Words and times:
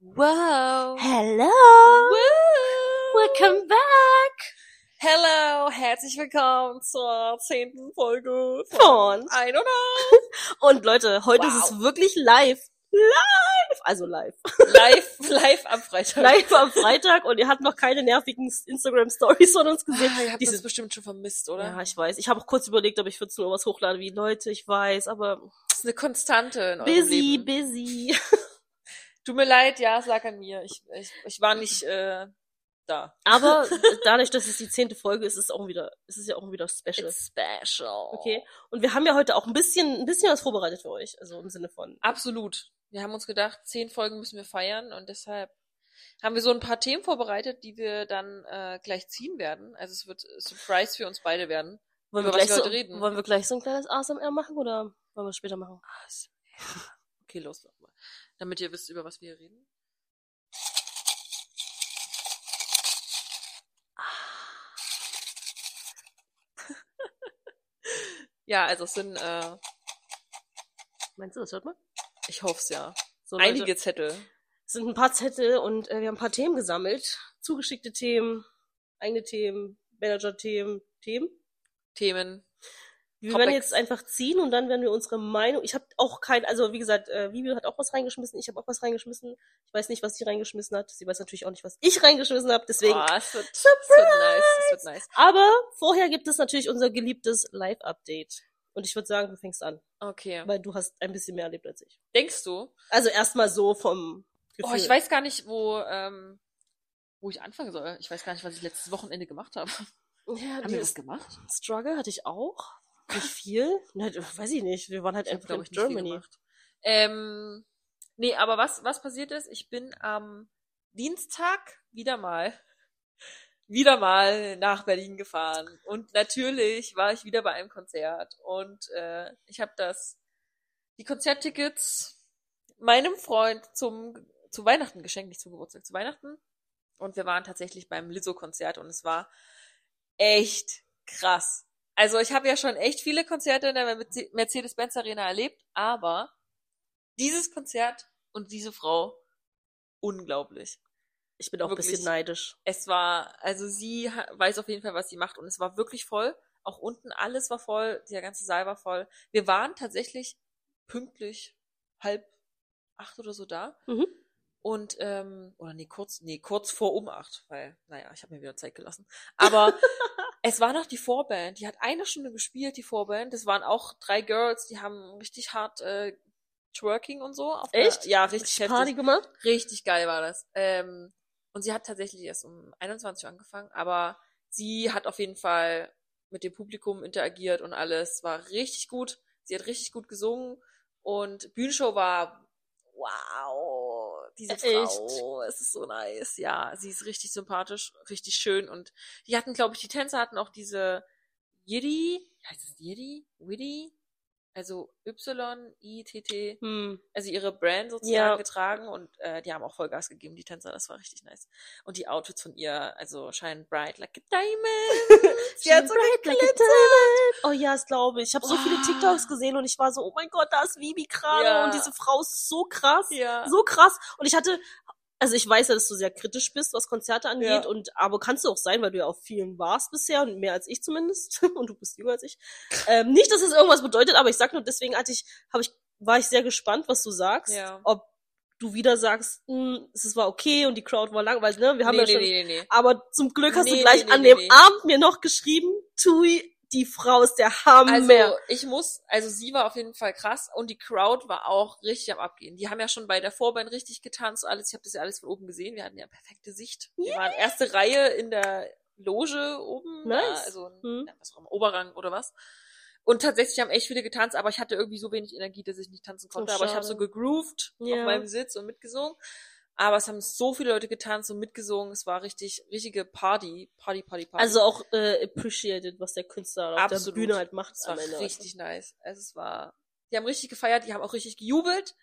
Wow. 0.00 0.96
Hello! 0.98 1.44
Woo. 2.10 3.20
Welcome 3.20 3.66
back! 3.68 4.34
Hello, 4.98 5.70
herzlich 5.70 6.16
willkommen 6.18 6.82
zur 6.82 7.38
zehnten 7.46 7.92
Folge 7.94 8.64
Von. 8.70 9.22
I 9.30 9.52
don't 9.52 9.62
know. 9.62 10.18
Und 10.68 10.84
Leute, 10.84 11.24
heute 11.26 11.46
Wow. 11.46 11.54
ist 11.56 11.70
es 11.70 11.78
wirklich 11.80 12.12
live. 12.16 12.60
Live! 12.96 13.80
Also 13.82 14.06
live. 14.06 14.34
Live, 14.72 15.18
live 15.28 15.66
am 15.66 15.80
Freitag. 15.82 16.22
Live 16.22 16.52
am 16.52 16.72
Freitag 16.72 17.24
und 17.24 17.38
ihr 17.38 17.46
habt 17.48 17.60
noch 17.60 17.76
keine 17.76 18.02
nervigen 18.02 18.50
Instagram-Stories 18.66 19.52
von 19.52 19.66
uns 19.68 19.84
gesehen. 19.84 20.12
Ah, 20.18 20.22
ihr 20.22 20.30
habt 20.32 20.40
Diese- 20.40 20.52
das 20.52 20.62
bestimmt 20.62 20.94
schon 20.94 21.02
vermisst, 21.02 21.48
oder? 21.50 21.64
Ja, 21.64 21.82
ich 21.82 21.96
weiß. 21.96 22.18
Ich 22.18 22.28
habe 22.28 22.40
auch 22.40 22.46
kurz 22.46 22.66
überlegt, 22.68 22.98
ob 22.98 23.06
ich 23.06 23.18
14 23.18 23.44
Uhr 23.44 23.50
was 23.50 23.66
hochlade 23.66 23.98
wie 23.98 24.10
Leute, 24.10 24.50
ich 24.50 24.66
weiß, 24.66 25.08
aber 25.08 25.40
Das 25.68 25.78
ist 25.80 25.84
eine 25.84 25.94
Konstante 25.94 26.60
in 26.60 26.80
eurem 26.80 26.94
busy, 26.94 27.20
Leben. 27.20 27.44
busy. 27.44 28.16
Tut 29.24 29.36
mir 29.36 29.44
leid, 29.44 29.78
ja, 29.80 29.98
es 29.98 30.06
lag 30.06 30.24
an 30.24 30.38
mir. 30.38 30.62
Ich, 30.62 30.82
ich, 30.94 31.10
ich 31.24 31.40
war 31.40 31.54
nicht 31.56 31.82
äh, 31.82 32.26
da. 32.86 33.14
Aber 33.24 33.66
dadurch, 34.04 34.30
dass 34.30 34.46
es 34.46 34.56
die 34.58 34.68
zehnte 34.70 34.94
Folge 34.94 35.26
ist, 35.26 35.34
ist 35.36 35.44
es 35.44 35.50
auch 35.50 35.66
wieder, 35.66 35.90
ist 36.06 36.16
es 36.18 36.26
ja 36.28 36.36
auch 36.36 36.50
wieder 36.50 36.68
special. 36.68 37.08
It's 37.08 37.26
special. 37.32 38.08
Okay. 38.12 38.44
Und 38.70 38.82
wir 38.82 38.94
haben 38.94 39.04
ja 39.04 39.14
heute 39.14 39.34
auch 39.34 39.46
ein 39.46 39.52
bisschen, 39.52 40.00
ein 40.00 40.06
bisschen 40.06 40.30
was 40.32 40.42
vorbereitet 40.42 40.82
für 40.82 40.90
euch. 40.90 41.20
Also 41.20 41.40
im 41.40 41.50
Sinne 41.50 41.68
von. 41.68 41.98
Absolut. 42.00 42.70
Wir 42.90 43.02
haben 43.02 43.14
uns 43.14 43.26
gedacht, 43.26 43.60
zehn 43.64 43.90
Folgen 43.90 44.18
müssen 44.18 44.36
wir 44.36 44.44
feiern 44.44 44.92
und 44.92 45.08
deshalb 45.08 45.50
haben 46.22 46.34
wir 46.34 46.42
so 46.42 46.50
ein 46.50 46.60
paar 46.60 46.78
Themen 46.80 47.02
vorbereitet, 47.02 47.64
die 47.64 47.76
wir 47.76 48.06
dann 48.06 48.44
äh, 48.44 48.78
gleich 48.82 49.08
ziehen 49.08 49.38
werden. 49.38 49.74
Also 49.76 49.92
es 49.92 50.06
wird 50.06 50.20
Surprise 50.38 50.96
für 50.96 51.06
uns 51.06 51.20
beide 51.20 51.48
werden. 51.48 51.80
Wollen 52.10 52.24
wir, 52.24 52.32
gleich 52.32 52.48
so, 52.48 52.56
heute 52.56 52.70
reden? 52.70 53.00
wollen 53.00 53.16
wir 53.16 53.22
gleich 53.22 53.46
so 53.48 53.56
ein 53.56 53.60
kleines 53.60 53.86
ASMR 53.88 54.30
machen 54.30 54.56
oder 54.56 54.94
wollen 55.14 55.26
wir 55.26 55.30
es 55.30 55.36
später 55.36 55.56
machen? 55.56 55.80
Okay, 57.24 57.40
los, 57.40 57.64
mach 57.64 57.72
mal. 57.80 57.90
Damit 58.38 58.60
ihr 58.60 58.70
wisst, 58.70 58.88
über 58.88 59.04
was 59.04 59.20
wir 59.20 59.36
reden. 59.38 59.66
ja, 68.46 68.64
also 68.66 68.84
es 68.84 68.94
sind, 68.94 69.16
äh, 69.16 69.56
Meinst 71.16 71.34
du, 71.34 71.40
das 71.40 71.52
hört 71.52 71.64
man? 71.64 71.74
Ich 72.28 72.42
hoff's 72.42 72.68
ja, 72.68 72.94
So, 73.24 73.36
Leute, 73.36 73.48
einige 73.48 73.76
Zettel. 73.76 74.14
Es 74.66 74.72
sind 74.72 74.88
ein 74.88 74.94
paar 74.94 75.12
Zettel 75.12 75.58
und 75.58 75.90
äh, 75.90 76.00
wir 76.00 76.08
haben 76.08 76.16
ein 76.16 76.18
paar 76.18 76.32
Themen 76.32 76.56
gesammelt. 76.56 77.18
Zugeschickte 77.40 77.92
Themen, 77.92 78.44
eigene 78.98 79.22
Themen, 79.22 79.78
Manager-Themen, 80.00 80.82
Themen. 81.02 81.28
Themen. 81.94 82.44
Wir 83.20 83.32
Topics. 83.32 83.46
werden 83.46 83.54
jetzt 83.54 83.72
einfach 83.72 84.04
ziehen 84.04 84.38
und 84.38 84.50
dann 84.50 84.68
werden 84.68 84.82
wir 84.82 84.90
unsere 84.90 85.18
Meinung. 85.18 85.64
Ich 85.64 85.74
habe 85.74 85.86
auch 85.96 86.20
kein, 86.20 86.44
also 86.44 86.72
wie 86.72 86.78
gesagt, 86.78 87.08
äh, 87.08 87.32
Vivi 87.32 87.48
hat 87.54 87.64
auch 87.64 87.78
was 87.78 87.94
reingeschmissen, 87.94 88.38
ich 88.38 88.48
habe 88.48 88.60
auch 88.60 88.66
was 88.66 88.82
reingeschmissen. 88.82 89.36
Ich 89.66 89.74
weiß 89.74 89.88
nicht, 89.88 90.02
was 90.02 90.16
sie 90.16 90.24
reingeschmissen 90.24 90.76
hat. 90.76 90.90
Sie 90.90 91.06
weiß 91.06 91.18
natürlich 91.18 91.46
auch 91.46 91.50
nicht, 91.50 91.64
was 91.64 91.78
ich 91.80 92.02
reingeschmissen 92.02 92.52
habe. 92.52 92.64
Deswegen. 92.68 92.94
Oh, 92.94 93.16
es 93.16 93.32
wird, 93.32 93.48
es 93.50 93.64
wird 93.64 94.08
nice, 94.20 94.44
es 94.58 94.70
wird 94.72 94.84
nice. 94.84 95.08
Aber 95.14 95.50
vorher 95.78 96.08
gibt 96.10 96.28
es 96.28 96.36
natürlich 96.36 96.68
unser 96.68 96.90
geliebtes 96.90 97.46
Live-Update. 97.52 98.42
Und 98.76 98.84
ich 98.84 98.94
würde 98.94 99.06
sagen, 99.06 99.30
du 99.30 99.36
fängst 99.38 99.62
an, 99.62 99.80
Okay. 100.00 100.42
weil 100.46 100.60
du 100.60 100.74
hast 100.74 100.94
ein 101.00 101.10
bisschen 101.10 101.34
mehr 101.34 101.46
erlebt 101.46 101.66
als 101.66 101.80
ich. 101.80 101.98
Denkst 102.14 102.44
du? 102.44 102.74
Also 102.90 103.08
erstmal 103.08 103.48
so 103.48 103.74
vom 103.74 104.26
Gefühl. 104.54 104.70
Oh, 104.70 104.76
ich 104.76 104.86
weiß 104.86 105.08
gar 105.08 105.22
nicht, 105.22 105.46
wo, 105.46 105.78
ähm, 105.88 106.38
wo 107.20 107.30
ich 107.30 107.40
anfangen 107.40 107.72
soll. 107.72 107.96
Ich 108.00 108.10
weiß 108.10 108.22
gar 108.22 108.34
nicht, 108.34 108.44
was 108.44 108.54
ich 108.54 108.60
letztes 108.60 108.92
Wochenende 108.92 109.26
gemacht 109.26 109.56
habe. 109.56 109.70
Ja, 110.26 110.56
Haben 110.56 110.70
wir 110.70 110.80
das 110.80 110.94
gemacht? 110.94 111.38
Struggle 111.50 111.96
hatte 111.96 112.10
ich 112.10 112.26
auch. 112.26 112.72
Nicht 113.14 113.24
viel. 113.26 113.80
Ne, 113.94 114.12
weiß 114.14 114.50
ich 114.50 114.62
nicht. 114.62 114.90
Wir 114.90 115.02
waren 115.02 115.16
halt 115.16 115.28
Ich 115.28 115.32
einfach 115.32 115.46
glaube 115.46 115.62
in 115.64 115.70
ich, 115.70 115.78
Germany. 115.78 116.10
gemacht. 116.10 116.38
Ähm, 116.82 117.64
nee, 118.16 118.34
aber 118.34 118.58
was, 118.58 118.84
was 118.84 119.00
passiert 119.00 119.30
ist, 119.30 119.46
ich 119.46 119.70
bin 119.70 119.94
am 120.00 120.50
Dienstag 120.92 121.78
wieder 121.92 122.16
mal, 122.18 122.52
wieder 123.68 123.96
mal 123.98 124.56
nach 124.56 124.84
Berlin 124.84 125.16
gefahren. 125.16 125.80
Und 125.84 126.12
natürlich 126.14 126.94
war 126.96 127.12
ich 127.12 127.24
wieder 127.24 127.42
bei 127.42 127.52
einem 127.52 127.68
Konzert. 127.68 128.36
Und 128.44 128.88
äh, 128.90 129.32
ich 129.46 129.60
habe 129.60 129.72
das, 129.76 130.18
die 130.98 131.04
Konzerttickets 131.04 132.24
meinem 132.78 133.16
Freund 133.16 133.64
zum, 133.74 134.14
zu 134.50 134.64
Weihnachten 134.64 135.02
geschenkt, 135.02 135.28
nicht 135.28 135.40
zum 135.40 135.52
Geburtstag, 135.52 135.84
zu 135.84 135.92
Weihnachten. 135.92 136.38
Und 136.98 137.16
wir 137.16 137.26
waren 137.26 137.44
tatsächlich 137.44 137.88
beim 137.88 138.10
Lizzo-Konzert 138.10 138.78
und 138.78 138.86
es 138.86 139.04
war 139.04 139.30
echt 140.16 140.82
krass. 141.06 141.66
Also 141.94 142.18
ich 142.18 142.32
habe 142.32 142.48
ja 142.48 142.56
schon 142.56 142.76
echt 142.76 143.00
viele 143.00 143.24
Konzerte 143.24 143.68
in 143.68 143.74
der 143.74 143.96
Merce- 143.96 144.30
Mercedes-Benz 144.32 144.96
Arena 144.96 145.26
erlebt, 145.26 145.62
aber 145.74 146.32
dieses 147.18 147.50
Konzert 147.52 148.06
und 148.32 148.52
diese 148.52 148.72
Frau, 148.72 149.18
unglaublich. 150.00 150.78
Ich 151.38 151.50
bin 151.50 151.60
auch 151.60 151.66
ein 151.66 151.70
Wirklich. 151.70 151.90
bisschen 151.90 152.04
neidisch. 152.04 152.56
Es 152.64 152.86
war, 152.86 153.34
also 153.42 153.68
sie 153.68 154.10
weiß 154.32 154.58
auf 154.58 154.68
jeden 154.68 154.82
Fall, 154.82 154.94
was 154.94 155.08
sie 155.08 155.16
macht 155.16 155.38
und 155.38 155.46
es 155.46 155.60
war 155.60 155.76
wirklich 155.76 156.04
voll. 156.04 156.34
Auch 156.62 156.78
unten 156.78 157.12
alles 157.12 157.50
war 157.50 157.58
voll, 157.58 158.02
der 158.10 158.22
ganze 158.22 158.44
Saal 158.44 158.66
war 158.66 158.76
voll. 158.76 159.06
Wir 159.30 159.46
waren 159.46 159.74
tatsächlich 159.76 160.36
pünktlich 160.86 161.56
halb 162.00 162.26
acht 162.96 163.18
oder 163.18 163.32
so 163.32 163.44
da. 163.44 163.76
Mhm. 163.86 164.06
Und, 164.62 164.96
ähm, 164.98 165.54
oder 165.58 165.74
nee, 165.74 165.86
kurz, 165.86 166.22
nee, 166.22 166.40
kurz 166.40 166.72
vor 166.72 166.94
um 166.94 167.08
acht, 167.08 167.44
weil, 167.48 167.76
naja, 167.86 168.10
ich 168.12 168.24
habe 168.24 168.34
mir 168.34 168.40
wieder 168.40 168.56
Zeit 168.56 168.74
gelassen. 168.74 169.06
Aber 169.36 169.72
es 170.42 170.58
war 170.58 170.72
noch 170.72 170.86
die 170.86 170.96
Vorband, 170.96 171.60
die 171.60 171.68
hat 171.68 171.76
eine 171.78 172.04
Stunde 172.04 172.32
gespielt, 172.32 172.76
die 172.76 172.82
Vorband. 172.82 173.32
Das 173.32 173.46
waren 173.46 173.62
auch 173.62 173.94
drei 174.00 174.22
Girls, 174.22 174.66
die 174.66 174.80
haben 174.80 175.14
richtig 175.18 175.54
hart 175.54 175.82
äh, 175.82 176.16
Twerking 176.76 177.22
und 177.22 177.34
so. 177.34 177.52
Auf 177.52 177.68
Echt? 177.70 178.04
Der, 178.04 178.10
ja, 178.10 178.24
richtig 178.24 178.58
heftig. 178.58 178.68
Party 178.68 178.94
gemacht? 178.94 179.28
Richtig 179.44 179.84
geil 179.84 180.08
war 180.08 180.20
das. 180.20 180.48
Ähm, 180.54 181.12
und 181.56 181.62
sie 181.62 181.72
hat 181.72 181.86
tatsächlich 181.86 182.20
erst 182.20 182.44
um 182.44 182.74
21 182.80 183.24
Uhr 183.24 183.30
angefangen, 183.30 183.70
aber 183.72 184.18
sie 184.50 184.92
hat 184.92 185.06
auf 185.06 185.18
jeden 185.18 185.36
Fall 185.36 185.90
mit 186.28 186.44
dem 186.44 186.52
Publikum 186.52 187.02
interagiert 187.02 187.62
und 187.62 187.72
alles 187.72 188.22
war 188.22 188.46
richtig 188.50 188.88
gut. 188.88 189.18
Sie 189.42 189.54
hat 189.54 189.64
richtig 189.64 189.90
gut 189.90 190.06
gesungen 190.06 190.62
und 191.00 191.54
Bühnenshow 191.54 191.94
war 191.94 192.46
wow, 192.92 194.28
diese 194.36 194.52
Echt? 194.52 194.66
Frau, 194.66 195.40
es 195.44 195.62
ist 195.62 195.72
so 195.72 195.86
nice. 195.86 196.36
Ja, 196.36 196.74
sie 196.76 196.90
ist 196.90 197.06
richtig 197.06 197.32
sympathisch, 197.32 197.94
richtig 198.10 198.34
schön 198.34 198.68
und 198.68 198.92
die 199.26 199.34
hatten, 199.34 199.54
glaube 199.54 199.76
ich, 199.76 199.80
die 199.80 199.88
Tänzer 199.88 200.18
hatten 200.18 200.36
auch 200.36 200.50
diese 200.50 201.06
Yiddy, 201.64 202.20
heißt 202.50 202.64
es 202.64 202.78
Yiddy? 202.78 203.26
Widdy? 203.38 203.94
Also 204.56 204.90
Y-I-T-T 205.04 206.58
Hm. 206.62 206.98
also 207.14 207.30
ihre 207.30 207.52
Brand 207.52 207.90
sozusagen 207.90 208.14
Ja. 208.14 208.36
getragen 208.36 208.88
und 208.88 209.10
äh, 209.20 209.42
die 209.42 209.52
haben 209.52 209.62
auch 209.62 209.74
Vollgas 209.74 210.08
gegeben, 210.08 210.34
die 210.34 210.44
Tänzer, 210.44 210.72
das 210.72 210.88
war 210.88 210.98
richtig 210.98 211.22
nice. 211.24 211.46
Und 211.84 211.98
die 211.98 212.08
Outfits 212.08 212.40
von 212.40 212.54
ihr, 212.56 212.96
also 212.98 213.30
shine 213.32 213.64
bright 213.64 213.98
like 213.98 214.16
a 214.16 214.20
diamond. 214.30 215.36
Sie 215.58 215.74
hat 215.74 215.86
so 215.86 215.92
Bright 215.94 216.24
like 216.24 216.36
a 216.36 216.40
geglitzert. 216.40 216.58
diamond. 216.58 217.44
Oh 217.44 217.50
ja, 217.52 217.72
das 217.72 217.84
glaube 217.84 218.22
ich. 218.22 218.28
Ich 218.30 218.34
habe 218.34 218.46
so 218.46 218.56
viele 218.56 218.76
Wow. 218.76 218.86
TikToks 218.86 219.28
gesehen 219.28 219.56
und 219.58 219.66
ich 219.66 219.78
war 219.78 219.92
so, 219.92 220.02
oh 220.02 220.12
mein 220.16 220.30
Gott, 220.30 220.48
da 220.50 220.62
ist 220.62 220.78
Vivi 220.78 221.04
gerade 221.04 221.44
Ja. 221.44 221.64
und 221.66 221.74
diese 221.74 221.92
Frau 221.92 222.20
ist 222.22 222.48
so 222.48 222.64
krass. 222.64 223.06
Ja. 223.10 223.46
So 223.48 223.62
krass. 223.62 223.98
Und 224.16 224.24
ich 224.26 224.34
hatte, 224.34 224.58
also 225.18 225.34
ich 225.34 225.48
weiß 225.48 225.68
ja, 225.68 225.74
dass 225.74 225.88
du 225.88 225.94
sehr 225.94 226.10
kritisch 226.10 226.52
bist, 226.52 226.72
was 226.74 226.88
Konzerte 226.88 227.28
angeht 227.28 227.48
Ja. 227.64 227.66
und 227.66 227.88
aber 227.96 228.18
kannst 228.20 228.44
du 228.44 228.50
auch 228.50 228.56
sein, 228.56 228.82
weil 228.82 228.90
du 228.90 228.98
ja 228.98 229.06
auf 229.06 229.22
vielen 229.22 229.58
warst 229.58 229.90
bisher 229.90 230.22
und 230.22 230.38
mehr 230.38 230.52
als 230.52 230.68
ich 230.68 230.82
zumindest 230.82 231.42
und 231.56 231.70
du 231.70 231.74
bist 231.74 231.98
jünger 231.98 232.12
als 232.12 232.22
ich. 232.22 232.38
Ähm, 232.88 233.12
nicht, 233.12 233.30
dass 233.32 233.42
es 233.42 233.52
irgendwas 233.52 233.82
bedeutet, 233.82 234.14
aber 234.16 234.28
ich 234.28 234.36
sag 234.36 234.52
nur, 234.52 234.62
deswegen 234.62 234.94
hatte 234.96 235.12
ich, 235.12 235.24
habe 235.52 235.62
ich, 235.62 235.70
war 235.98 236.18
ich 236.18 236.26
sehr 236.26 236.42
gespannt, 236.42 236.86
was 236.88 237.02
du 237.02 237.10
sagst, 237.10 237.54
Ja. 237.54 237.80
ob 237.84 238.04
du 238.58 238.72
wieder 238.74 238.96
sagst, 238.96 239.42
hm, 239.48 239.88
es 239.92 240.16
war 240.16 240.28
okay 240.28 240.66
und 240.66 240.76
die 240.76 240.84
Crowd 240.84 241.12
war 241.12 241.22
langweilig, 241.22 241.58
ne? 241.58 241.76
Wir 241.76 241.86
haben 241.86 241.96
nee, 241.96 242.02
ja 242.02 242.06
nee, 242.06 242.12
schon, 242.12 242.20
nee, 242.22 242.44
nee, 242.44 242.60
nee. 242.60 242.66
aber 242.70 243.02
zum 243.12 243.34
Glück 243.34 243.54
hast 243.56 243.64
Nee, 243.64 243.76
du 243.76 243.80
gleich 243.82 244.10
an 244.10 244.22
dem. 244.22 244.38
Abend 244.50 244.84
mir 244.84 244.98
noch 244.98 245.20
geschrieben, 245.20 245.68
Tui, 246.00 246.55
die 246.72 246.84
Frau 246.84 247.22
ist 247.22 247.36
der 247.36 247.50
Hammer. 247.64 247.92
Also 247.92 248.36
ich 248.48 248.64
muss, 248.66 249.00
also 249.06 249.28
sie 249.28 249.52
war 249.52 249.66
auf 249.66 249.76
jeden 249.76 249.94
Fall 249.94 250.12
krass 250.12 250.48
und 250.54 250.68
die 250.68 250.76
Crowd 250.78 251.28
war 251.28 251.46
auch 251.48 251.82
richtig 251.82 252.12
am 252.12 252.18
Abgehen. 252.18 252.56
Die 252.56 252.68
haben 252.68 252.80
ja 252.80 252.88
schon 252.88 253.06
bei 253.06 253.20
der 253.20 253.30
Vorband 253.30 253.70
richtig 253.70 254.02
getanzt, 254.02 254.44
alles. 254.44 254.68
Ich 254.68 254.74
habe 254.74 254.82
das 254.82 254.92
ja 254.94 255.00
alles 255.02 255.20
von 255.20 255.28
oben 255.28 255.46
gesehen. 255.46 255.76
Wir 255.76 255.84
hatten 255.84 255.98
ja 255.98 256.06
perfekte 256.06 256.52
Sicht. 256.52 256.90
Wir 256.96 257.14
waren 257.14 257.32
erste 257.32 257.72
Reihe 257.72 258.08
in 258.08 258.30
der 258.30 258.68
Loge 258.98 259.58
oben, 259.60 260.08
Nice. 260.08 260.20
da, 260.40 260.44
also 260.46 260.70
Hm. 260.82 261.04
ja, 261.06 261.14
was 261.20 261.32
auch 261.34 261.38
immer, 261.38 261.52
Oberrang 261.52 261.92
oder 261.92 262.10
was. 262.10 262.32
Und 263.04 263.22
tatsächlich 263.22 263.60
haben 263.60 263.70
echt 263.70 263.86
viele 263.86 264.02
getanzt, 264.02 264.34
aber 264.34 264.48
ich 264.48 264.58
hatte 264.58 264.74
irgendwie 264.74 264.98
so 264.98 265.12
wenig 265.12 265.32
Energie, 265.34 265.62
dass 265.62 265.78
ich 265.78 265.90
nicht 265.90 266.04
tanzen 266.04 266.28
konnte. 266.28 266.52
Oh, 266.52 266.56
aber 266.56 266.64
ich 266.64 266.74
habe 266.74 266.84
so 266.84 266.96
gegroovt 266.96 267.74
Ja. 267.78 267.98
auf 267.98 268.04
meinem 268.06 268.26
Sitz 268.26 268.56
und 268.56 268.66
mitgesungen. 268.66 269.14
Aber 269.78 269.96
es 269.98 270.08
haben 270.08 270.20
so 270.22 270.54
viele 270.54 270.70
Leute 270.70 270.88
getanzt 270.88 271.30
und 271.30 271.38
mitgesungen. 271.38 271.92
Es 271.92 272.06
war 272.06 272.22
richtig, 272.22 272.64
richtige 272.70 273.04
Party, 273.04 273.70
Party, 273.76 274.02
Party, 274.02 274.24
Party. 274.26 274.42
Also 274.42 274.62
auch 274.62 274.82
äh, 274.92 275.22
appreciated, 275.24 276.00
was 276.00 276.14
der 276.14 276.24
Künstler 276.24 276.70
auf 276.70 276.88
der 276.88 276.96
Absolut. 276.96 277.14
Bühne 277.14 277.36
halt 277.36 277.52
macht 277.52 277.74
Es 277.74 277.86
war 277.86 277.98
Ende. 277.98 278.18
richtig 278.18 278.54
nice. 278.54 278.94
Also 279.00 279.20
es 279.20 279.36
war, 279.36 279.74
die 280.10 280.16
haben 280.16 280.24
richtig 280.24 280.48
gefeiert, 280.48 280.86
die 280.86 280.94
haben 280.94 281.02
auch 281.02 281.12
richtig 281.12 281.36
gejubelt 281.36 281.94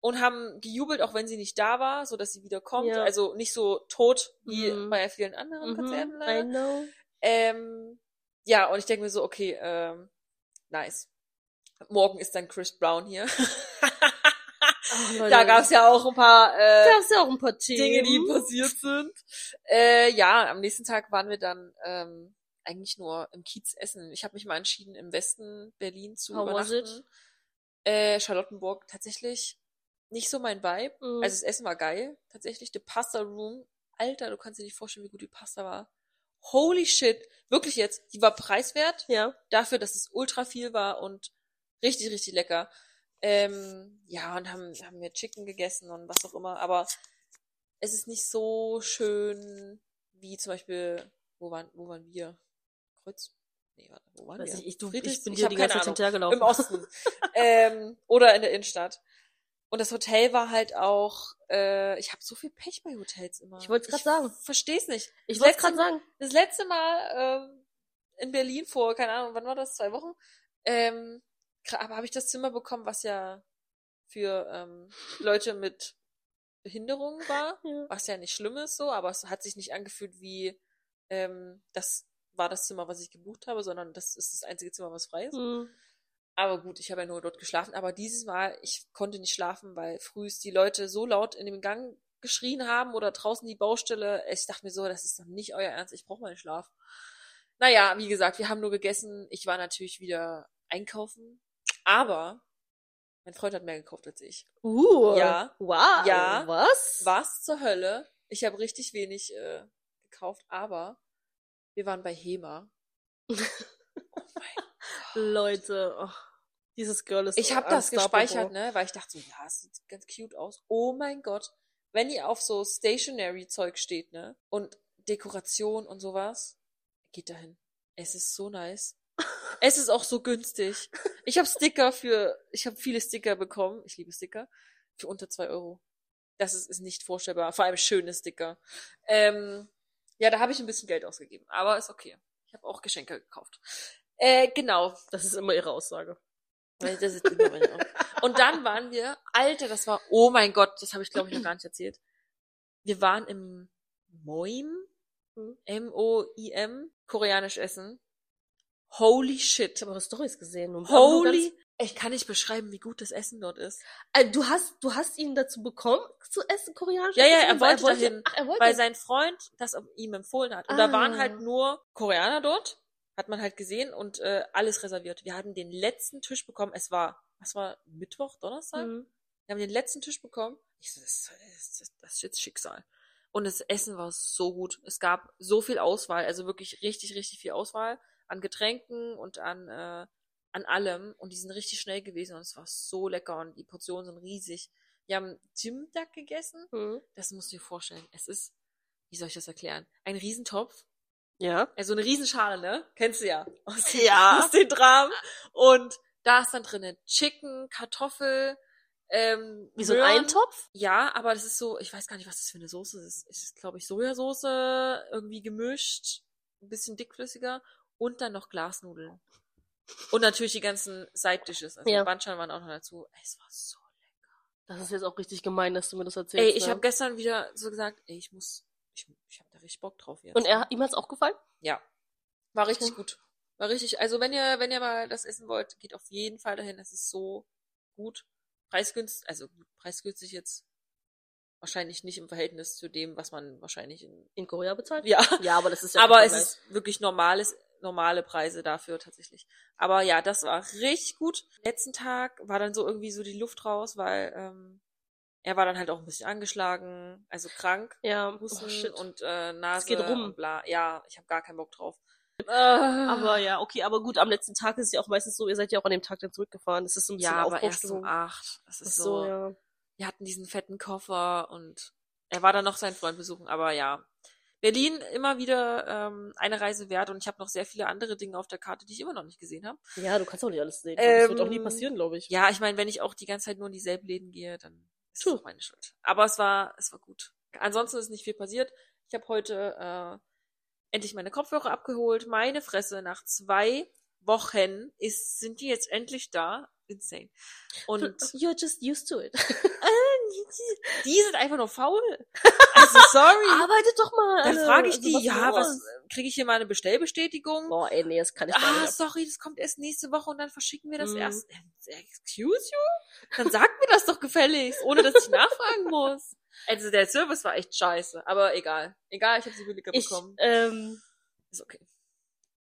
und 0.00 0.20
haben 0.20 0.60
gejubelt, 0.60 1.02
auch 1.02 1.14
wenn 1.14 1.26
sie 1.26 1.36
nicht 1.36 1.58
da 1.58 1.80
war, 1.80 2.06
so 2.06 2.16
dass 2.16 2.32
sie 2.32 2.44
wieder 2.44 2.60
kommt. 2.60 2.88
Ja. 2.88 3.02
Also 3.02 3.34
nicht 3.34 3.52
so 3.52 3.80
tot 3.88 4.32
wie 4.44 4.70
Mhm. 4.70 4.90
bei 4.90 5.08
vielen 5.08 5.34
anderen 5.34 5.74
Konzerten 5.74 6.14
Mhm, 6.14 6.22
I 6.22 6.24
leider. 6.26 6.44
know. 6.44 6.84
Ähm, 7.22 7.98
ja, 8.44 8.66
und 8.70 8.78
ich 8.78 8.84
denke 8.86 9.02
mir 9.02 9.10
so, 9.10 9.24
okay, 9.24 9.58
ähm, 9.60 10.08
nice. 10.68 11.08
Morgen 11.88 12.20
ist 12.20 12.36
dann 12.36 12.46
Chris 12.46 12.70
Brown 12.78 13.04
hier. 13.06 13.26
Ach, 14.96 15.30
da 15.30 15.44
gab's 15.44 15.70
ja 15.70 15.88
auch 15.88 16.06
ein 16.06 16.14
paar 16.14 16.54
äh, 16.54 16.90
gab's 16.90 17.10
ja 17.10 17.22
auch 17.22 17.30
ein 17.30 17.38
paar. 17.38 17.52
Dinge, 17.52 18.02
die 18.02 18.20
passiert 18.26 18.70
sind. 18.78 19.12
Äh, 19.70 20.10
ja, 20.12 20.50
am 20.50 20.60
nächsten 20.60 20.84
Tag 20.84 21.10
waren 21.12 21.28
wir 21.28 21.38
dann 21.38 21.74
ähm, 21.84 22.34
eigentlich 22.64 22.98
nur 22.98 23.28
im 23.32 23.44
Kiez 23.44 23.74
essen. 23.76 24.12
Ich 24.12 24.24
habe 24.24 24.34
mich 24.34 24.44
mal 24.44 24.56
entschieden, 24.56 24.94
im 24.94 25.12
Westen 25.12 25.72
Berlin 25.78 26.16
zu 26.16 26.36
How 26.36 26.52
was 26.52 26.70
übernachten. 26.70 27.06
Äh, 27.84 28.20
Charlottenburg 28.20 28.88
tatsächlich 28.88 29.58
nicht 30.10 30.30
so 30.30 30.38
mein 30.38 30.62
Vibe. 30.62 30.94
Mhm. 31.00 31.22
Also 31.22 31.34
das 31.34 31.42
Essen 31.42 31.64
war 31.64 31.76
geil, 31.76 32.16
tatsächlich. 32.30 32.70
The 32.72 32.78
Pasta 32.78 33.20
Room, 33.20 33.64
Alter, 33.98 34.30
du 34.30 34.36
kannst 34.36 34.58
dir 34.58 34.64
nicht 34.64 34.76
vorstellen, 34.76 35.04
wie 35.04 35.10
gut 35.10 35.20
die 35.20 35.28
Pasta 35.28 35.64
war. 35.64 35.90
Holy 36.52 36.86
shit, 36.86 37.28
wirklich 37.48 37.76
jetzt, 37.76 38.12
die 38.12 38.22
war 38.22 38.34
preiswert 38.34 39.04
ja. 39.08 39.34
dafür, 39.50 39.78
dass 39.78 39.96
es 39.96 40.08
ultra 40.12 40.44
viel 40.44 40.72
war 40.72 41.02
und 41.02 41.32
richtig, 41.82 42.10
richtig 42.10 42.34
lecker. 42.34 42.70
Ähm, 43.28 43.98
ja, 44.06 44.36
und 44.36 44.52
haben, 44.52 44.72
haben 44.84 45.00
wir 45.00 45.12
Chicken 45.12 45.46
gegessen 45.46 45.90
und 45.90 46.08
was 46.08 46.24
auch 46.24 46.34
immer, 46.34 46.60
aber 46.60 46.86
es 47.80 47.92
ist 47.92 48.06
nicht 48.06 48.24
so 48.24 48.80
schön 48.80 49.80
wie 50.12 50.36
zum 50.38 50.52
Beispiel, 50.52 51.10
wo 51.40 51.50
waren, 51.50 51.68
wo 51.74 51.88
waren 51.88 52.06
wir? 52.12 52.38
Kreuz? 53.02 53.34
Nee, 53.74 53.90
warte, 53.90 54.06
wo 54.14 54.28
waren 54.28 54.38
Weiß 54.38 54.52
wir? 54.52 54.60
ich, 54.60 54.66
ich, 54.68 54.78
du, 54.78 54.92
ich 54.92 55.02
bin 55.24 55.32
ich 55.32 55.40
dir 55.40 55.48
die 55.48 55.56
ganze 55.56 55.74
Zeit 55.74 55.86
hinterhergelaufen. 55.86 56.38
Im 56.38 56.42
Osten. 56.42 56.86
ähm, 57.34 57.98
oder 58.06 58.32
in 58.36 58.42
der 58.42 58.52
Innenstadt. 58.52 59.00
Und 59.70 59.80
das 59.80 59.90
Hotel 59.90 60.32
war 60.32 60.50
halt 60.50 60.76
auch, 60.76 61.34
äh, 61.50 61.98
ich 61.98 62.12
habe 62.12 62.22
so 62.22 62.36
viel 62.36 62.50
Pech 62.50 62.84
bei 62.84 62.94
Hotels 62.94 63.40
immer. 63.40 63.58
Ich 63.58 63.68
wollt's 63.68 63.88
grad 63.88 64.04
sagen. 64.04 64.30
Versteh's 64.40 64.86
nicht. 64.86 65.12
Ich 65.26 65.40
wollte 65.40 65.58
gerade 65.58 65.76
sagen. 65.76 66.00
das 66.20 66.32
letzte 66.32 66.64
Mal 66.66 67.48
ähm, 67.48 67.66
in 68.18 68.30
Berlin 68.30 68.66
vor, 68.66 68.94
keine 68.94 69.10
Ahnung, 69.10 69.34
wann 69.34 69.44
war 69.44 69.56
das? 69.56 69.74
Zwei 69.74 69.90
Wochen? 69.90 70.14
Ähm, 70.64 71.22
aber 71.72 71.96
habe 71.96 72.04
ich 72.06 72.12
das 72.12 72.28
Zimmer 72.28 72.50
bekommen, 72.50 72.86
was 72.86 73.02
ja 73.02 73.42
für 74.06 74.46
ähm, 74.52 74.88
Leute 75.18 75.54
mit 75.54 75.96
Behinderung 76.62 77.20
war, 77.28 77.58
Ja. 77.64 77.86
was 77.88 78.06
ja 78.06 78.16
nicht 78.16 78.32
schlimm 78.34 78.56
ist 78.56 78.76
so, 78.76 78.90
aber 78.90 79.10
es 79.10 79.24
hat 79.24 79.42
sich 79.42 79.56
nicht 79.56 79.72
angefühlt 79.72 80.20
wie 80.20 80.60
ähm, 81.10 81.62
das 81.72 82.06
war 82.32 82.48
das 82.48 82.66
Zimmer, 82.66 82.88
was 82.88 83.00
ich 83.00 83.10
gebucht 83.10 83.46
habe, 83.46 83.62
sondern 83.62 83.92
das 83.92 84.16
ist 84.16 84.32
das 84.32 84.42
einzige 84.42 84.72
Zimmer, 84.72 84.90
was 84.90 85.06
frei 85.06 85.26
ist. 85.26 85.34
Mhm. 85.34 85.68
Aber 86.34 86.60
gut, 86.60 86.80
ich 86.80 86.90
habe 86.90 87.00
ja 87.02 87.06
nur 87.06 87.22
dort 87.22 87.38
geschlafen. 87.38 87.72
Aber 87.74 87.92
dieses 87.92 88.26
Mal, 88.26 88.58
ich 88.60 88.86
konnte 88.92 89.18
nicht 89.18 89.32
schlafen, 89.32 89.74
weil 89.74 89.98
frühst 90.00 90.44
die 90.44 90.50
Leute 90.50 90.88
so 90.88 91.06
laut 91.06 91.34
in 91.34 91.46
dem 91.46 91.62
Gang 91.62 91.96
geschrien 92.20 92.66
haben 92.68 92.94
oder 92.94 93.10
draußen 93.10 93.48
die 93.48 93.54
Baustelle. 93.54 94.22
Ich 94.30 94.44
dachte 94.44 94.66
mir 94.66 94.70
so, 94.70 94.86
das 94.86 95.04
ist 95.06 95.18
doch 95.18 95.24
nicht 95.24 95.54
euer 95.54 95.70
Ernst, 95.70 95.94
ich 95.94 96.04
brauche 96.04 96.20
meinen 96.20 96.36
Schlaf. 96.36 96.68
Naja, 97.58 97.94
wie 97.96 98.08
gesagt, 98.08 98.38
wir 98.38 98.50
haben 98.50 98.60
nur 98.60 98.70
gegessen. 98.70 99.26
Ich 99.30 99.46
war 99.46 99.56
natürlich 99.56 100.00
wieder 100.00 100.46
einkaufen. 100.68 101.40
Aber 101.86 102.40
mein 103.24 103.34
Freund 103.34 103.54
hat 103.54 103.62
mehr 103.62 103.76
gekauft 103.76 104.06
als 104.06 104.20
ich. 104.20 104.48
Uh. 104.62 105.16
Ja. 105.16 105.54
Wow. 105.58 106.04
Ja. 106.04 106.42
Was? 106.46 107.00
Was 107.04 107.42
zur 107.42 107.60
Hölle? 107.60 108.10
Ich 108.28 108.44
habe 108.44 108.58
richtig 108.58 108.92
wenig 108.92 109.34
äh, 109.34 109.62
gekauft, 110.10 110.44
aber 110.48 111.00
wir 111.74 111.86
waren 111.86 112.02
bei 112.02 112.14
Hema. 112.14 112.68
Oh 114.18 114.40
mein 115.14 115.32
Leute. 115.32 115.96
Oh, 115.98 116.10
dieses 116.76 117.04
Girl 117.04 117.26
ist 117.26 117.38
Ich 117.38 117.54
habe 117.54 117.68
das 117.70 117.90
gespeichert, 117.90 118.52
ne, 118.52 118.70
weil 118.74 118.84
ich 118.84 118.92
dachte 118.92 119.12
so, 119.12 119.18
ja, 119.18 119.46
es 119.46 119.62
sieht 119.62 119.88
ganz 119.88 120.06
cute 120.06 120.36
aus. 120.36 120.62
Oh 120.68 120.92
mein 120.92 121.22
Gott, 121.22 121.50
wenn 121.92 122.10
ihr 122.10 122.28
auf 122.28 122.40
so 122.42 122.64
Stationary 122.64 123.46
Zeug 123.46 123.78
steht, 123.78 124.12
ne, 124.12 124.36
und 124.50 124.78
Dekoration 125.08 125.86
und 125.86 126.00
sowas, 126.00 126.58
geht 127.12 127.30
dahin. 127.30 127.56
Es 127.96 128.14
ist 128.14 128.34
so 128.34 128.50
nice. 128.50 128.96
Es 129.60 129.78
ist 129.78 129.88
auch 129.88 130.04
so 130.04 130.20
günstig. 130.20 130.90
Ich 131.24 131.38
habe 131.38 131.48
Sticker 131.48 131.92
für, 131.92 132.38
ich 132.50 132.66
habe 132.66 132.76
viele 132.76 133.00
Sticker 133.00 133.36
bekommen. 133.36 133.82
Ich 133.84 133.96
liebe 133.96 134.12
Sticker 134.12 134.48
für 134.96 135.08
unter 135.08 135.28
zwei 135.28 135.48
Euro. 135.48 135.80
Das 136.38 136.54
ist, 136.54 136.68
ist 136.68 136.80
nicht 136.80 137.02
vorstellbar. 137.02 137.52
Vor 137.52 137.64
allem 137.64 137.76
schöne 137.76 138.12
Sticker. 138.12 138.58
Ähm, 139.06 139.68
ja, 140.18 140.30
da 140.30 140.38
habe 140.38 140.52
ich 140.52 140.60
ein 140.60 140.66
bisschen 140.66 140.88
Geld 140.88 141.04
ausgegeben, 141.04 141.44
aber 141.48 141.78
ist 141.78 141.90
okay. 141.90 142.16
Ich 142.46 142.54
habe 142.54 142.66
auch 142.66 142.82
Geschenke 142.82 143.20
gekauft. 143.20 143.60
Äh, 144.16 144.48
genau. 144.48 144.96
Das 145.10 145.24
ist 145.24 145.34
immer 145.34 145.54
ihre 145.54 145.70
Aussage. 145.70 146.16
Das 146.78 147.02
ist 147.02 147.26
immer 147.26 147.50
meine 147.50 147.72
Augen. 147.72 147.86
Und 148.22 148.38
dann 148.38 148.64
waren 148.64 148.90
wir, 148.90 149.16
Alter, 149.32 149.68
das 149.68 149.86
war, 149.86 150.00
oh 150.10 150.30
mein 150.30 150.52
Gott, 150.52 150.74
das 150.80 150.92
habe 150.92 151.02
ich 151.02 151.10
glaube 151.10 151.28
ich 151.28 151.34
noch 151.34 151.42
gar 151.42 151.54
nicht 151.54 151.64
erzählt. 151.64 151.98
Wir 152.84 153.00
waren 153.00 153.26
im 153.26 153.68
Moim. 154.24 154.86
M-O-I-M, 155.66 156.90
koreanisch 157.06 157.58
essen. 157.58 158.00
Holy 158.90 159.34
Ich 159.34 159.50
shit. 159.50 159.80
habe 159.80 159.90
eure 159.92 160.00
Stories 160.00 160.38
gesehen. 160.38 160.74
Und 160.76 160.88
Holy, 160.88 161.52
ich 161.78 161.94
kann 161.94 162.12
nicht 162.12 162.26
beschreiben, 162.26 162.72
wie 162.72 162.78
gut 162.78 163.00
das 163.00 163.10
Essen 163.10 163.40
dort 163.40 163.58
ist. 163.58 163.82
äh, 164.14 164.30
du 164.30 164.46
hast, 164.46 164.74
du 164.80 164.94
hast 164.94 165.18
ihn 165.18 165.34
dazu 165.34 165.62
bekommen, 165.62 166.02
zu 166.30 166.40
essen, 166.48 166.74
koreanisch? 166.74 167.16
Ja, 167.16 167.26
ja, 167.26 167.38
er 167.38 167.60
Weil 167.60 167.80
wollte 167.80 168.00
dahin, 168.00 168.22
Ach, 168.24 168.34
er 168.36 168.46
wollte. 168.46 168.60
Weil 168.64 168.74
sein 168.74 168.94
Freund 168.94 169.52
das 169.58 169.76
ihm 169.96 170.14
empfohlen 170.14 170.54
hat. 170.54 170.68
Und 170.68 170.76
da 170.78 170.86
Ah. 170.86 170.92
waren 170.92 171.18
halt 171.18 171.40
nur 171.40 171.84
Koreaner 171.92 172.40
dort, 172.40 172.80
hat 173.16 173.28
man 173.28 173.40
halt 173.40 173.56
gesehen 173.56 173.92
und 173.92 174.18
äh, 174.20 174.44
alles 174.52 174.82
reserviert. 174.82 175.24
Wir 175.24 175.34
hatten 175.36 175.54
den 175.54 175.70
letzten 175.70 176.20
Tisch 176.22 176.46
bekommen. 176.46 176.72
Es 176.74 176.90
war, 176.90 177.22
was 177.40 177.54
war 177.54 177.76
Mittwoch, 177.86 178.38
Donnerstag? 178.40 178.86
Mhm. 178.86 179.06
Wir 179.46 179.52
haben 179.54 179.60
den 179.60 179.70
letzten 179.70 180.00
Tisch 180.00 180.20
bekommen. 180.22 180.56
Ich 180.80 180.92
so, 180.92 181.00
das, 181.00 181.30
das, 181.78 181.92
das 182.00 182.12
ist 182.14 182.22
jetzt 182.22 182.40
Schicksal. 182.40 182.84
Und 183.32 183.44
das 183.44 183.60
Essen 183.60 183.96
war 183.98 184.10
so 184.12 184.54
gut. 184.54 184.80
Es 184.84 184.98
gab 184.98 185.32
so 185.38 185.60
viel 185.60 185.78
Auswahl, 185.78 186.24
also 186.24 186.46
wirklich 186.46 186.80
richtig, 186.82 187.14
richtig 187.14 187.40
viel 187.40 187.50
Auswahl 187.52 187.98
an 188.28 188.40
Getränken 188.40 189.16
und 189.16 189.38
an, 189.38 189.68
äh, 189.68 190.06
an 190.52 190.64
allem. 190.64 191.14
Und 191.18 191.32
die 191.32 191.36
sind 191.36 191.50
richtig 191.50 191.80
schnell 191.80 192.02
gewesen 192.02 192.34
und 192.36 192.42
es 192.42 192.56
war 192.56 192.66
so 192.66 193.08
lecker 193.08 193.38
und 193.38 193.56
die 193.56 193.64
Portionen 193.64 194.06
sind 194.06 194.18
riesig. 194.18 194.70
Wir 195.06 195.16
haben 195.16 195.38
Jimdak 195.54 196.12
gegessen. 196.12 196.66
Mhm. 196.72 197.00
Das 197.14 197.30
musst 197.30 197.52
du 197.52 197.56
dir 197.56 197.62
vorstellen. 197.62 198.06
Es 198.12 198.26
ist, 198.28 198.52
wie 199.10 199.16
soll 199.16 199.28
ich 199.28 199.34
das 199.34 199.48
erklären? 199.48 199.86
Ein 200.04 200.16
Riesentopf. 200.16 200.84
Ja. 201.38 201.70
Also 201.76 201.92
eine 201.92 202.04
Riesenschale, 202.04 202.60
ne? 202.60 202.84
Kennst 202.94 203.20
du 203.20 203.26
ja. 203.26 203.46
Aus, 203.64 203.92
Ja. 203.92 204.40
aus 204.44 204.50
den 204.50 204.68
Dramen. 204.68 205.12
Und 205.52 205.94
da 206.22 206.40
ist 206.40 206.52
dann 206.52 206.62
drinnen 206.62 206.96
Chicken, 207.06 207.68
Kartoffel, 207.68 208.56
ähm, 209.10 209.70
Wie 209.76 209.84
so 209.84 209.92
ein 209.92 209.98
Möhren. 210.00 210.18
Eintopf? 210.24 210.68
Ja, 210.72 211.14
aber 211.14 211.34
das 211.34 211.44
ist 211.44 211.58
so, 211.58 211.78
ich 211.78 211.92
weiß 211.92 212.08
gar 212.08 212.16
nicht, 212.16 212.26
was 212.26 212.38
das 212.38 212.50
für 212.50 212.58
eine 212.58 212.68
Soße 212.68 213.00
ist. 213.06 213.26
Es 213.28 213.44
ist, 213.44 213.56
glaube 213.56 213.78
ich, 213.78 213.86
Sojasauce, 213.86 214.42
irgendwie 215.12 215.42
gemischt, 215.42 216.22
ein 216.62 216.68
bisschen 216.68 216.96
dickflüssiger 216.96 217.62
und 217.98 218.20
dann 218.20 218.32
noch 218.32 218.48
Glasnudeln. 218.48 219.20
Und 220.10 220.20
natürlich 220.20 220.52
die 220.52 220.60
ganzen 220.60 221.06
Side-Dishes. 221.14 221.78
Also 221.78 221.90
Ja. 221.90 222.02
Banchan 222.04 222.38
waren 222.38 222.50
auch 222.50 222.60
noch 222.60 222.68
dazu. 222.68 223.06
Es 223.22 223.38
war 223.38 223.46
so 223.50 223.78
Das 224.66 224.80
ist 224.80 224.90
jetzt 224.90 225.04
auch 225.04 225.16
richtig 225.16 225.42
gemein, 225.42 225.74
dass 225.74 225.90
du 225.90 225.96
mir 225.96 226.04
das 226.04 226.16
erzählst. 226.16 226.44
Ey, 226.52 226.56
ich 226.56 226.64
ne? 226.64 226.70
habe 226.70 226.80
gestern 226.80 227.16
wieder 227.16 227.48
so 227.54 227.70
gesagt, 227.70 228.02
ey, 228.06 228.16
ich 228.16 228.32
muss, 228.32 228.64
ich, 228.94 229.06
ich 229.28 229.38
habe 229.38 229.48
da 229.52 229.58
richtig 229.58 229.80
Bock 229.80 229.96
drauf 229.98 230.24
jetzt. 230.24 230.34
Und 230.34 230.44
er, 230.44 230.66
ihm 230.70 230.82
hat's 230.82 230.94
auch 230.94 231.06
gefallen? 231.06 231.36
Ja. 231.60 231.80
War 232.52 232.66
richtig 232.66 232.94
gut. 232.96 233.18
War 233.58 233.68
richtig, 233.68 234.00
also 234.00 234.18
wenn 234.18 234.32
ihr, 234.32 234.58
wenn 234.58 234.70
ihr 234.72 234.80
mal 234.80 235.08
das 235.08 235.24
essen 235.24 235.46
wollt, 235.46 235.78
geht 235.78 235.94
auf 235.94 236.04
jeden 236.10 236.38
Fall 236.40 236.56
dahin. 236.56 236.78
Es 236.80 236.92
ist 236.92 237.08
so 237.10 237.46
gut. 237.94 238.26
Preisgünstig, 238.70 239.28
also 239.28 239.46
preisgünstig 239.78 240.32
jetzt 240.32 240.66
wahrscheinlich 241.60 242.02
nicht 242.04 242.18
im 242.18 242.28
Verhältnis 242.28 242.76
zu 242.76 242.88
dem, 242.88 243.16
was 243.16 243.30
man 243.32 243.60
wahrscheinlich 243.60 244.02
in, 244.02 244.28
In 244.34 244.46
Korea 244.48 244.74
bezahlt? 244.74 245.06
ja. 245.06 245.24
Ja, 245.42 245.56
aber 245.58 245.70
das 245.70 245.84
ist 245.84 245.94
ja 245.94 246.02
Aber 246.02 246.24
es 246.24 246.32
ist 246.32 246.60
wirklich 246.70 246.98
normales, 247.00 247.56
normale 247.82 248.22
Preise 248.22 248.62
dafür 248.62 248.98
tatsächlich. 248.98 249.46
Aber 249.76 250.02
ja, 250.02 250.22
das 250.22 250.42
war 250.42 250.62
richtig 250.80 251.16
gut. 251.16 251.44
Letzten 251.62 251.92
Tag 251.92 252.40
war 252.42 252.58
dann 252.58 252.74
so 252.74 252.86
irgendwie 252.86 253.10
so 253.10 253.22
die 253.22 253.38
Luft 253.38 253.64
raus, 253.64 253.96
weil 253.96 254.32
ähm, 254.36 254.80
er 255.42 255.56
war 255.56 255.64
dann 255.64 255.78
halt 255.78 255.90
auch 255.90 255.98
ein 255.98 256.04
bisschen 256.04 256.26
angeschlagen, 256.26 257.24
also 257.28 257.48
krank. 257.48 257.96
Ja, 258.02 258.36
Husten 258.40 258.92
oh, 258.94 259.00
und 259.00 259.20
äh, 259.22 259.52
Nase 259.52 259.86
geht 259.86 260.00
rum. 260.00 260.24
und 260.24 260.36
bla. 260.36 260.62
Ja, 260.66 261.04
ich 261.08 261.18
habe 261.18 261.26
gar 261.28 261.42
keinen 261.42 261.56
Bock 261.56 261.70
drauf. 261.70 261.96
Aber 262.46 263.38
ja, 263.38 263.60
okay, 263.60 263.82
aber 263.82 264.02
gut, 264.02 264.18
am 264.18 264.28
letzten 264.28 264.54
Tag 264.54 264.76
ist 264.78 264.86
es 264.86 264.92
ja 264.92 265.00
auch 265.00 265.08
meistens 265.08 265.36
so, 265.36 265.48
ihr 265.48 265.56
seid 265.56 265.72
ja 265.72 265.78
auch 265.80 265.84
an 265.84 265.92
dem 265.92 266.02
Tag 266.02 266.18
dann 266.18 266.32
zurückgefahren. 266.32 266.84
Das 266.84 266.96
ist 266.96 267.06
so 267.06 267.14
ein 267.14 267.16
bisschen 267.16 267.32
ja, 267.32 267.46
aber 267.46 267.62
erst 267.62 267.84
um 267.90 268.04
acht. 268.04 268.60
Das 268.66 268.80
Ach 268.82 268.86
ist 268.86 268.96
so, 268.96 269.20
so. 269.20 269.26
ja. 269.26 269.56
Wir 269.96 270.06
hatten 270.06 270.24
diesen 270.24 270.44
fetten 270.44 270.78
Koffer 270.78 271.50
und 271.50 271.94
er 272.28 272.42
war 272.42 272.52
dann 272.52 272.64
noch 272.64 272.76
seinen 272.76 272.94
Freund 272.94 273.16
besuchen. 273.16 273.48
Aber 273.48 273.72
ja, 273.72 274.04
Berlin 274.60 274.98
immer 275.12 275.38
wieder 275.38 275.86
ähm, 275.86 276.32
eine 276.36 276.60
Reise 276.60 276.88
wert 276.88 277.10
und 277.10 277.18
ich 277.18 277.26
habe 277.28 277.38
noch 277.38 277.48
sehr 277.48 277.66
viele 277.66 277.86
andere 277.86 278.16
Dinge 278.16 278.38
auf 278.38 278.48
der 278.48 278.58
Karte, 278.58 278.86
die 278.86 278.92
ich 278.94 279.00
immer 279.00 279.12
noch 279.12 279.24
nicht 279.24 279.38
gesehen 279.38 279.66
habe. 279.66 279.78
Ja, 279.96 280.18
du 280.18 280.24
kannst 280.24 280.44
auch 280.44 280.50
nicht 280.50 280.60
alles 280.60 280.80
sehen. 280.80 280.96
das 280.96 281.28
wird 281.28 281.40
auch 281.40 281.48
nie 281.48 281.56
Ähm, 281.58 281.64
passieren, 281.64 281.94
glaube 281.94 282.16
ich. 282.18 282.28
Ja, 282.28 282.48
ich 282.50 282.60
meine, 282.60 282.76
wenn 282.78 282.88
ich 282.88 283.00
auch 283.00 283.14
die 283.14 283.26
ganze 283.26 283.46
Zeit 283.46 283.58
nur 283.58 283.66
in 283.68 283.72
dieselben 283.72 284.06
Läden 284.06 284.30
gehe, 284.32 284.56
dann 284.58 284.88
ist 285.12 285.22
True. 285.22 285.34
es 285.34 285.40
auch 285.40 285.44
meine 285.44 285.60
Schuld. 285.60 285.94
Aber 286.02 286.24
es 286.24 286.38
war, 286.38 286.74
es 286.78 286.90
war 286.92 286.98
gut. 286.98 287.32
Ansonsten 287.58 287.98
ist 287.98 288.10
nicht 288.10 288.24
viel 288.24 288.34
passiert. 288.34 288.72
Ich 289.08 289.14
habe 289.14 289.28
heute 289.28 289.76
äh, 289.78 290.18
endlich 290.90 291.14
meine 291.14 291.30
Kopfhörer 291.30 291.70
abgeholt. 291.70 292.26
Meine 292.26 292.60
Fresse, 292.62 293.02
nach 293.02 293.24
zwei 293.24 293.90
Wochen 294.20 294.90
ist, 294.98 295.38
sind 295.38 295.60
die 295.60 295.68
jetzt 295.68 295.90
endlich 295.90 296.30
da. 296.30 296.68
Insane. 296.88 297.28
Und 297.88 298.02
You're 298.32 298.54
just 298.58 298.80
used 298.82 299.08
to 299.08 299.20
it. 299.20 299.32
Die 301.04 301.22
sind 301.22 301.34
einfach 301.34 301.56
nur 301.56 301.68
faul. 301.68 302.00
Also 302.74 302.98
sorry. 303.12 303.48
Arbeitet 303.62 303.98
doch 303.98 304.12
mal. 304.12 304.42
Dann 304.44 304.56
frage 304.64 304.88
ich 304.88 304.96
Also, 304.96 305.08
die, 305.08 305.14
was 305.14 305.24
ja, 305.24 305.52
was, 305.52 305.80
kriege 306.12 306.28
ich 306.28 306.34
hier 306.34 306.44
mal 306.44 306.54
eine 306.54 306.66
Bestellbestätigung? 306.66 307.68
Boah, 307.68 307.90
ey, 307.90 308.04
nee, 308.04 308.18
das 308.18 308.34
kann 308.34 308.48
ich 308.48 308.54
Ah, 308.56 308.80
nicht. 308.82 308.92
sorry, 308.92 309.24
das 309.24 309.38
kommt 309.38 309.58
erst 309.58 309.78
nächste 309.78 310.10
Woche 310.12 310.30
und 310.30 310.38
dann 310.38 310.50
verschicken 310.50 310.90
wir 310.90 310.98
das 310.98 311.10
Mhm. 311.10 311.18
erst. 311.18 311.48
Excuse 311.86 312.70
you? 312.72 313.26
Dann 313.36 313.50
sag 313.50 313.68
mir 313.80 313.86
das 313.90 314.04
doch 314.06 314.20
gefälligst, 314.20 314.80
ohne 314.84 315.02
dass 315.02 315.14
ich 315.24 315.28
nachfragen 315.30 315.84
muss. 315.88 316.36
Also 316.66 316.90
der 316.90 317.06
Service 317.06 317.44
war 317.44 317.54
echt 317.56 317.76
scheiße, 317.76 318.26
aber 318.26 318.54
egal. 318.54 318.96
Egal, 319.10 319.38
ich 319.40 319.44
habe 319.46 319.54
sie 319.56 319.64
billiger 319.64 319.92
Ich, 319.94 320.08
bekommen. 320.08 320.34
ähm, 320.38 321.00
Ist 321.50 321.62
okay. 321.62 321.78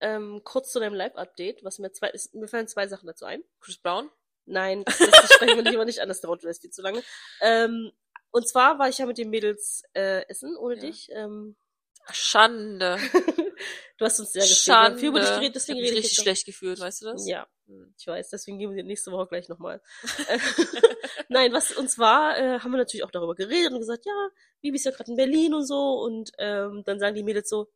ähm, 0.00 0.42
kurz 0.44 0.72
zu 0.72 0.80
deinem 0.80 0.94
Live-Update, 0.94 1.64
was 1.64 1.78
mir 1.78 1.92
zwei, 1.92 2.10
ist, 2.10 2.34
mir 2.34 2.48
fallen 2.48 2.68
zwei 2.68 2.86
Sachen 2.88 3.06
dazu 3.06 3.24
ein. 3.24 3.42
Chris 3.60 3.78
Brown? 3.78 4.10
Nein, 4.46 4.84
das, 4.84 4.98
das 4.98 5.32
sprechen 5.34 5.56
wir 5.56 5.70
lieber 5.70 5.84
nicht 5.84 6.00
an, 6.00 6.08
das 6.08 6.20
dauert 6.20 6.40
vielleicht 6.40 6.60
viel 6.62 6.70
zu 6.70 6.82
lange. 6.82 7.02
Ähm, 7.40 7.92
und 8.30 8.48
zwar 8.48 8.78
war 8.78 8.88
ich 8.88 8.98
ja 8.98 9.06
mit 9.06 9.18
den 9.18 9.30
Mädels 9.30 9.82
äh, 9.94 10.26
essen, 10.28 10.56
ohne 10.56 10.76
Ja. 10.76 10.80
dich. 10.82 11.08
Ähm, 11.12 11.56
Schande. 12.12 12.96
du 13.98 14.04
hast 14.04 14.20
uns 14.20 14.32
sehr 14.32 14.42
haben 14.44 14.54
Schande. 14.54 14.98
viel 15.00 15.08
über 15.08 15.18
dich 15.20 15.28
geredet, 15.30 15.48
ich 15.48 15.52
deswegen 15.54 15.80
mich 15.80 15.90
rede 15.90 15.98
ich 15.98 16.04
richtig 16.04 16.22
schlecht 16.22 16.46
gefühlt, 16.46 16.78
weißt 16.78 17.02
du 17.02 17.06
das? 17.06 17.26
Ja, 17.26 17.48
Hm. 17.66 17.92
ich 17.98 18.06
weiß, 18.06 18.30
deswegen 18.30 18.58
gehen 18.60 18.74
wir 18.76 18.84
nächste 18.84 19.10
Woche 19.10 19.26
gleich 19.26 19.48
nochmal. 19.48 19.82
Nein, 21.28 21.52
was 21.52 21.72
uns 21.72 21.98
war, 21.98 22.38
äh, 22.38 22.60
haben 22.60 22.70
wir 22.70 22.78
natürlich 22.78 23.02
auch 23.04 23.10
darüber 23.10 23.34
geredet 23.34 23.72
und 23.72 23.80
gesagt, 23.80 24.06
ja, 24.06 24.28
Bibi 24.60 24.76
ist 24.76 24.84
ja 24.84 24.92
gerade 24.92 25.10
in 25.10 25.16
Berlin 25.16 25.54
und 25.54 25.66
so. 25.66 26.00
Und 26.00 26.30
ähm, 26.38 26.82
dann 26.84 27.00
sagen 27.00 27.16
die 27.16 27.24
Mädels 27.24 27.48
so, 27.48 27.68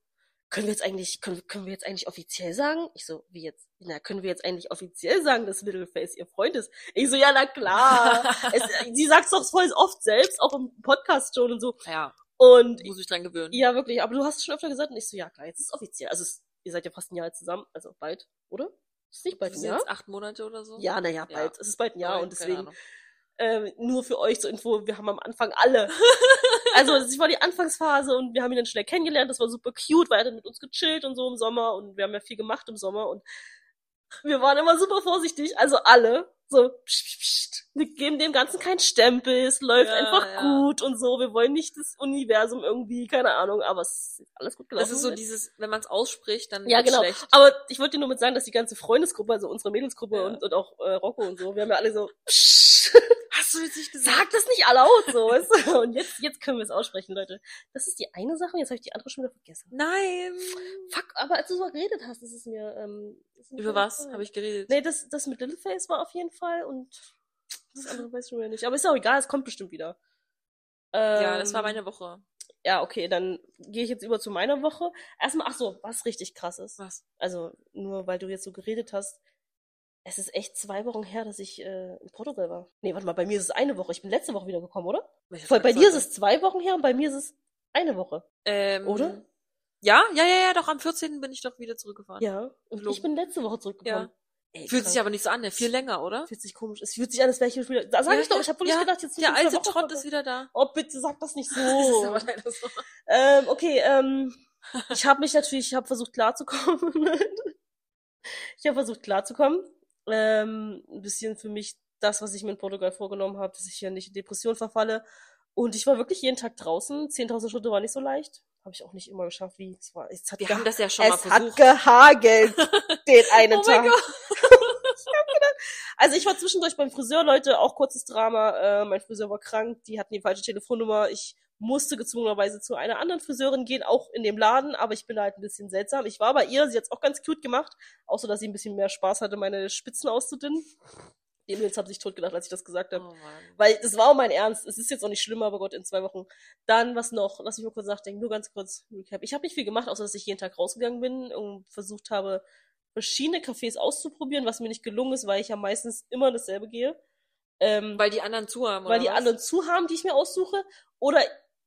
können 0.50 0.66
wir 0.66 0.72
jetzt 0.72 0.82
eigentlich, 0.84 1.20
können, 1.20 1.46
können 1.46 1.64
wir 1.64 1.72
jetzt 1.72 1.86
eigentlich 1.86 2.08
offiziell 2.08 2.52
sagen? 2.54 2.88
Ich 2.94 3.06
so, 3.06 3.24
wie 3.30 3.42
jetzt? 3.44 3.68
Na, 3.78 3.98
können 4.00 4.22
wir 4.22 4.28
jetzt 4.30 4.44
eigentlich 4.44 4.70
offiziell 4.70 5.22
sagen, 5.22 5.46
dass 5.46 5.62
Littleface 5.62 6.16
ihr 6.16 6.26
Freund 6.26 6.56
ist? 6.56 6.70
Ich 6.94 7.08
so, 7.08 7.16
ja, 7.16 7.30
na 7.32 7.46
klar. 7.46 8.24
es, 8.52 8.62
sie 8.92 9.06
sagt's 9.06 9.30
doch 9.30 9.48
voll 9.48 9.70
oft 9.76 10.02
selbst, 10.02 10.40
auch 10.40 10.52
im 10.52 10.70
Podcast 10.82 11.34
schon 11.34 11.52
und 11.52 11.60
so. 11.60 11.76
Ja, 11.86 12.14
Und 12.36 12.84
muss 12.84 12.98
ich 12.98 13.06
dran 13.06 13.22
gewöhnen. 13.22 13.52
ja, 13.52 13.74
wirklich, 13.74 14.02
aber 14.02 14.14
du 14.14 14.24
hast 14.24 14.38
es 14.38 14.44
schon 14.44 14.54
öfter 14.54 14.68
gesagt 14.68 14.90
und 14.90 14.96
ich 14.96 15.08
so, 15.08 15.16
ja 15.16 15.30
klar, 15.30 15.46
jetzt 15.46 15.60
ist 15.60 15.66
es 15.68 15.72
offiziell. 15.72 16.10
Also 16.10 16.22
es, 16.22 16.42
ihr 16.64 16.72
seid 16.72 16.84
ja 16.84 16.90
fast 16.90 17.12
ein 17.12 17.16
Jahr 17.16 17.32
zusammen, 17.32 17.64
also 17.72 17.94
bald, 17.98 18.26
oder? 18.48 18.68
Ist 19.12 19.24
nicht 19.24 19.38
bald 19.38 19.54
ein 19.54 19.62
Jahr? 19.62 19.78
jetzt 19.78 19.88
acht 19.88 20.08
Monate 20.08 20.44
oder 20.44 20.64
so? 20.64 20.78
Ja, 20.80 21.00
naja, 21.00 21.26
Ja. 21.28 21.36
bald. 21.36 21.58
Es 21.60 21.68
ist 21.68 21.76
bald 21.78 21.96
ein 21.96 22.00
Jahr 22.00 22.14
Neun, 22.14 22.24
und 22.24 22.32
deswegen. 22.32 22.68
Ähm, 23.40 23.72
nur 23.78 24.04
für 24.04 24.18
euch 24.18 24.40
zur 24.40 24.50
Info, 24.50 24.86
wir 24.86 24.96
haben 24.96 25.08
am 25.08 25.18
Anfang 25.18 25.52
alle. 25.56 25.88
also 26.76 26.94
es 26.94 27.18
war 27.18 27.26
die 27.26 27.40
Anfangsphase 27.40 28.16
und 28.16 28.34
wir 28.34 28.42
haben 28.42 28.52
ihn 28.52 28.56
dann 28.56 28.66
schnell 28.66 28.84
kennengelernt, 28.84 29.30
das 29.30 29.40
war 29.40 29.48
super 29.48 29.72
cute, 29.72 30.08
weil 30.10 30.18
er 30.18 30.20
hat 30.20 30.26
dann 30.28 30.36
mit 30.36 30.46
uns 30.46 30.60
gechillt 30.60 31.04
und 31.04 31.16
so 31.16 31.26
im 31.28 31.36
Sommer 31.36 31.74
und 31.74 31.96
wir 31.96 32.04
haben 32.04 32.12
ja 32.12 32.20
viel 32.20 32.36
gemacht 32.36 32.68
im 32.68 32.76
Sommer 32.76 33.08
und 33.08 33.22
wir 34.22 34.40
waren 34.40 34.58
immer 34.58 34.78
super 34.78 35.02
vorsichtig, 35.02 35.58
also 35.58 35.76
alle. 35.84 36.30
So, 36.52 36.68
pst, 36.84 37.04
pst, 37.06 37.20
pst, 37.20 37.64
wir 37.74 37.86
geben 37.94 38.18
dem 38.18 38.32
Ganzen 38.32 38.58
keinen 38.58 38.80
Stempel, 38.80 39.32
es 39.46 39.60
läuft 39.60 39.88
Ja, 39.88 39.94
einfach 39.94 40.26
ja. 40.26 40.40
gut 40.40 40.82
und 40.82 40.98
so. 40.98 41.20
Wir 41.20 41.32
wollen 41.32 41.52
nicht 41.52 41.76
das 41.76 41.94
Universum 41.96 42.64
irgendwie, 42.64 43.06
keine 43.06 43.34
Ahnung, 43.34 43.62
aber 43.62 43.82
es 43.82 44.18
ist 44.18 44.26
alles 44.34 44.56
gut 44.56 44.68
gelaufen. 44.68 44.88
Das 44.88 44.90
ist 44.96 45.02
so 45.02 45.12
dieses, 45.12 45.52
wenn 45.58 45.70
man 45.70 45.78
es 45.78 45.86
ausspricht, 45.86 46.50
dann 46.50 46.68
Ja, 46.68 46.82
genau. 46.82 46.98
schlecht. 47.04 47.24
Aber 47.30 47.52
ich 47.68 47.78
wollte 47.78 47.92
dir 47.92 47.98
nur 48.00 48.08
mit 48.08 48.18
sagen, 48.18 48.34
dass 48.34 48.42
die 48.42 48.50
ganze 48.50 48.74
Freundesgruppe, 48.74 49.32
also 49.34 49.48
unsere 49.48 49.70
Mädelsgruppe 49.70 50.16
Ja. 50.16 50.22
und, 50.26 50.42
und 50.42 50.52
auch 50.52 50.76
äh, 50.80 50.94
Rocco 50.94 51.22
und 51.22 51.38
so, 51.38 51.54
wir 51.54 51.62
haben 51.62 51.70
ja 51.70 51.76
alle 51.76 51.92
so, 51.92 52.10
psch, 52.26 52.92
Nicht 53.54 53.92
gesagt? 53.92 54.16
sag 54.16 54.30
das 54.30 54.46
nicht 54.46 54.64
laut 54.72 55.04
so. 55.12 55.28
weißt 55.30 55.66
du? 55.66 55.80
Und 55.80 55.92
jetzt, 55.92 56.18
jetzt 56.20 56.40
können 56.40 56.58
wir 56.58 56.64
es 56.64 56.70
aussprechen, 56.70 57.14
Leute. 57.14 57.40
Das 57.72 57.86
ist 57.86 57.98
die 57.98 58.12
eine 58.14 58.36
Sache, 58.36 58.58
jetzt 58.58 58.70
habe 58.70 58.76
ich 58.76 58.82
die 58.82 58.92
andere 58.92 59.10
schon 59.10 59.24
wieder 59.24 59.32
vergessen. 59.32 59.68
Nein. 59.72 60.32
Fuck, 60.90 61.12
aber 61.14 61.36
als 61.36 61.48
du 61.48 61.56
so 61.56 61.64
geredet 61.66 62.02
hast, 62.06 62.22
ist 62.22 62.32
es 62.32 62.46
mir... 62.46 62.74
Ähm, 62.76 63.22
ist 63.36 63.52
mir 63.52 63.60
Über 63.62 63.74
was 63.74 64.08
habe 64.12 64.22
ich 64.22 64.32
geredet? 64.32 64.68
Nee, 64.70 64.80
das, 64.80 65.08
das 65.08 65.26
mit 65.26 65.40
Littleface 65.40 65.88
war 65.88 66.02
auf 66.02 66.12
jeden 66.12 66.30
Fall 66.30 66.64
und 66.64 67.16
das 67.74 67.86
andere 67.86 68.12
weiß 68.12 68.26
ich 68.26 68.32
wieder 68.32 68.48
nicht. 68.48 68.64
Aber 68.64 68.76
ist 68.76 68.86
auch 68.86 68.96
egal, 68.96 69.18
es 69.18 69.28
kommt 69.28 69.44
bestimmt 69.44 69.70
wieder. 69.72 69.98
ja, 70.94 71.38
das 71.38 71.52
war 71.52 71.60
Ähm, 71.60 71.66
meine 71.66 71.84
Woche. 71.84 72.22
Ja, 72.64 72.82
okay, 72.82 73.08
dann 73.08 73.38
gehe 73.58 73.84
ich 73.84 73.90
jetzt 73.90 74.02
über 74.02 74.20
zu 74.20 74.30
meiner 74.30 74.60
Woche. 74.62 74.90
Erstmal, 75.18 75.46
ach 75.48 75.54
so, 75.56 75.78
was 75.82 76.04
richtig 76.04 76.34
krass 76.34 76.58
ist. 76.58 76.78
Was? 76.78 77.06
also 77.18 77.52
nur 77.72 78.06
weil 78.06 78.18
du 78.18 78.28
jetzt 78.28 78.44
so 78.44 78.52
geredet 78.52 78.92
hast, 78.92 79.18
es 80.04 80.18
ist 80.18 80.34
echt 80.34 80.56
zwei 80.56 80.84
Wochen 80.86 81.02
her, 81.02 81.24
dass 81.24 81.38
ich 81.38 81.60
äh, 81.60 81.96
in 81.96 82.10
Portugal 82.12 82.48
war. 82.48 82.70
Nee, 82.80 82.94
warte 82.94 83.06
mal, 83.06 83.12
bei 83.12 83.26
mir 83.26 83.36
ist 83.36 83.44
es 83.44 83.50
eine 83.50 83.76
Woche. 83.76 83.92
Ich 83.92 84.02
bin 84.02 84.10
letzte 84.10 84.32
Woche 84.34 84.46
wieder 84.46 84.60
gekommen, 84.60 84.86
oder? 84.86 85.08
Voll, 85.46 85.60
bei 85.60 85.72
dir 85.72 85.88
ist 85.88 85.94
es 85.94 86.10
zwei 86.12 86.40
Wochen 86.42 86.60
her 86.60 86.74
und 86.74 86.82
bei 86.82 86.94
mir 86.94 87.08
ist 87.08 87.14
es 87.14 87.34
eine 87.72 87.96
Woche. 87.96 88.24
ähm, 88.44 88.88
oder? 88.88 89.24
Ja, 89.82 90.02
ja, 90.14 90.24
ja, 90.24 90.40
ja, 90.48 90.52
doch 90.54 90.68
am 90.68 90.78
14. 90.80 91.20
bin 91.20 91.32
ich 91.32 91.40
doch 91.40 91.58
wieder 91.58 91.76
zurückgefahren. 91.76 92.22
Ja, 92.22 92.50
und 92.68 92.86
ich 92.86 93.00
bin 93.00 93.16
letzte 93.16 93.42
Woche 93.42 93.58
zurückgekommen. 93.58 94.10
Ey, 94.52 94.66
Fühlt 94.68 94.82
krass. 94.82 94.92
sich 94.92 95.00
aber 95.00 95.10
nicht 95.10 95.22
so 95.22 95.30
an, 95.30 95.42
ne? 95.42 95.50
Viel 95.52 95.70
länger, 95.70 96.02
oder? 96.02 96.26
Fühlt 96.26 96.40
sich 96.40 96.54
komisch. 96.54 96.82
Es 96.82 96.94
fühlt 96.94 97.12
sich 97.12 97.22
an, 97.22 97.28
als 97.28 97.38
wäre 97.38 97.48
ich 97.48 97.56
wieder. 97.68 97.84
Da 97.84 98.02
sag 98.02 98.14
Ja, 98.14 98.20
ich 98.20 98.28
doch, 98.28 98.34
ja, 98.34 98.40
ich 98.42 98.48
habe 98.48 98.58
wirklich 98.58 98.74
ja. 98.74 98.80
gedacht, 98.80 99.02
jetzt 99.02 99.16
Der 99.16 99.34
alte 99.34 99.62
Trott 99.62 99.92
ist 99.92 100.04
wieder 100.04 100.24
da. 100.24 100.50
Oh, 100.54 100.66
bitte 100.74 101.00
sag 101.00 101.20
das 101.20 101.36
nicht 101.36 101.50
so. 101.50 101.60
Das 101.60 101.88
ist 101.88 102.04
aber 102.04 102.20
leider 102.26 102.50
so. 102.50 102.66
Ähm, 103.06 103.48
okay, 103.48 103.80
ähm, 103.84 104.34
ich 104.90 105.06
habe 105.06 105.20
mich 105.20 105.34
natürlich, 105.34 105.68
ich 105.68 105.74
habe 105.74 105.86
versucht 105.86 106.12
klarzukommen. 106.12 106.80
ich 108.58 108.66
habe 108.66 108.74
versucht 108.74 109.02
klarzukommen. 109.02 109.64
Ähm, 110.12 110.84
ein 110.90 111.02
bisschen 111.02 111.36
für 111.36 111.48
mich 111.48 111.76
das, 112.00 112.22
was 112.22 112.34
ich 112.34 112.42
mir 112.42 112.52
in 112.52 112.58
Portugal 112.58 112.92
vorgenommen 112.92 113.38
habe, 113.38 113.52
dass 113.52 113.66
ich 113.66 113.74
hier 113.74 113.90
nicht 113.90 114.08
in 114.08 114.14
Depression 114.14 114.56
verfalle. 114.56 115.04
Und 115.54 115.74
ich 115.74 115.86
war 115.86 115.96
wirklich 115.98 116.22
jeden 116.22 116.36
Tag 116.36 116.56
draußen. 116.56 117.08
10.000 117.08 117.50
Schritte 117.50 117.70
war 117.70 117.80
nicht 117.80 117.92
so 117.92 118.00
leicht. 118.00 118.42
Habe 118.64 118.74
ich 118.74 118.84
auch 118.84 118.92
nicht 118.92 119.08
immer 119.08 119.24
geschafft, 119.24 119.58
wie 119.58 119.76
es 119.78 119.94
war. 119.94 120.10
Es 120.10 120.30
hat, 120.30 120.38
Wir 120.40 120.48
haben 120.48 120.64
das 120.64 120.78
ja 120.78 120.88
schon 120.88 121.08
mal 121.08 121.14
es 121.14 121.24
hat 121.24 121.32
versucht. 121.32 121.56
gehagelt, 121.56 122.54
den 123.08 123.24
einen 123.32 123.58
Oh 123.58 123.62
Tag. 123.62 123.84
Also 125.96 126.16
ich 126.16 126.24
war 126.24 126.36
zwischendurch 126.38 126.76
beim 126.76 126.90
Friseur, 126.90 127.22
Leute, 127.24 127.58
auch 127.58 127.74
kurzes 127.74 128.04
Drama. 128.06 128.56
Äh, 128.82 128.84
mein 128.86 129.00
Friseur 129.02 129.28
war 129.28 129.38
krank, 129.38 129.84
die 129.84 130.00
hatten 130.00 130.14
die 130.14 130.20
falsche 130.22 130.42
Telefonnummer. 130.42 131.10
Ich 131.10 131.36
musste 131.60 131.96
gezwungenerweise 131.96 132.60
zu 132.60 132.74
einer 132.74 132.98
anderen 132.98 133.20
Friseurin 133.20 133.64
gehen, 133.64 133.82
auch 133.82 134.10
in 134.12 134.22
dem 134.22 134.38
Laden, 134.38 134.74
aber 134.74 134.94
ich 134.94 135.06
bin 135.06 135.16
da 135.16 135.22
halt 135.22 135.38
ein 135.38 135.42
bisschen 135.42 135.70
seltsam. 135.70 136.06
Ich 136.06 136.18
war 136.18 136.34
bei 136.34 136.46
ihr, 136.46 136.68
sie 136.68 136.76
hat's 136.76 136.90
auch 136.90 137.00
ganz 137.00 137.22
cute 137.22 137.42
gemacht, 137.42 137.76
außer 138.06 138.26
dass 138.26 138.40
sie 138.40 138.48
ein 138.48 138.52
bisschen 138.52 138.74
mehr 138.76 138.88
Spaß 138.88 139.20
hatte, 139.20 139.36
meine 139.36 139.70
Spitzen 139.70 140.08
auszudünnen. 140.08 140.64
Die 141.48 141.56
Mädels 141.56 141.76
haben 141.76 141.88
sich 141.88 141.98
totgedacht, 141.98 142.32
als 142.32 142.46
ich 142.46 142.50
das 142.50 142.64
gesagt 142.64 142.92
habe. 142.92 143.04
Oh. 143.04 143.14
Weil 143.56 143.78
das 143.82 143.96
war 143.96 144.08
auch 144.08 144.14
mein 144.14 144.30
Ernst. 144.30 144.66
Es 144.66 144.78
ist 144.78 144.90
jetzt 144.90 145.04
auch 145.04 145.08
nicht 145.08 145.20
schlimmer, 145.22 145.46
aber 145.46 145.58
Gott, 145.58 145.74
in 145.74 145.84
zwei 145.84 146.02
Wochen. 146.02 146.26
Dann, 146.64 146.94
was 146.94 147.10
noch? 147.10 147.40
Lass 147.42 147.58
mich 147.58 147.64
mal 147.64 147.72
kurz 147.72 147.88
nachdenken. 147.88 148.20
Nur 148.20 148.30
ganz 148.30 148.52
kurz. 148.52 148.86
Ich 149.20 149.34
habe 149.34 149.42
nicht 149.42 149.54
viel 149.54 149.64
gemacht, 149.64 149.88
außer 149.88 150.04
dass 150.04 150.14
ich 150.14 150.26
jeden 150.26 150.38
Tag 150.38 150.56
rausgegangen 150.56 151.00
bin 151.00 151.32
und 151.32 151.68
versucht 151.68 152.10
habe, 152.10 152.44
verschiedene 152.92 153.38
Cafés 153.38 153.76
auszuprobieren, 153.76 154.46
was 154.46 154.60
mir 154.60 154.68
nicht 154.68 154.84
gelungen 154.84 155.12
ist, 155.12 155.26
weil 155.26 155.40
ich 155.40 155.48
ja 155.48 155.56
meistens 155.56 156.06
immer 156.10 156.30
dasselbe 156.30 156.68
gehe. 156.68 156.96
Ähm, 157.58 157.98
Weil 157.98 158.10
die 158.10 158.22
anderen 158.22 158.48
zu 158.48 158.68
haben, 158.68 158.86
weil 158.86 158.92
oder 158.92 159.00
die 159.00 159.10
was? 159.10 159.16
anderen 159.16 159.38
zu 159.38 159.66
haben, 159.66 159.86
die 159.86 159.94
ich 159.94 160.04
mir 160.04 160.14
aussuche, 160.14 160.64
oder 160.98 161.20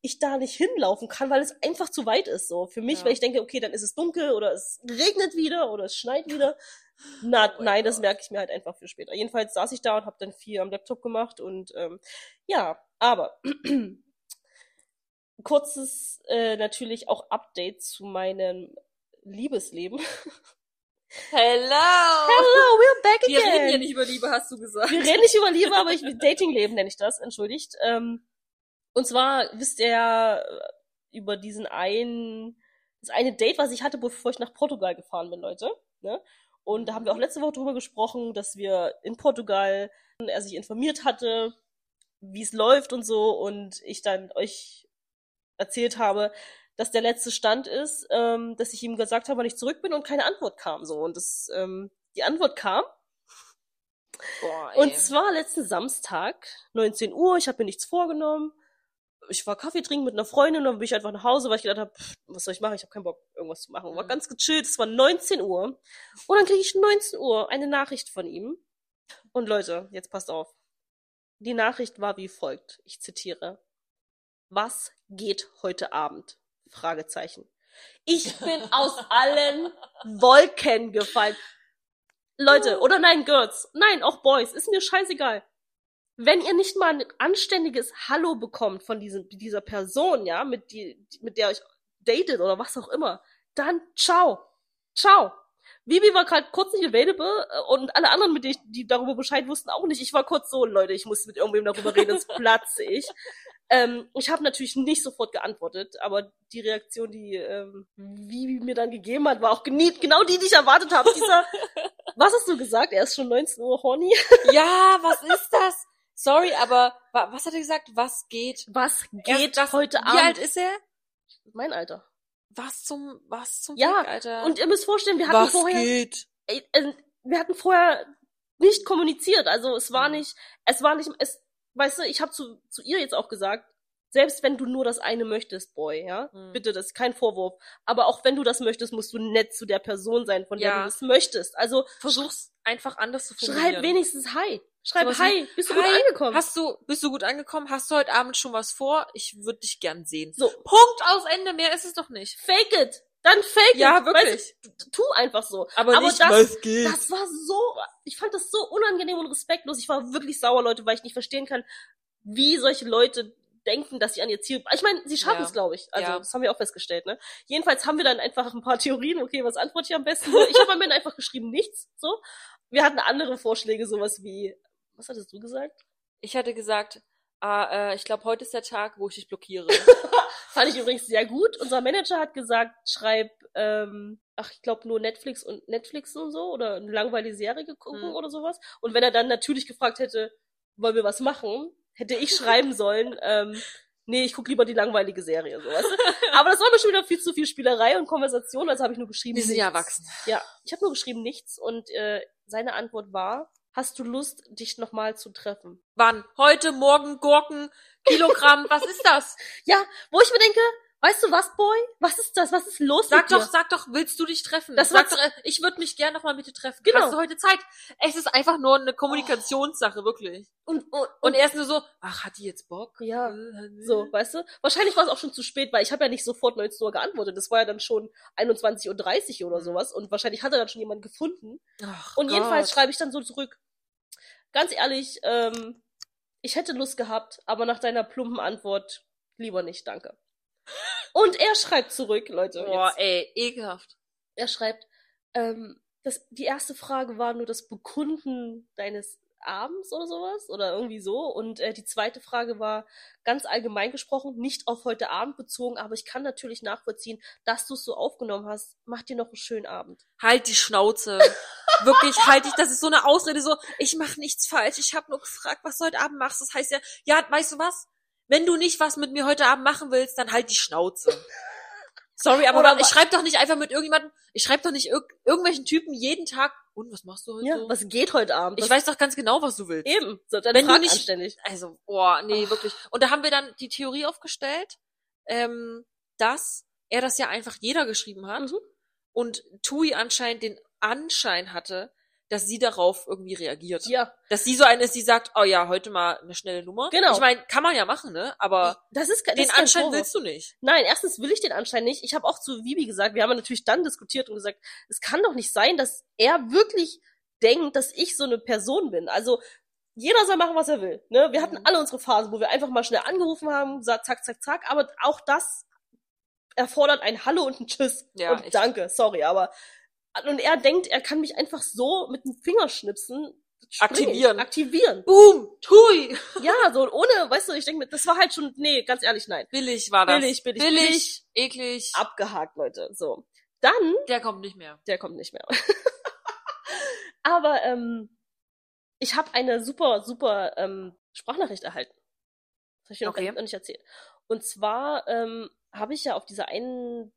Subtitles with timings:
[0.06, 2.50] ich da nicht hinlaufen kann, weil es einfach zu weit ist.
[2.50, 3.06] So für mich, Ja.
[3.06, 6.28] weil ich denke, okay, dann ist es dunkel oder es regnet wieder oder es schneit
[6.28, 6.58] wieder.
[7.24, 9.14] Na, Oh nein, das merke ich mir halt einfach für später.
[9.16, 12.00] Jedenfalls saß ich da und habe dann viel am Laptop gemacht und ähm,
[12.46, 13.40] ja, aber
[15.44, 18.74] kurzes äh, natürlich auch Update zu meinem
[19.24, 20.00] Liebesleben.
[21.30, 21.70] Hello!
[21.70, 23.52] Hello, we're back Wir again.
[23.54, 24.90] reden hier nicht über Liebe, hast du gesagt.
[24.92, 27.76] Wir reden nicht über Liebe, aber ich Datingleben nenne ich das, entschuldigt.
[27.84, 28.26] Ähm,
[28.94, 30.60] und zwar wisst ihr ja äh,
[31.12, 32.62] über diesen einen,
[33.02, 35.70] das eine Date, was ich hatte, bevor ich nach Portugal gefahren bin, Leute.
[36.02, 36.22] Ne?
[36.64, 39.92] Und da haben wir auch letzte Woche drüber gesprochen, dass wir in Portugal,
[40.26, 41.54] er sich informiert hatte,
[42.22, 44.88] wie es läuft und so, und ich dann euch
[45.58, 46.32] erzählt habe,
[46.78, 49.94] dass der letzte Stand ist, ähm, dass ich ihm gesagt habe, wann ich zurück bin
[49.94, 50.86] und keine Antwort kam.
[50.86, 52.84] So und das, ähm, die Antwort kam
[54.42, 58.54] Boah, und zwar letzten Samstag, 19 Uhr, ich habe mir nichts vorgenommen.
[59.30, 61.64] Ich war Kaffee trinken mit einer Freundin, dann bin ich einfach nach Hause, weil ich
[61.64, 61.94] gedacht habe,
[62.28, 62.76] was soll ich machen?
[62.76, 63.96] Ich habe keinen Bock, irgendwas zu machen.
[63.96, 64.08] War Mhm.
[64.08, 65.80] ganz gechillt, es war 19 Uhr.
[66.28, 68.58] Und dann kriege ich 19 Uhr eine Nachricht von ihm.
[69.32, 70.54] Und Leute, jetzt passt auf.
[71.40, 72.82] Die Nachricht war wie folgt.
[72.86, 73.62] Ich zitiere.
[74.50, 76.38] Was geht heute Abend?
[76.70, 77.50] Fragezeichen.
[78.06, 79.72] Ich bin aus allen
[80.06, 81.36] Wolken gefallen.
[82.38, 83.70] Leute, oder nein, Girls.
[83.74, 84.54] Nein, auch Boys.
[84.54, 85.44] Ist mir scheißegal.
[86.18, 91.06] Wenn ihr nicht mal ein anständiges Hallo bekommt von diesem, dieser Person, ja, mit, die,
[91.22, 91.62] mit der euch
[92.02, 93.22] datet oder was auch immer,
[93.56, 94.40] dann ciao.
[94.96, 95.32] Ciao.
[95.86, 99.16] Vivi war gerade kurz nicht available äh, und alle anderen, mit denen ich, die darüber
[99.16, 100.02] Bescheid wussten, auch nicht.
[100.02, 103.08] Ich war kurz so, Leute, ich muss mit irgendwem darüber reden, jetzt platze ich.
[103.70, 108.92] Ähm, ich habe natürlich nicht sofort geantwortet, aber die Reaktion, die ähm, Vivi mir dann
[108.92, 111.10] gegeben hat, war auch genie- genau die, die ich erwartet habe.
[111.16, 111.46] Dieser,
[112.18, 112.92] was hast du gesagt?
[112.94, 114.14] Er ist schon 19 Uhr horny.
[114.52, 115.86] Ja, was ist das?
[116.16, 117.90] Sorry, aber wa- was hat er gesagt?
[117.94, 118.66] Was geht?
[118.70, 120.22] Was Er- geht das, heute Wie Abend?
[120.22, 120.72] alt ist er?
[121.54, 122.06] Mein Alter.
[122.50, 124.44] Was zum, was zum Ja, Fick, Alter?
[124.46, 126.28] Und ihr müsst vorstellen, wir hatten was vorher, geht?
[126.48, 126.62] äh,
[127.24, 128.06] wir hatten vorher
[128.60, 129.48] nicht kommuniziert.
[129.48, 130.16] Also es war Mhm.
[130.18, 131.42] nicht, es war nicht, es,
[131.74, 133.68] weißt du, ich habe zu, zu ihr jetzt auch gesagt,
[134.12, 136.54] selbst wenn du nur das eine möchtest, Boy, ja, Mhm.
[136.54, 137.56] bitte, das ist kein Vorwurf.
[137.86, 140.70] Aber auch wenn du das möchtest, musst du nett zu der Person sein, von der
[140.70, 140.78] Ja.
[140.80, 141.58] du das möchtest.
[141.58, 143.74] Also Versuch's einfach anders zu formulieren.
[143.74, 144.62] schreib wenigstens Hi.
[144.84, 145.48] Schreib Sowas Hi.
[145.56, 146.36] Bist du gut Hi, angekommen?
[146.36, 147.70] Hast du, bist du gut angekommen?
[147.70, 149.08] Hast du heute Abend schon was vor?
[149.14, 150.34] Ich würde dich gern sehen.
[150.36, 152.38] so, Punkt aus Ende, mehr ist es doch nicht.
[152.40, 153.02] fake it.
[153.22, 154.06] Dann fake Ja, it.
[154.06, 154.26] wirklich.
[154.66, 155.68] Weißt tu- einfach so.
[155.76, 156.86] Aber, Aber nicht, das- was geht.
[156.86, 157.62] Das war so,
[158.04, 159.80] ich fand das so unangenehm und respektlos.
[159.80, 161.64] Ich war wirklich sauer, Leute, weil ich nicht verstehen kann,
[162.24, 163.34] wie solche Leute
[163.66, 164.62] denken, dass sie an ihr Ziel.
[164.74, 165.46] Ich meine, sie schaffen Ja.
[165.46, 165.88] es, glaube ich.
[165.94, 166.18] Also Ja.
[166.20, 167.06] das haben wir auch festgestellt.
[167.06, 167.18] Ne?
[167.46, 169.24] Jedenfalls haben wir dann einfach ein paar Theorien.
[169.24, 170.30] Okay, was antworte ich am besten?
[170.50, 171.88] Ich habe am Ende einfach geschrieben nichts.
[171.96, 172.22] So,
[172.70, 174.54] wir hatten andere Vorschläge, sowas wie,
[174.96, 175.82] was hattest du gesagt?
[176.22, 177.02] Ich hatte gesagt,
[177.40, 179.68] ah, äh, ich glaube, heute ist der Tag, wo ich dich blockiere.
[180.50, 181.58] Fand ich übrigens sehr gut.
[181.60, 186.52] Unser Manager hat gesagt, schreib, ähm, ach, ich glaube nur Netflix und Netflix und so
[186.54, 188.16] oder eine langweilige Serie gucken Hm.
[188.16, 188.60] oder sowas.
[188.82, 190.32] Und wenn er dann natürlich gefragt hätte,
[190.78, 193.60] wollen wir was machen, hätte ich schreiben sollen, ähm,
[194.06, 195.86] nee, ich gucke lieber die langweilige Serie, sowas.
[196.34, 199.00] Aber das war mir schon wieder viel zu viel Spielerei und Konversation, also habe ich
[199.00, 199.38] nur geschrieben.
[199.38, 200.06] Wir sind ja erwachsen.
[200.26, 204.78] Ja, ich habe nur geschrieben nichts und äh, seine Antwort war, hast du Lust, dich
[204.78, 205.84] nochmal zu treffen?
[205.96, 206.24] Wann?
[206.38, 207.70] Heute, morgen, Gurken,
[208.06, 209.36] Kilogramm, was ist das?
[209.66, 209.78] Ja,
[210.12, 210.60] wo ich mir denke,
[211.02, 211.78] weißt du was, Boy?
[212.00, 212.52] Was ist das?
[212.54, 213.40] Was ist los Sag mit dir?
[213.44, 214.76] doch, sag doch, willst du dich treffen?
[214.78, 216.82] Das sag doch, äh, ich würde mich gern noch mal mit dir treffen.
[216.84, 217.02] Genau.
[217.02, 217.60] Hast du heute Zeit?
[218.00, 220.48] Es ist einfach nur eine Kommunikationssache, wirklich.
[220.66, 222.96] Und, und, Und er ist nur so, ach, hat die jetzt Bock?
[223.02, 224.46] Ja, Äh, So, weißt du?
[224.62, 226.92] Wahrscheinlich war es auch schon zu spät, weil ich habe ja nicht sofort 19 Uhr
[226.94, 227.36] geantwortet.
[227.36, 229.64] Das war ja dann schon 21.30 Uhr oder Mhm.
[229.66, 229.92] sowas.
[229.92, 231.60] Und wahrscheinlich hat er dann schon jemand gefunden.
[231.84, 232.76] Ach Und jedenfalls Gott.
[232.76, 233.60] schreibe ich dann so zurück.
[234.54, 235.84] Ganz ehrlich, ähm,
[236.42, 239.06] ich hätte Lust gehabt, aber nach deiner plumpen Antwort
[239.38, 240.18] lieber nicht, danke.
[241.14, 242.64] Und er schreibt zurück, Leute.
[242.64, 243.00] Boah, Jetzt.
[243.00, 243.98] ey, ekelhaft.
[244.36, 244.88] Er schreibt,
[245.34, 251.00] ähm, das, die erste Frage war nur das Bekunden deines Abends oder sowas oder irgendwie
[251.00, 251.20] so.
[251.28, 252.86] Und äh, die zweite Frage war
[253.24, 257.74] ganz allgemein gesprochen, nicht auf heute Abend bezogen, aber ich kann natürlich nachvollziehen, dass du
[257.74, 258.78] es so aufgenommen hast.
[258.86, 260.06] Mach dir noch einen schönen Abend.
[260.22, 261.20] Halt die Schnauze.
[261.84, 265.10] Wirklich, halt dich, das ist so eine Ausrede, so, ich mache nichts falsch, ich habe
[265.10, 266.42] nur gefragt, was du heute Abend machst.
[266.42, 267.88] Das heißt ja, ja, weißt du was?
[268.28, 271.12] Wenn du nicht was mit mir heute Abend machen willst, dann halt die Schnauze.
[272.16, 275.04] Sorry, aber Oder ich schreibe doch nicht einfach mit irgendjemandem, ich schreibe doch nicht irg
[275.26, 277.70] irgendwelchen Typen jeden Tag, und was machst du heute Ja, so?
[277.70, 278.58] was geht heute Abend?
[278.60, 279.86] ich was, weiß doch ganz genau, was du willst.
[279.88, 280.20] eben.
[280.28, 281.38] So, dann Wenn du frag nicht- anständig.
[281.44, 282.74] Also, boah, nee, wirklich.
[282.90, 284.80] Und da haben wir dann die Theorie aufgestellt,
[285.28, 285.86] ähm,
[286.18, 288.58] dass er das ja einfach jeder geschrieben hat Mhm.
[289.12, 291.92] und Tui anscheinend den Anschein hatte,
[292.30, 293.86] dass sie darauf irgendwie reagiert.
[293.86, 296.90] Ja, Dass sie so eine ist, die sagt, oh ja, heute mal eine schnelle Nummer.
[296.90, 297.12] Genau.
[297.14, 298.34] Ich meine, kann man ja machen, ne?
[298.40, 299.98] Aber das ist, das den ist Anschein Vorwurf.
[300.00, 300.56] willst du nicht.
[300.62, 302.04] Nein, erstens will ich den Anschein nicht.
[302.04, 304.58] Ich habe auch zu Vivi gesagt, wir haben natürlich dann diskutiert und gesagt,
[304.90, 307.02] es kann doch nicht sein, dass er wirklich
[307.44, 309.10] denkt, dass ich so eine Person bin.
[309.10, 309.40] Also
[309.96, 311.04] jeder soll machen, was er will.
[311.10, 311.28] Ne?
[311.34, 311.66] Wir hatten Mhm.
[311.66, 314.62] alle unsere Phasen, wo wir einfach mal schnell angerufen haben, gesagt, zack, zack, zack.
[314.72, 315.66] Aber auch das
[316.56, 318.54] erfordert ein Hallo und ein Tschüss Ja, und.
[318.56, 318.90] Danke.
[318.90, 319.52] Sorry, aber
[320.28, 323.34] und er denkt, er kann mich einfach so mit dem Fingerschnipsen
[323.70, 323.82] springe ich.
[323.82, 324.40] Aktivieren.
[324.40, 325.04] Aktivieren.
[325.06, 326.16] Boom, Tui.
[326.42, 329.28] Ja, so ohne, weißt du, ich denke mir, das war halt schon, nee, ganz ehrlich,
[329.28, 329.48] nein.
[329.50, 330.20] Billig war das.
[330.20, 331.26] Billig, billig, billig, billig.
[331.34, 331.92] eklig.
[331.96, 332.90] Abgehakt, Leute.
[332.94, 333.26] So.
[333.62, 334.80] Dann Der kommt nicht mehr.
[334.88, 335.46] der kommt nicht mehr.
[337.24, 338.18] Aber ähm,
[339.00, 341.94] ich habe eine super, super ähm, Sprachnachricht erhalten.
[341.94, 343.42] Das habe ich dir noch Okay.
[343.42, 343.82] nicht erzählt.
[344.28, 347.14] Und zwar ähm, habe ich ja auf dieser einen,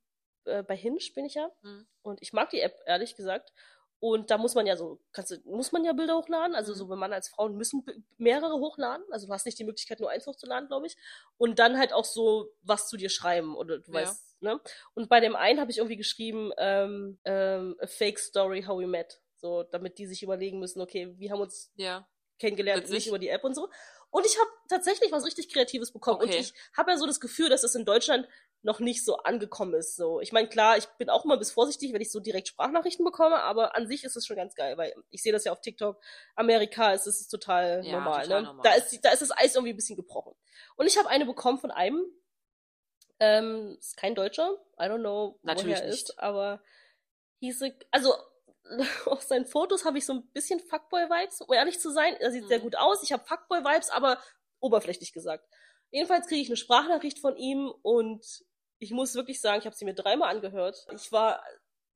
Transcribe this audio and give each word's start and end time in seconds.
äh, 0.47 0.63
bei 0.63 0.77
Hinge 0.77 0.99
bin 1.15 1.25
ich 1.27 1.35
ja, 1.35 1.51
Mhm. 1.63 1.87
und 2.03 2.23
ich 2.23 2.33
mag 2.33 2.51
die 2.51 2.61
App, 2.61 2.75
ehrlich 2.87 3.17
gesagt. 3.17 3.53
Und 3.99 4.31
da 4.31 4.37
muss 4.37 4.55
man 4.55 4.67
ja 4.67 4.77
so, 4.77 5.01
kannst 5.13 5.31
du, 5.31 5.37
muss 5.47 5.73
man 5.73 5.83
ja 5.83 5.95
Bilder 5.95 6.17
hochladen. 6.19 6.55
Also 6.55 6.73
Mhm. 6.73 6.77
so, 6.77 6.91
wenn 6.91 6.99
man 6.99 7.13
als 7.15 7.29
Frauen 7.31 7.57
müssen 7.57 7.85
mehrere 8.19 8.59
hochladen. 8.61 9.05
Also 9.11 9.27
du 9.27 9.33
hast 9.33 9.47
nicht 9.47 9.59
die 9.59 9.65
Möglichkeit, 9.65 10.01
nur 10.01 10.11
eins 10.11 10.27
hochzuladen, 10.27 10.69
glaube 10.69 10.87
ich. 10.87 10.97
Und 11.39 11.59
dann 11.59 11.79
halt 11.79 11.95
auch 11.95 12.05
so 12.05 12.53
was 12.61 12.89
zu 12.89 12.99
dir 12.99 13.09
schreiben 13.09 13.57
oder 13.57 13.79
du 13.79 13.91
Ja. 13.93 14.01
weißt, 14.01 14.43
ne? 14.43 14.61
Und 14.95 15.09
bei 15.09 15.21
dem 15.21 15.35
einen 15.35 15.61
habe 15.61 15.71
ich 15.71 15.79
irgendwie 15.79 15.97
geschrieben, 15.97 16.53
ähm, 16.59 17.19
ähm, 17.25 17.77
a 17.81 17.87
fake 17.87 18.19
story 18.19 18.63
how 18.65 18.79
we 18.79 18.87
met. 18.87 19.21
So, 19.37 19.63
damit 19.63 19.97
die 19.99 20.07
sich 20.07 20.23
überlegen 20.23 20.59
müssen, 20.61 20.81
okay, 20.83 21.15
wir 21.19 21.31
haben 21.31 21.41
uns 21.41 21.73
Ja. 21.77 22.07
kennengelernt, 22.39 22.83
Witzig. 22.83 22.95
nicht 22.95 23.07
über 23.09 23.19
die 23.19 23.29
App 23.31 23.45
und 23.45 23.55
so. 23.55 23.71
Und 24.11 24.25
ich 24.25 24.39
habe 24.39 24.49
tatsächlich 24.69 25.13
was 25.13 25.25
richtig 25.25 25.53
Kreatives 25.53 25.93
bekommen. 25.93 26.21
Und 26.21 26.29
Okay. 26.29 26.39
ich 26.39 26.55
habe 26.77 26.91
ja 26.93 26.97
so 26.97 27.07
das 27.07 27.21
Gefühl, 27.21 27.49
dass 27.49 27.65
es 27.65 27.75
in 27.75 27.85
Deutschland 27.85 28.29
noch 28.63 28.81
nicht 28.81 29.05
so 29.05 29.19
angekommen 29.19 29.75
ist. 29.75 29.97
So, 29.97 30.21
ich 30.21 30.33
meine, 30.33 30.49
klar, 30.49 30.77
ich 30.77 30.87
bin 30.99 31.09
auch 31.09 31.25
immer 31.25 31.35
ein 31.35 31.39
bisschen 31.39 31.55
vorsichtig, 31.55 31.93
wenn 31.93 32.01
ich 32.01 32.11
so 32.11 32.21
direkt 32.21 32.49
Sprachnachrichten 32.49 33.05
bekomme, 33.05 33.43
aber 33.43 33.77
an 33.77 33.87
sich 33.87 34.05
ist 34.05 34.17
es 34.17 34.27
schon 34.27 34.37
ganz 34.37 34.55
geil, 34.55 34.77
weil 34.77 34.93
ich 35.11 35.23
sehe 35.23 35.33
das 35.33 35.45
ja 35.45 35.53
auf 35.53 35.61
TikTok. 35.61 36.03
Amerika 36.35 36.93
ist 36.93 37.07
es 37.07 37.29
total 37.29 37.85
Ja, 37.85 37.93
normal. 37.93 38.23
total 38.23 38.41
ne? 38.41 38.47
normal. 38.49 38.63
Da 38.65 38.75
ist 38.75 38.99
da 39.05 39.11
ist 39.11 39.23
das 39.23 39.31
Eis 39.31 39.55
irgendwie 39.55 39.73
ein 39.73 39.77
bisschen 39.77 39.97
gebrochen. 39.97 40.35
Und 40.77 40.87
ich 40.87 40.99
habe 40.99 41.09
eine 41.09 41.27
bekommen 41.27 41.59
von 41.59 41.71
einem. 41.71 42.05
Ähm, 43.19 43.77
ist 43.79 43.97
kein 43.97 44.15
Deutscher. 44.15 44.59
I 44.79 44.85
don't 44.85 44.99
know, 44.99 45.39
Natürlich 45.43 45.77
woher 45.79 45.85
er 45.87 45.91
ist, 45.91 46.19
aber 46.19 46.63
hieß 47.41 47.63
also 47.91 48.15
auf 49.07 49.23
seinen 49.23 49.47
Fotos 49.47 49.85
habe 49.85 49.99
ich 49.99 50.07
so 50.07 50.15
ein 50.15 50.27
bisschen 50.33 50.61
Fuckboy-Vibes, 50.61 51.43
um 51.43 51.53
ehrlich 51.55 51.81
zu 51.81 51.91
sein. 51.91 52.15
Er 52.15 52.31
sieht 52.31 52.49
sehr 52.49 52.59
Mhm. 52.59 52.63
gut 52.65 52.77
aus. 52.77 53.03
Ich 53.03 53.13
habe 53.13 53.25
Fuckboy-Vibes, 53.25 53.91
aber 53.91 54.21
oberflächlich 54.61 55.13
gesagt. 55.13 55.47
Jedenfalls 55.91 56.27
kriege 56.27 56.41
ich 56.43 56.49
eine 56.49 56.57
Sprachnachricht 56.57 57.19
von 57.21 57.37
ihm 57.37 57.73
und 57.83 58.25
ich 58.79 58.91
muss 58.91 59.15
wirklich 59.15 59.41
sagen, 59.41 59.61
ich 59.61 59.67
habe 59.67 59.77
sie 59.77 59.85
mir 59.85 59.95
dreimal 59.95 60.35
angehört. 60.35 60.87
Ich 60.95 61.13
war 61.13 61.43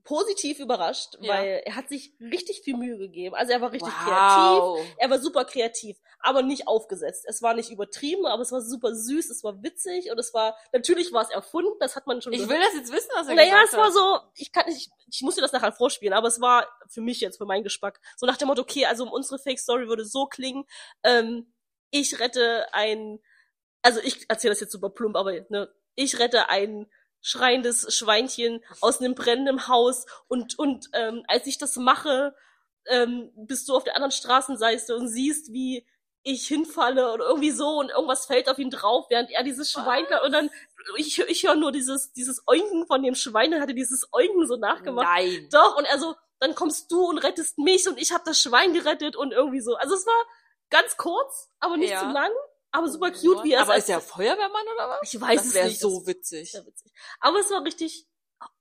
positiv 0.05 0.59
überrascht, 0.59 1.17
Ja. 1.21 1.35
weil 1.35 1.63
er 1.65 1.77
hat 1.77 1.89
sich 1.89 2.13
richtig 2.21 2.63
viel 2.63 2.77
Mühe 2.77 2.99
gegeben. 2.99 3.35
Also 3.35 3.53
er 3.53 3.61
war 3.61 3.73
richtig 3.73 3.93
kreativ. 3.93 4.61
wow. 4.63 4.81
Er 4.97 5.11
war 5.11 5.19
super 5.19 5.45
kreativ, 5.45 5.99
aber 6.19 6.43
nicht 6.43 6.67
aufgesetzt. 6.69 7.25
Es 7.29 7.43
war 7.43 7.55
nicht 7.55 7.71
übertrieben, 7.71 8.27
aber 8.27 8.43
es 8.43 8.51
war 8.53 8.61
super 8.63 8.95
süß, 8.95 9.31
es 9.31 9.45
war 9.45 9.63
witzig 9.63 10.11
und 10.11 10.19
es 10.19 10.33
war, 10.35 10.57
natürlich 10.73 11.13
war 11.13 11.23
es 11.23 11.31
erfunden, 11.31 11.73
das 11.81 11.97
hat 11.97 12.07
man 12.07 12.21
schon 12.23 12.33
Ich 12.33 12.41
gehört. 12.41 12.55
will 12.59 12.65
das 12.65 12.75
jetzt 12.75 12.93
wissen, 12.93 13.11
was 13.15 13.29
er 13.29 13.35
Naja, 13.35 13.51
gesagt 13.63 13.69
es 13.73 13.77
war 13.77 13.87
hat. 13.87 13.93
so, 13.93 14.19
ich 14.35 14.53
kann 14.53 14.67
nicht, 14.67 14.91
ich 15.11 15.23
muss 15.23 15.35
dir 15.37 15.43
das 15.43 15.53
nachher 15.53 15.73
vorspielen, 15.73 16.15
aber 16.15 16.29
es 16.29 16.41
war 16.41 16.67
für 16.89 17.01
mich 17.01 17.21
jetzt, 17.21 17.39
für 17.39 17.47
meinen 17.47 17.63
Geschmack, 17.65 18.01
so 18.17 18.27
nach 18.27 18.37
dem 18.37 18.49
Motto, 18.49 18.63
okay, 18.63 18.87
also 18.87 19.11
unsere 19.11 19.39
Fake 19.39 19.59
Story 19.61 19.87
würde 19.89 20.05
so 20.05 20.27
klingen, 20.27 20.65
ähm, 21.05 21.53
ich 21.91 22.21
rette 22.21 22.67
ein, 22.73 23.21
also 23.83 24.01
ich 24.01 24.29
erzähle 24.29 24.53
das 24.53 24.61
jetzt 24.61 24.73
super 24.73 24.91
plump, 24.91 25.17
aber 25.17 25.33
ne, 25.49 25.69
ich 25.95 26.19
rette 26.19 26.49
ein 26.49 26.87
schreiendes 27.23 27.95
Schweinchen 27.95 28.65
aus 28.81 29.01
einem 29.01 29.15
brennenden 29.15 29.69
Haus 29.69 30.07
und, 30.29 30.59
und 30.59 30.89
ähm, 30.93 31.23
als 31.29 31.47
ich 31.47 31.59
das 31.59 31.77
mache, 31.77 32.35
ähm, 32.87 33.31
bist 33.37 33.69
du 33.69 33.77
auf 33.77 33.85
der 33.85 33.95
anderen 33.97 34.13
Straßenseite 34.13 34.97
und 34.97 35.09
siehst, 35.09 35.53
wie 35.53 35.87
ich 36.23 36.47
hinfalle 36.47 37.13
oder 37.13 37.27
irgendwie 37.27 37.51
so 37.51 37.79
und 37.79 37.91
irgendwas 37.91 38.27
fällt 38.27 38.49
auf 38.49 38.59
ihn 38.59 38.71
drauf, 38.71 39.07
während 39.09 39.31
er 39.31 39.43
dieses 39.43 39.71
Schwein 39.71 40.05
und 40.25 40.33
dann 40.33 40.51
ich, 40.97 41.19
ich 41.19 41.47
höre 41.47 41.55
nur 41.57 41.73
dieses 41.73 42.13
dieses 42.13 42.43
Oinken 42.47 42.87
von 42.87 43.03
dem 43.03 43.15
Schwein, 43.15 43.51
dann 43.51 43.61
hat 43.61 43.69
er 43.69 43.75
dieses 43.75 44.09
Oinken 44.13 44.47
so 44.47 44.57
nachgemacht. 44.57 45.09
Nein. 45.09 45.49
Doch 45.51 45.77
und 45.77 45.85
er 45.85 45.99
so, 45.99 46.15
dann 46.39 46.55
kommst 46.55 46.91
du 46.91 47.05
und 47.05 47.19
rettest 47.19 47.59
mich 47.59 47.87
und 47.89 47.99
ich 47.99 48.13
habe 48.13 48.25
das 48.25 48.41
Schwein 48.41 48.73
gerettet 48.75 49.17
und 49.17 49.33
irgendwie 49.33 49.61
so. 49.61 49.77
Also 49.77 49.95
es 49.95 50.07
war 50.07 50.25
ganz 50.71 50.97
kurz, 50.97 51.51
aber 51.59 51.77
nicht 51.77 51.91
Ja. 51.91 52.01
zu 52.01 52.07
lang, 52.07 52.31
aber 52.73 52.89
super 52.89 53.11
cute, 53.11 53.43
wie 53.45 53.53
er 53.53 53.63
Aber 53.63 53.77
ist 53.77 53.89
er 53.89 54.01
Feuerwehrmann 54.01 54.67
oder 54.75 54.89
was? 54.91 55.01
ich 55.13 55.21
weiß 55.21 55.37
das 55.39 55.47
es 55.49 55.55
wäre 55.55 55.69
nicht. 55.69 55.81
so 55.81 55.99
das, 55.99 56.07
witzig. 56.07 56.53
sehr 56.53 56.67
witzig. 56.67 56.93
Aber 57.21 57.39
es 57.41 57.51
war 57.51 57.65
richtig, 57.65 58.07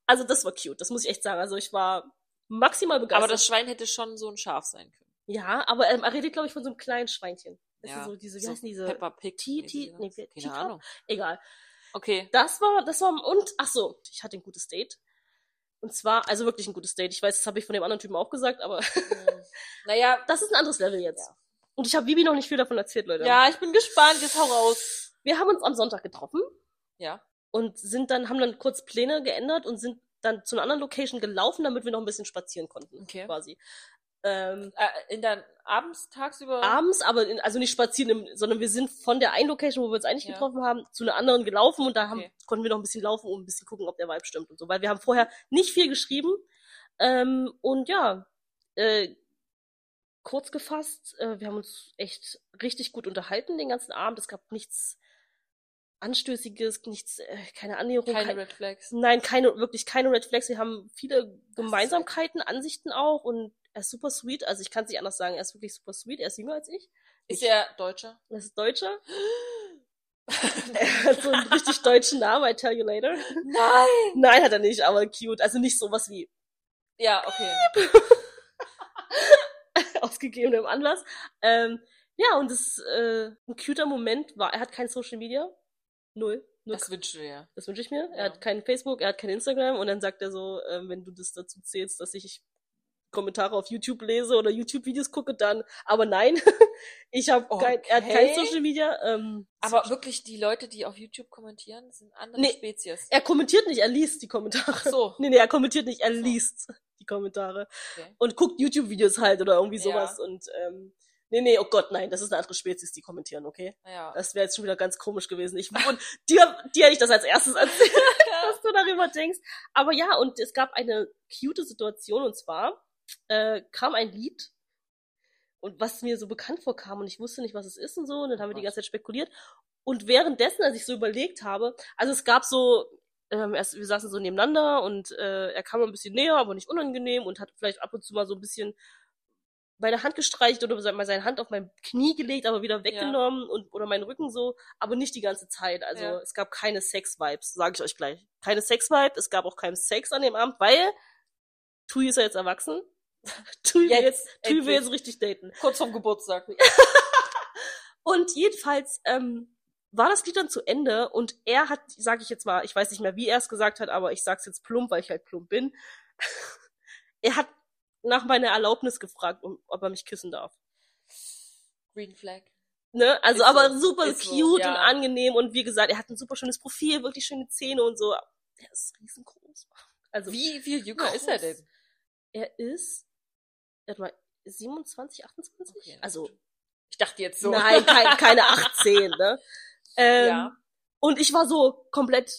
also 0.06 0.24
das 0.24 0.44
war 0.46 0.52
cute, 0.54 0.80
das 0.82 0.90
muss 0.90 1.04
ich 1.04 1.10
echt 1.10 1.24
sagen. 1.24 1.40
Also 1.40 1.56
ich 1.56 1.72
war 1.74 2.12
maximal 2.48 3.00
begeistert. 3.00 3.24
Aber 3.24 3.32
das 3.32 3.46
Schwein 3.46 3.68
hätte 3.68 3.86
schon 3.88 4.18
so 4.18 4.30
ein 4.30 4.38
Schaf 4.38 4.66
sein 4.66 4.92
können. 4.92 5.12
ja, 5.28 5.68
aber 5.68 5.90
ähm, 5.92 6.04
er 6.04 6.12
redet, 6.14 6.34
glaube 6.34 6.48
ich, 6.48 6.54
von 6.54 6.64
so 6.64 6.70
einem 6.70 6.78
kleinen 6.78 7.08
Schweinchen. 7.08 7.60
Das 7.82 7.92
Ja, 7.92 8.00
ist 8.02 8.06
so 8.08 8.16
diese, 8.16 8.38
wie 8.40 8.44
so 8.46 8.52
heißen 8.52 8.66
diese? 8.66 8.86
Peppa 8.88 9.10
Pig. 9.12 9.38
T- 9.38 9.62
T- 9.64 9.96
nee, 10.00 10.10
Keine? 10.42 10.54
Ahnung. 10.54 10.82
Egal. 11.08 11.40
Okay. 11.94 12.28
Das 12.34 12.60
war, 12.62 12.84
das 12.84 13.00
war, 13.02 13.10
und, 13.26 13.52
ach 13.58 13.68
so, 13.68 14.00
ich 14.12 14.22
hatte 14.24 14.38
ein 14.38 14.44
gutes 14.44 14.68
Date. 14.68 14.98
Und 15.82 15.94
zwar, 15.96 16.28
also 16.28 16.44
wirklich 16.46 16.68
ein 16.68 16.74
gutes 16.74 16.94
Date. 16.96 17.14
Ich 17.14 17.22
weiß, 17.22 17.38
das 17.38 17.48
habe 17.48 17.58
ich 17.60 17.66
von 17.66 17.74
dem 17.74 17.84
anderen 17.84 18.00
Typen 18.02 18.16
auch 18.18 18.30
gesagt, 18.30 18.62
aber 18.62 18.82
naja, 19.86 20.20
das 20.28 20.42
ist 20.42 20.52
ein 20.52 20.56
anderes 20.60 20.80
Level 20.80 21.00
jetzt. 21.00 21.28
Ja. 21.30 21.38
Und 21.80 21.88
ich 21.88 21.96
habe 21.96 22.06
Vivi 22.08 22.26
noch 22.26 22.34
nicht 22.36 22.50
viel 22.50 22.58
davon 22.58 22.78
erzählt, 22.78 23.08
Leute. 23.08 23.24
ja, 23.24 23.48
ich 23.48 23.56
bin 23.58 23.72
gespannt. 23.72 24.22
Jetzt 24.22 24.38
hau 24.38 24.44
raus. 24.44 25.14
Wir 25.24 25.40
haben 25.40 25.48
uns 25.48 25.64
am 25.64 25.76
Sonntag 25.76 26.04
getroffen 26.04 26.42
Ja. 26.98 27.22
und 27.52 27.78
sind 27.80 28.12
dann, 28.12 28.28
haben 28.28 28.38
dann 28.38 28.60
kurz 28.60 28.84
Pläne 28.84 29.24
geändert 29.24 29.66
und 29.66 29.78
sind 29.78 30.02
dann 30.22 30.44
zu 30.44 30.56
einer 30.58 30.64
anderen 30.64 30.82
Location 30.82 31.22
gelaufen, 31.22 31.64
damit 31.64 31.86
wir 31.86 31.94
noch 31.94 32.00
ein 32.00 32.06
bisschen 32.06 32.26
spazieren 32.26 32.68
konnten. 32.68 33.04
Okay. 33.04 33.24
Quasi. 33.26 33.58
Ähm, 34.24 34.74
Äh, 34.76 35.14
in 35.16 35.22
dann 35.22 35.42
abends, 35.64 36.10
tagsüber? 36.10 36.62
abends, 36.62 37.02
aber 37.02 37.26
in, 37.28 37.40
also 37.40 37.60
nicht 37.60 37.72
spazieren, 37.72 38.10
im, 38.28 38.36
sondern 38.36 38.60
wir 38.60 38.68
sind 38.68 38.90
von 38.90 39.22
der 39.22 39.32
einen 39.32 39.48
Location, 39.48 39.82
wo 39.86 39.88
wir 39.90 39.96
uns 39.96 40.04
eigentlich 40.04 40.26
Ja. 40.26 40.34
getroffen 40.34 40.62
haben, 40.66 40.86
zu 40.92 41.06
einer 41.06 41.16
anderen 41.16 41.46
gelaufen 41.46 41.88
und 41.88 41.96
da 41.96 42.10
haben, 42.10 42.20
Okay. 42.20 42.32
konnten 42.46 42.64
wir 42.66 42.70
noch 42.72 42.80
ein 42.80 42.82
bisschen 42.82 43.04
laufen 43.04 43.28
und 43.28 43.44
ein 43.44 43.46
bisschen 43.46 43.66
gucken, 43.68 43.88
ob 43.88 43.96
der 43.96 44.10
Vibe 44.10 44.26
stimmt 44.26 44.50
und 44.50 44.60
so, 44.60 44.68
weil 44.68 44.82
wir 44.82 44.90
haben 44.90 45.00
vorher 45.00 45.30
nicht 45.50 45.72
viel 45.72 45.88
geschrieben 45.88 46.36
ähm, 47.00 47.54
und 47.62 47.88
ja, 47.88 48.28
äh, 48.76 49.16
kurz 50.24 50.52
gefasst, 50.52 51.16
äh, 51.20 51.40
wir 51.40 51.48
haben 51.48 51.58
uns 51.58 51.94
echt 51.98 52.40
richtig 52.62 52.92
gut 52.92 53.08
unterhalten 53.08 53.58
den 53.58 53.70
ganzen 53.70 53.92
Abend. 53.92 54.20
Es 54.20 54.28
gab 54.28 54.52
nichts 54.52 54.98
Anstößiges, 56.00 56.86
nichts, 56.86 57.20
äh, 57.20 57.38
keine 57.56 57.78
Annäherung, 57.78 58.14
Keine 58.14 58.28
kein, 58.28 58.40
Red 58.40 58.54
Flags. 58.54 58.92
Nein, 58.92 59.22
keine, 59.22 59.56
wirklich 59.58 59.86
keine 59.86 60.12
Red 60.12 60.26
Flags. 60.26 60.50
Wir 60.50 60.58
haben 60.58 60.90
viele 60.94 61.38
Gemeinsamkeiten, 61.56 62.42
Ansichten 62.42 62.92
auch 62.92 63.24
und 63.24 63.54
er 63.74 63.82
ist 63.82 63.90
super 63.90 64.10
sweet. 64.10 64.48
Also 64.48 64.62
ich 64.62 64.72
kann 64.72 64.86
es 64.86 64.90
nicht 64.90 65.00
anders 65.00 65.18
sagen, 65.18 65.36
er 65.36 65.42
ist 65.42 65.54
wirklich 65.54 65.76
super 65.76 65.94
sweet. 65.94 66.20
Er 66.20 66.28
ist 66.28 66.38
jünger 66.38 66.54
als 66.54 66.70
ich. 66.70 66.90
Ist 67.28 67.44
er 67.44 67.68
Deutscher? 67.78 68.20
Er 68.30 68.38
ist 68.38 68.58
Deutscher. 68.58 68.98
er 70.74 71.04
hat 71.06 71.22
so 71.22 71.32
einen 71.32 71.48
richtig 71.48 71.82
deutschen 71.82 72.20
Namen, 72.20 72.50
I 72.50 72.54
tell 72.54 72.78
you 72.78 72.86
later. 72.86 73.16
Nein! 73.46 73.88
Nein, 74.16 74.44
hat 74.44 74.52
er 74.52 74.60
nicht, 74.60 74.82
aber 74.82 75.08
cute. 75.08 75.42
Also 75.42 75.58
nicht 75.58 75.80
sowas 75.80 76.08
wie 76.10 76.30
Ja, 76.98 77.24
okay. 77.26 77.52
ausgegebenem 80.04 80.66
Anlass. 80.66 81.04
Ähm, 81.42 81.80
ja, 82.18 82.38
und 82.38 82.52
das 82.52 82.80
äh, 82.98 83.32
ein 83.48 83.56
cuter 83.56 83.86
Moment 83.86 84.38
war, 84.38 84.54
er 84.54 84.60
hat 84.60 84.72
kein 84.72 84.88
Social 84.90 85.18
Media. 85.18 85.48
Null. 86.14 86.46
Null. 86.66 86.76
Das 86.78 86.90
wünschst 86.92 87.16
du 87.16 87.20
dir. 87.20 87.48
Das 87.56 87.68
wünsche 87.68 87.82
ich 87.82 87.92
mir. 87.92 88.10
Ja. 88.12 88.16
Er 88.16 88.24
hat 88.26 88.42
kein 88.42 88.64
Facebook, 88.64 89.02
er 89.02 89.10
hat 89.10 89.18
kein 89.18 89.30
Instagram 89.30 89.78
und 89.80 89.88
dann 89.88 90.02
sagt 90.02 90.22
er 90.22 90.32
so, 90.32 90.60
ähm, 90.70 90.90
wenn 90.90 91.04
du 91.04 91.12
das 91.12 91.32
dazu 91.32 91.62
zählst, 91.62 92.00
dass 92.02 92.14
ich 92.14 92.44
Kommentare 93.12 93.56
auf 93.56 93.72
YouTube 93.72 94.04
lese 94.04 94.36
oder 94.36 94.52
YouTube-Videos 94.52 95.10
gucke, 95.12 95.34
dann. 95.34 95.64
Aber 95.86 96.06
nein, 96.06 96.36
ich 97.12 97.30
habe 97.30 97.48
kein, 97.58 97.82
er 97.88 97.98
hat 97.98 98.04
kein 98.08 98.30
Okay. 98.30 98.36
Social 98.36 98.62
Media. 98.62 99.00
Ähm, 99.04 99.48
Aber 99.62 99.90
wirklich, 99.90 100.24
die 100.24 100.38
Leute, 100.38 100.68
die 100.68 100.86
auf 100.86 100.96
YouTube 100.98 101.30
kommentieren, 101.32 101.92
sind 101.92 102.14
andere 102.14 102.42
Nee. 102.42 102.52
Spezies. 102.52 103.08
er 103.10 103.22
kommentiert 103.22 103.66
nicht, 103.68 103.80
er 103.80 103.88
liest 103.88 104.22
die 104.22 104.28
Kommentare. 104.28 104.66
Ach 104.68 104.86
so. 104.86 105.16
Nee, 105.18 105.30
nee, 105.30 105.38
er 105.38 105.48
kommentiert 105.48 105.86
nicht, 105.88 106.02
er 106.02 106.14
So. 106.14 106.22
liest 106.22 106.68
die 107.00 107.06
Kommentare 107.06 107.68
Okay. 107.98 108.16
und 108.18 108.36
guckt 108.36 108.60
YouTube-Videos 108.60 109.18
halt 109.18 109.42
oder 109.42 109.56
irgendwie 109.56 109.78
Ja. 109.78 109.84
sowas 109.84 110.20
und 110.20 110.46
ähm, 110.66 110.94
nee, 111.30 111.42
nee, 111.42 111.60
oh 111.60 111.66
Gott, 111.66 111.92
nein, 111.92 112.10
das 112.10 112.22
ist 112.22 112.32
eine 112.32 112.40
andere 112.40 112.54
Spezies, 112.54 112.92
die 112.92 113.02
kommentieren, 113.02 113.46
okay? 113.46 113.76
Naja. 113.84 114.12
Das 114.16 114.34
wäre 114.36 114.46
jetzt 114.46 114.56
schon 114.56 114.64
wieder 114.64 114.76
ganz 114.76 114.98
komisch 114.98 115.28
gewesen. 115.28 115.58
Ich, 115.58 115.70
und 115.72 116.00
dir, 116.30 116.58
dir 116.76 116.86
hätte 116.86 116.94
ich 116.94 116.98
das 117.00 117.12
als 117.12 117.24
erstes 117.24 117.56
erzählt, 117.56 117.92
was 118.48 118.62
du 118.62 118.72
darüber 118.72 119.08
denkst. 119.08 119.40
Aber 119.74 119.94
ja, 119.94 120.16
und 120.18 120.40
es 120.40 120.54
gab 120.54 120.74
eine 120.74 121.08
cute 121.40 121.66
Situation 121.68 122.24
und 122.24 122.36
zwar 122.38 122.84
äh, 123.28 123.62
kam 123.72 123.94
ein 123.96 124.12
Lied 124.12 124.50
und 125.62 125.80
was 125.80 126.02
mir 126.02 126.18
so 126.18 126.28
bekannt 126.28 126.64
vorkam 126.64 127.00
und 127.00 127.08
ich 127.08 127.20
wusste 127.20 127.42
nicht, 127.42 127.54
was 127.54 127.66
es 127.66 127.78
ist 127.78 127.98
und 127.98 128.08
so 128.08 128.22
und 128.22 128.30
dann 128.30 128.40
haben 128.40 128.50
wir 128.50 128.56
die 128.56 128.62
ganze 128.62 128.76
Zeit 128.78 128.86
spekuliert 128.86 129.30
und 129.84 130.08
währenddessen, 130.08 130.64
als 130.64 130.76
ich 130.76 130.86
so 130.86 130.94
überlegt 130.94 131.42
habe, 131.44 131.76
also 131.98 132.14
es 132.14 132.24
gab 132.24 132.46
so 132.46 132.86
ähm, 133.32 133.54
erst, 133.54 133.76
wir 133.76 133.86
saßen 133.86 134.10
so 134.10 134.20
nebeneinander 134.20 134.82
und 134.84 135.12
äh, 135.12 135.52
er 135.52 135.64
kam 135.64 135.82
ein 135.82 135.92
bisschen 135.92 136.14
näher, 136.16 136.36
aber 136.38 136.54
nicht 136.56 136.70
unangenehm 136.70 137.24
und 137.24 137.40
hat 137.40 137.52
vielleicht 137.58 137.82
ab 137.82 137.94
und 137.94 138.04
zu 138.04 138.14
mal 138.14 138.26
so 138.26 138.36
ein 138.36 138.42
bisschen 138.42 138.74
meine 139.78 140.04
Hand 140.04 140.16
gestreicht 140.16 140.62
oder 140.64 140.76
mal 140.92 141.06
seine 141.06 141.24
Hand 141.24 141.40
auf 141.40 141.50
mein 141.52 141.72
Knie 141.84 142.16
gelegt, 142.16 142.46
aber 142.46 142.62
wieder 142.62 142.84
weggenommen 142.84 143.48
und 143.50 143.74
oder 143.74 143.86
meinen 143.86 144.04
Rücken 144.04 144.30
so, 144.30 144.56
aber 144.78 144.96
nicht 144.96 145.16
die 145.16 145.22
ganze 145.22 145.48
Zeit. 145.48 145.84
Also 145.84 146.04
Ja. 146.04 146.20
es 146.20 146.34
gab 146.34 146.52
keine 146.52 146.82
Sex-Vibes, 146.82 147.54
sage 147.54 147.76
ich 147.76 147.82
euch 147.82 147.96
gleich. 147.96 148.26
Keine 148.42 148.62
Sex-Vibe, 148.62 149.14
es 149.16 149.30
gab 149.30 149.46
auch 149.46 149.56
keinen 149.56 149.78
Sex 149.78 150.12
an 150.12 150.22
dem 150.22 150.36
Abend, 150.36 150.56
weil 150.60 150.92
Tui 151.88 152.10
ist 152.10 152.18
ja 152.18 152.24
jetzt 152.24 152.36
erwachsen. 152.36 152.82
Tui 153.64 153.84
will 153.84 153.92
Jetzt, 153.92 154.28
jetzt, 154.28 154.46
Tui 154.46 154.66
will 154.66 154.74
jetzt 154.74 154.92
richtig 154.92 155.20
daten. 155.20 155.52
Kurz 155.62 155.78
vorm 155.78 155.94
Geburtstag. 155.94 156.48
Und 158.04 158.36
jedenfalls 158.36 159.02
ähm, 159.06 159.56
war 159.92 160.10
das 160.10 160.26
Lied 160.26 160.36
dann 160.36 160.50
zu 160.50 160.62
Ende 160.66 161.10
und 161.10 161.36
er 161.46 161.70
hat, 161.70 161.82
sage 161.88 162.22
ich 162.22 162.30
jetzt 162.30 162.46
mal, 162.46 162.64
ich 162.64 162.76
weiß 162.76 162.92
nicht 162.92 163.02
mehr, 163.02 163.16
wie 163.16 163.28
er 163.28 163.38
es 163.38 163.50
gesagt 163.50 163.80
hat, 163.80 163.90
aber 163.90 164.12
ich 164.12 164.24
sag's 164.24 164.46
jetzt 164.46 164.64
plump, 164.64 164.92
weil 164.92 165.02
ich 165.02 165.10
halt 165.10 165.26
plump 165.26 165.50
bin. 165.50 165.76
er 167.22 167.36
hat 167.36 167.48
nach 168.04 168.26
meiner 168.26 168.50
Erlaubnis 168.50 169.00
gefragt, 169.00 169.44
um, 169.44 169.62
ob 169.68 169.82
er 169.82 169.90
mich 169.90 170.06
küssen 170.06 170.32
darf. 170.32 170.58
Green 171.94 172.16
Flag. 172.16 172.44
Ne? 172.92 173.22
Also 173.24 173.42
Ist 173.42 173.48
aber 173.48 173.72
so, 173.72 173.80
super 173.80 174.06
ist 174.08 174.22
so, 174.22 174.32
cute 174.32 174.62
ja. 174.62 174.72
und 174.72 174.78
angenehm 174.78 175.36
und 175.36 175.54
wie 175.54 175.64
gesagt, 175.64 175.92
er 175.92 175.98
hat 175.98 176.10
ein 176.10 176.18
super 176.18 176.36
schönes 176.36 176.60
Profil, 176.60 177.04
wirklich 177.04 177.26
schöne 177.26 177.48
Zähne 177.48 177.84
und 177.84 177.98
so. 177.98 178.14
Er 178.14 178.72
ist 178.72 178.94
riesengroß. 179.00 179.68
Also 180.12 180.32
Wie 180.32 180.60
viel 180.62 180.86
jünger 180.86 181.06
groß. 181.06 181.16
ist 181.16 181.28
er 181.28 181.38
denn? 181.38 181.68
Er 182.32 182.60
ist, 182.60 183.06
warte 183.86 184.02
mal, 184.02 184.14
27, 184.46 185.26
28? 185.26 185.76
Okay, 185.76 185.98
also 186.02 186.24
gut. 186.24 186.38
Ich 186.92 186.98
dachte 186.98 187.22
jetzt 187.22 187.40
so. 187.40 187.52
Nein, 187.52 187.86
kein, 187.86 188.18
keine 188.18 188.44
18, 188.48 189.12
ne? 189.12 189.40
Ähm, 189.98 190.28
Ja. 190.28 190.52
Und 191.02 191.20
ich 191.20 191.32
war 191.34 191.48
so 191.48 191.86
komplett 191.92 192.32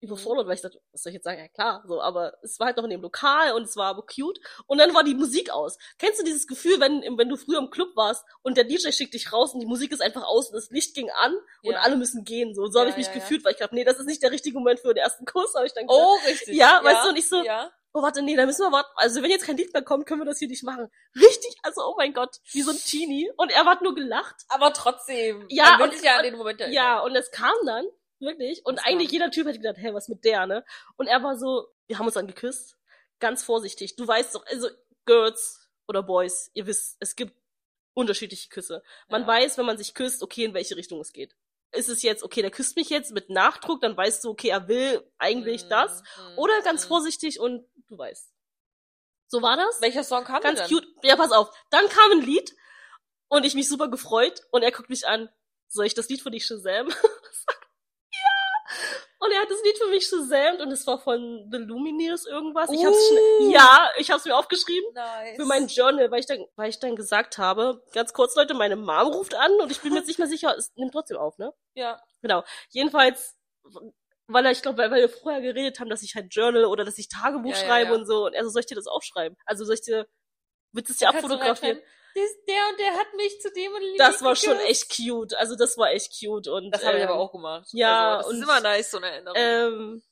überfordert, 0.00 0.46
weil 0.46 0.54
ich 0.54 0.60
dachte, 0.62 0.80
was 0.92 1.02
soll 1.02 1.10
ich 1.10 1.14
jetzt 1.14 1.24
sagen? 1.24 1.40
Ja 1.40 1.48
klar, 1.48 1.82
so, 1.88 2.00
aber 2.00 2.34
es 2.42 2.60
war 2.60 2.68
halt 2.68 2.76
noch 2.76 2.84
in 2.84 2.90
dem 2.90 3.02
Lokal 3.02 3.52
und 3.54 3.62
es 3.64 3.74
war 3.76 3.86
aber 3.86 4.02
cute. 4.06 4.38
Und 4.68 4.78
dann 4.78 4.94
war 4.94 5.02
die 5.02 5.14
Musik 5.16 5.50
aus. 5.50 5.76
Kennst 5.98 6.20
du 6.20 6.24
dieses 6.24 6.46
Gefühl, 6.46 6.78
wenn, 6.78 7.02
wenn 7.18 7.28
du 7.28 7.36
früher 7.36 7.58
im 7.58 7.70
Club 7.70 7.96
warst 7.96 8.24
und 8.42 8.56
der 8.56 8.62
DJ 8.62 8.92
schickt 8.92 9.14
dich 9.14 9.32
raus 9.32 9.54
und 9.54 9.58
die 9.60 9.66
Musik 9.66 9.90
ist 9.90 10.00
einfach 10.00 10.22
aus 10.22 10.50
und 10.50 10.54
das 10.54 10.70
Licht 10.70 10.94
ging 10.94 11.10
an 11.10 11.34
und 11.64 11.72
Ja. 11.72 11.80
alle 11.80 11.96
müssen 11.96 12.22
gehen. 12.24 12.54
So, 12.54 12.68
so 12.68 12.78
habe 12.78 12.90
Ja, 12.90 12.92
ich 12.92 12.98
mich 12.98 13.08
ja, 13.08 13.14
gefühlt, 13.14 13.44
weil 13.44 13.50
ich 13.52 13.58
glaube, 13.58 13.74
nee, 13.74 13.82
das 13.82 13.98
ist 13.98 14.06
nicht 14.06 14.22
der 14.22 14.30
richtige 14.30 14.56
Moment 14.56 14.78
für 14.78 14.94
den 14.94 14.98
ersten 15.02 15.24
Kuss, 15.24 15.52
habe 15.56 15.66
ich 15.66 15.72
dann 15.74 15.88
gedacht. 15.88 16.00
Oh, 16.00 16.16
richtig. 16.28 16.56
Ja, 16.56 16.80
weißt 16.84 17.04
du, 17.04 17.08
und 17.08 17.16
ich 17.16 17.28
so- 17.28 17.42
Ja. 17.42 17.68
Oh, 17.94 18.02
warte, 18.02 18.22
nee, 18.22 18.36
da 18.36 18.44
müssen 18.46 18.62
wir 18.62 18.70
warten. 18.72 18.90
Also, 18.96 19.22
wenn 19.22 19.30
jetzt 19.30 19.44
kein 19.46 19.56
Lied 19.56 19.72
mehr 19.72 19.82
kommt, 19.82 20.06
können 20.06 20.20
wir 20.20 20.26
das 20.26 20.38
hier 20.38 20.48
nicht 20.48 20.62
machen. 20.62 20.90
Richtig, 21.16 21.56
also, 21.62 21.80
oh 21.84 21.94
mein 21.96 22.12
Gott, 22.12 22.36
wie 22.52 22.62
so 22.62 22.70
ein 22.70 22.76
Teenie. 22.76 23.30
Und 23.36 23.50
er 23.50 23.64
hat 23.64 23.82
nur 23.82 23.94
gelacht. 23.94 24.36
Aber 24.48 24.72
trotzdem. 24.72 25.46
Ja, 25.48 25.78
und- 25.82 26.02
ja 26.02 26.18
und- 26.18 26.22
den 26.24 26.36
Moment 26.36 26.60
erinnern. 26.60 26.74
Ja, 26.74 27.00
und 27.00 27.16
es 27.16 27.30
kam 27.30 27.54
dann, 27.64 27.86
wirklich. 28.20 28.64
Und 28.66 28.76
Was 28.78 28.84
eigentlich 28.84 29.08
kam? 29.08 29.12
jeder 29.14 29.30
Typ 29.30 29.46
hätte 29.46 29.58
gedacht, 29.58 29.78
hey, 29.78 29.94
was 29.94 30.08
mit 30.08 30.24
der, 30.24 30.46
ne? 30.46 30.64
Und 30.96 31.06
er 31.06 31.22
war 31.22 31.36
so, 31.38 31.68
wir 31.86 31.98
haben 31.98 32.06
uns 32.06 32.14
dann 32.14 32.26
geküsst. 32.26 32.76
Ganz 33.20 33.42
vorsichtig. 33.42 33.96
Du 33.96 34.06
weißt 34.06 34.34
doch, 34.34 34.44
also, 34.46 34.68
Girls 35.06 35.68
oder 35.88 36.02
Boys, 36.02 36.50
ihr 36.54 36.66
wisst, 36.66 36.96
es 37.00 37.16
gibt 37.16 37.34
unterschiedliche 37.94 38.48
Küsse. 38.50 38.82
Man 39.08 39.22
Ja. 39.22 39.26
weiß, 39.28 39.58
wenn 39.58 39.66
man 39.66 39.78
sich 39.78 39.94
küsst, 39.94 40.22
okay, 40.22 40.44
in 40.44 40.54
welche 40.54 40.76
Richtung 40.76 41.00
es 41.00 41.12
geht. 41.12 41.34
Ist 41.72 41.88
es 41.88 42.02
jetzt, 42.02 42.22
okay, 42.22 42.40
der 42.42 42.50
küsst 42.50 42.76
mich 42.76 42.88
jetzt 42.88 43.12
mit 43.12 43.28
Nachdruck, 43.30 43.80
dann 43.82 43.96
weißt 43.96 44.24
du, 44.24 44.30
okay, 44.30 44.48
er 44.48 44.68
will 44.68 45.02
eigentlich 45.18 45.64
Mhm, 45.64 45.68
das. 45.68 46.02
mhm, 46.02 46.38
Oder 46.38 46.62
ganz 46.62 46.84
mhm. 46.84 46.88
vorsichtig 46.88 47.40
und 47.40 47.66
du 47.88 47.98
weißt. 47.98 48.32
So 49.26 49.42
war 49.42 49.56
das? 49.56 49.80
Welcher 49.82 50.04
Song 50.04 50.24
kam 50.24 50.40
Ganz 50.40 50.60
denn 50.60 50.68
cute. 50.68 50.86
Ja, 51.02 51.16
pass 51.16 51.32
auf. 51.32 51.54
Dann 51.70 51.86
kam 51.88 52.12
ein 52.12 52.22
Lied 52.22 52.54
und 53.28 53.44
ich 53.44 53.54
mich 53.54 53.68
super 53.68 53.88
gefreut 53.88 54.40
und 54.50 54.62
er 54.62 54.72
guckt 54.72 54.88
mich 54.88 55.06
an. 55.06 55.28
Soll 55.68 55.84
ich 55.84 55.92
das 55.94 56.08
Lied 56.08 56.22
für 56.22 56.30
dich 56.30 56.46
Shazam? 56.46 56.88
ja. 59.28 59.28
Und 59.28 59.34
er 59.34 59.42
hat 59.42 59.50
das 59.50 59.62
Lied 59.62 59.78
für 59.78 59.88
mich 59.88 60.06
Shazamt 60.06 60.60
und 60.60 60.72
es 60.72 60.86
war 60.86 60.98
von 60.98 61.48
The 61.50 61.58
Lumineers 61.58 62.26
irgendwas. 62.26 62.70
Ich 62.70 62.84
hab's 62.84 62.96
Uh. 62.96 63.08
schnell, 63.08 63.52
ja, 63.52 63.90
ich 63.98 64.10
hab's 64.10 64.24
mir 64.24 64.36
aufgeschrieben. 64.36 64.92
Nice. 64.94 65.36
Für 65.36 65.44
mein 65.44 65.68
Journal, 65.68 66.10
weil 66.10 66.20
ich 66.20 66.26
dann, 66.26 66.44
weil 66.56 66.70
ich 66.70 66.78
dann 66.78 66.96
gesagt 66.96 67.38
habe, 67.38 67.82
ganz 67.92 68.12
kurz, 68.12 68.34
Leute, 68.36 68.54
meine 68.54 68.76
Mom 68.76 69.08
ruft 69.08 69.34
an 69.34 69.52
und 69.60 69.70
ich 69.70 69.80
bin 69.80 69.92
mir 69.92 69.98
jetzt 69.98 70.08
nicht 70.08 70.18
mehr 70.18 70.28
sicher, 70.28 70.56
es 70.56 70.74
nimmt 70.76 70.92
trotzdem 70.92 71.18
auf, 71.18 71.36
ne? 71.38 71.52
Ja. 71.74 72.00
Genau. 72.22 72.42
Jedenfalls, 72.70 73.36
weil 74.26 74.44
er, 74.46 74.52
ich 74.52 74.62
glaube, 74.62 74.78
weil, 74.78 74.90
weil 74.90 75.02
wir 75.02 75.08
vorher 75.08 75.40
geredet 75.40 75.80
haben, 75.80 75.90
dass 75.90 76.02
ich 76.02 76.14
halt 76.14 76.34
Journal 76.34 76.64
oder 76.64 76.84
dass 76.84 76.98
ich 76.98 77.08
Tagebuch 77.08 77.50
Ja, 77.50 77.56
ja, 77.56 77.66
schreibe 77.66 77.90
ja. 77.90 77.96
und 77.96 78.06
so. 78.06 78.26
Und 78.26 78.34
er 78.34 78.44
so, 78.44 78.50
soll 78.50 78.60
ich 78.60 78.66
dir 78.66 78.74
das 78.76 78.86
aufschreiben? 78.86 79.36
Also 79.44 79.64
soll 79.64 79.74
ich 79.74 79.82
dir, 79.82 80.06
willst 80.72 80.88
du 80.90 80.92
es 80.92 80.98
dir 80.98 81.08
abfotografieren? 81.08 81.78
Reinschreiben, 82.18 82.36
"Dies- 82.36 82.44
Der 82.54 82.68
und 82.70 82.80
der 82.80 82.92
hat 83.00 83.14
mich 83.16 83.40
zu 83.40 83.50
dem 83.52 83.72
und 83.72 83.80
dem 83.80 83.96
Das 83.98 84.22
war 84.22 84.36
schon 84.36 84.58
geküsst." 84.58 84.70
echt 84.70 84.96
cute. 84.96 85.34
Also 85.34 85.56
das 85.56 85.76
war 85.78 85.90
echt 85.90 86.12
cute. 86.18 86.48
Und, 86.48 86.70
Das 86.70 86.84
habe 86.84 86.96
ich 86.98 87.02
ähm, 87.04 87.08
aber 87.08 87.18
auch 87.18 87.32
gemacht. 87.32 87.68
ja, 87.72 88.16
also, 88.16 88.18
das 88.18 88.26
und- 88.28 88.36
ist 88.38 88.42
immer 88.42 88.60
nice, 88.60 88.90
so 88.90 88.96
eine 88.98 89.10
Erinnerung. 89.10 89.36
Ähm, 89.38 90.02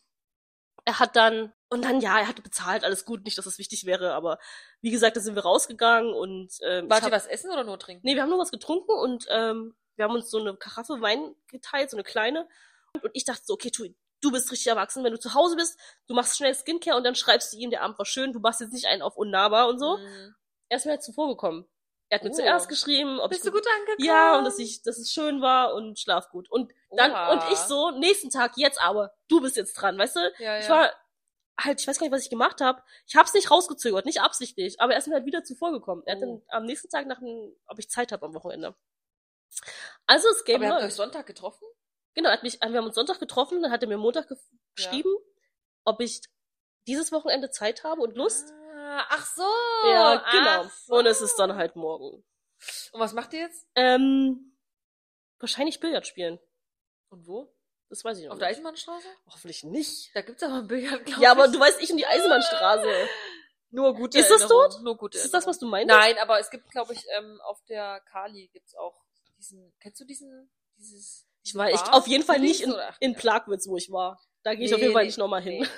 er 0.85 0.99
hat 1.01 1.17
dann, 1.17 1.53
und 1.69 1.85
dann, 1.85 2.01
ja, 2.01 2.19
er 2.21 2.29
hatte 2.29 2.43
bezahlt, 2.43 2.85
alles 2.85 3.05
gut, 3.05 3.25
nicht, 3.25 3.37
dass 3.37 3.45
das 3.45 3.59
wichtig 3.59 3.87
wäre, 3.87 4.15
aber 4.15 4.39
wie 4.83 4.91
gesagt, 4.93 5.17
da 5.17 5.21
sind 5.21 5.35
wir 5.35 5.43
rausgegangen 5.43 6.13
und 6.15 6.53
ähm, 6.63 6.89
Wart 6.89 7.01
ihr 7.03 7.07
hab, 7.07 7.13
was 7.13 7.27
essen 7.27 7.51
oder 7.51 7.65
nur 7.65 7.79
trinken? 7.79 8.03
Nee, 8.07 8.15
wir 8.15 8.23
haben 8.23 8.31
nur 8.31 8.39
was 8.39 8.53
getrunken 8.53 8.93
und 8.93 9.27
ähm, 9.31 9.77
wir 9.97 10.05
haben 10.05 10.15
uns 10.15 10.31
so 10.31 10.39
eine 10.39 10.57
Karaffe 10.57 11.01
Wein 11.01 11.35
geteilt, 11.49 11.91
so 11.91 11.97
eine 11.97 12.05
kleine. 12.05 12.49
Und 13.03 13.11
ich 13.15 13.25
dachte 13.25 13.43
so, 13.45 13.55
okay, 13.55 13.71
tu, 13.71 13.85
du 14.21 14.31
bist 14.31 14.53
richtig 14.53 14.69
erwachsen, 14.69 15.03
wenn 15.03 15.13
du 15.13 15.19
zu 15.19 15.35
Hause 15.35 15.57
bist, 15.57 15.77
du 16.07 16.15
machst 16.15 16.37
schnell 16.37 16.55
Skincare 16.55 16.97
und 16.97 17.03
dann 17.05 17.15
schreibst 17.17 17.53
du 17.53 17.57
ihm, 17.57 17.71
der 17.71 17.83
Abend 17.83 17.99
war 17.99 18.07
schön, 18.07 18.33
du 18.33 18.39
machst 18.39 18.61
jetzt 18.61 18.73
nicht 18.73 18.87
einen 18.87 19.03
auf 19.03 19.17
unnahbar 19.17 19.67
und 19.69 19.79
so. 19.81 19.97
Mhm. 19.99 20.35
Er 20.69 20.77
ist 20.77 20.85
mir 20.87 20.93
halt 20.93 21.03
zuvor 21.03 21.29
gekommen. 21.29 21.67
Er 22.09 22.19
hat 22.19 22.25
mir 22.25 22.31
Oh. 22.31 22.35
zuerst 22.35 22.69
geschrieben, 22.69 23.19
ob 23.19 23.31
Bist 23.31 23.45
ich 23.45 23.51
du 23.51 23.57
gut 23.57 23.67
angekommen? 23.81 24.07
ja, 24.07 24.39
und 24.39 24.45
dass 24.45 24.59
ich, 24.59 24.83
dass 24.83 24.99
es 24.99 25.11
schön 25.11 25.41
war 25.43 25.75
und 25.75 25.99
schlaf 25.99 26.29
gut. 26.31 26.49
Und 26.51 26.73
dann, 26.91 27.11
Oha. 27.11 27.33
und 27.33 27.53
ich 27.53 27.59
so, 27.59 27.91
nächsten 27.91 28.31
Tag, 28.31 28.53
jetzt 28.57 28.81
aber, 28.81 29.13
du 29.29 29.41
bist 29.41 29.57
jetzt 29.57 29.75
dran, 29.75 29.99
weißt 29.99 30.17
du? 30.17 30.21
Ja, 30.39 30.55
ja. 30.55 30.59
Ich 30.61 30.69
war 30.69 30.93
halt, 31.61 31.81
ich 31.81 31.87
weiß 31.89 31.99
gar 31.99 32.07
nicht, 32.07 32.13
was 32.15 32.23
ich 32.23 32.31
gemacht 32.31 32.61
habe. 32.61 32.83
Ich 33.09 33.17
hab's 33.17 33.35
nicht 33.35 33.51
rausgezögert, 33.51 34.07
nicht 34.07 34.21
absichtlich, 34.21 34.81
aber 34.81 34.93
er 34.93 34.99
ist 34.99 35.09
mir 35.09 35.15
halt 35.15 35.25
wieder 35.27 35.43
zuvor 35.43 35.73
gekommen. 35.73 36.03
Er 36.07 36.15
hat 36.17 36.23
Oh. 36.23 36.27
dann 36.27 36.43
am 36.61 36.65
nächsten 36.67 36.89
Tag 36.91 37.07
nach 37.07 37.19
dem, 37.19 37.57
ob 37.67 37.79
ich 37.79 37.89
Zeit 37.91 38.13
habe 38.13 38.25
am 38.27 38.35
Wochenende. 38.35 38.77
Also 40.07 40.29
es 40.29 40.45
Game 40.45 40.57
Aber 40.57 40.65
ihr 40.67 40.75
habt 40.75 40.85
euch. 40.85 40.95
Sonntag 40.95 41.27
getroffen? 41.27 41.67
Genau, 42.15 42.29
er 42.29 42.35
hat 42.35 42.43
mich, 42.43 42.61
wir 42.61 42.69
haben 42.79 42.87
uns 42.87 42.95
Sonntag 42.95 43.19
getroffen, 43.19 43.63
dann 43.63 43.71
hat 43.73 43.83
er 43.83 43.89
mir 43.89 43.99
Montag 43.99 44.29
ge 44.29 44.37
geschrieben, 44.75 45.13
ob 45.85 46.01
ich 46.01 46.21
dieses 46.87 47.11
Wochenende 47.13 47.51
Zeit 47.51 47.83
habe 47.85 48.01
und 48.03 48.15
Lust. 48.17 48.53
Ah, 48.53 48.66
ach 49.09 49.27
so. 49.27 49.43
ja, 49.89 50.25
genau. 50.33 50.71
So. 50.87 50.95
Und 50.97 51.07
es 51.07 51.21
ist 51.21 51.37
dann 51.37 51.55
halt 51.57 51.77
morgen. 51.77 52.25
Und 52.93 53.01
was 53.01 53.13
macht 53.13 53.33
ihr 53.33 53.41
jetzt? 53.41 53.67
Ähm, 53.75 54.57
wahrscheinlich 55.39 55.81
Billard 55.81 56.07
spielen. 56.07 56.39
Und 57.11 57.27
wo? 57.27 57.53
Das 57.89 58.05
weiß 58.05 58.19
ich 58.19 58.25
noch 58.25 58.33
Auf 58.33 58.39
der 58.39 58.49
nicht. 58.49 58.57
Eisenbahnstraße? 58.57 59.07
Hoffentlich 59.31 59.63
nicht. 59.65 60.11
Da 60.15 60.23
gibt's 60.23 60.43
aber 60.43 60.55
ein 60.57 60.67
Billard, 60.67 61.05
glaub 61.07 61.21
Ja, 61.21 61.31
aber 61.31 61.49
du 61.49 61.61
weißt, 61.61 61.81
ich 61.81 61.91
und 61.91 61.99
die 61.99 62.07
Eisenbahnstraße. 62.07 62.89
Nur 63.71 63.95
gute 63.95 64.19
Ist 64.19 64.31
das 64.31 64.47
dort? 64.49 64.81
Nur 64.83 64.97
gute 64.97 65.19
Ist 65.19 65.33
das, 65.35 65.47
was 65.47 65.59
du 65.59 65.67
meinst? 65.67 65.89
Nein, 65.95 66.17
aber 66.19 66.39
es 66.41 66.51
gibt, 66.51 66.71
glaube 66.71 66.95
ich, 66.95 67.05
ähm, 67.17 67.41
auf 67.45 67.63
der 67.69 68.01
Kali 68.11 68.49
gibt's 68.53 68.75
auch 68.77 69.05
diesen, 69.39 69.73
kennst 69.81 70.01
du 70.01 70.05
diesen, 70.05 70.51
dieses, 70.79 71.27
Ich 71.45 71.55
war 71.55 71.71
ich 71.71 71.81
auf 71.93 72.07
jeden 72.07 72.25
Fall 72.25 72.39
nicht 72.41 72.63
in, 72.63 72.75
in. 73.01 73.15
Plagwitz, 73.15 73.69
wo 73.69 73.77
ich 73.77 73.91
war. 73.93 74.21
Da 74.43 74.55
gehe 74.55 74.65
ich 74.67 74.73
auf 74.73 74.79
Nee, 74.79 74.85
jeden 74.87 74.95
Fall 74.95 75.03
nee, 75.03 75.09
nicht 75.09 75.19
nochmal 75.19 75.43
hin. 75.43 75.61
nee. 75.61 75.69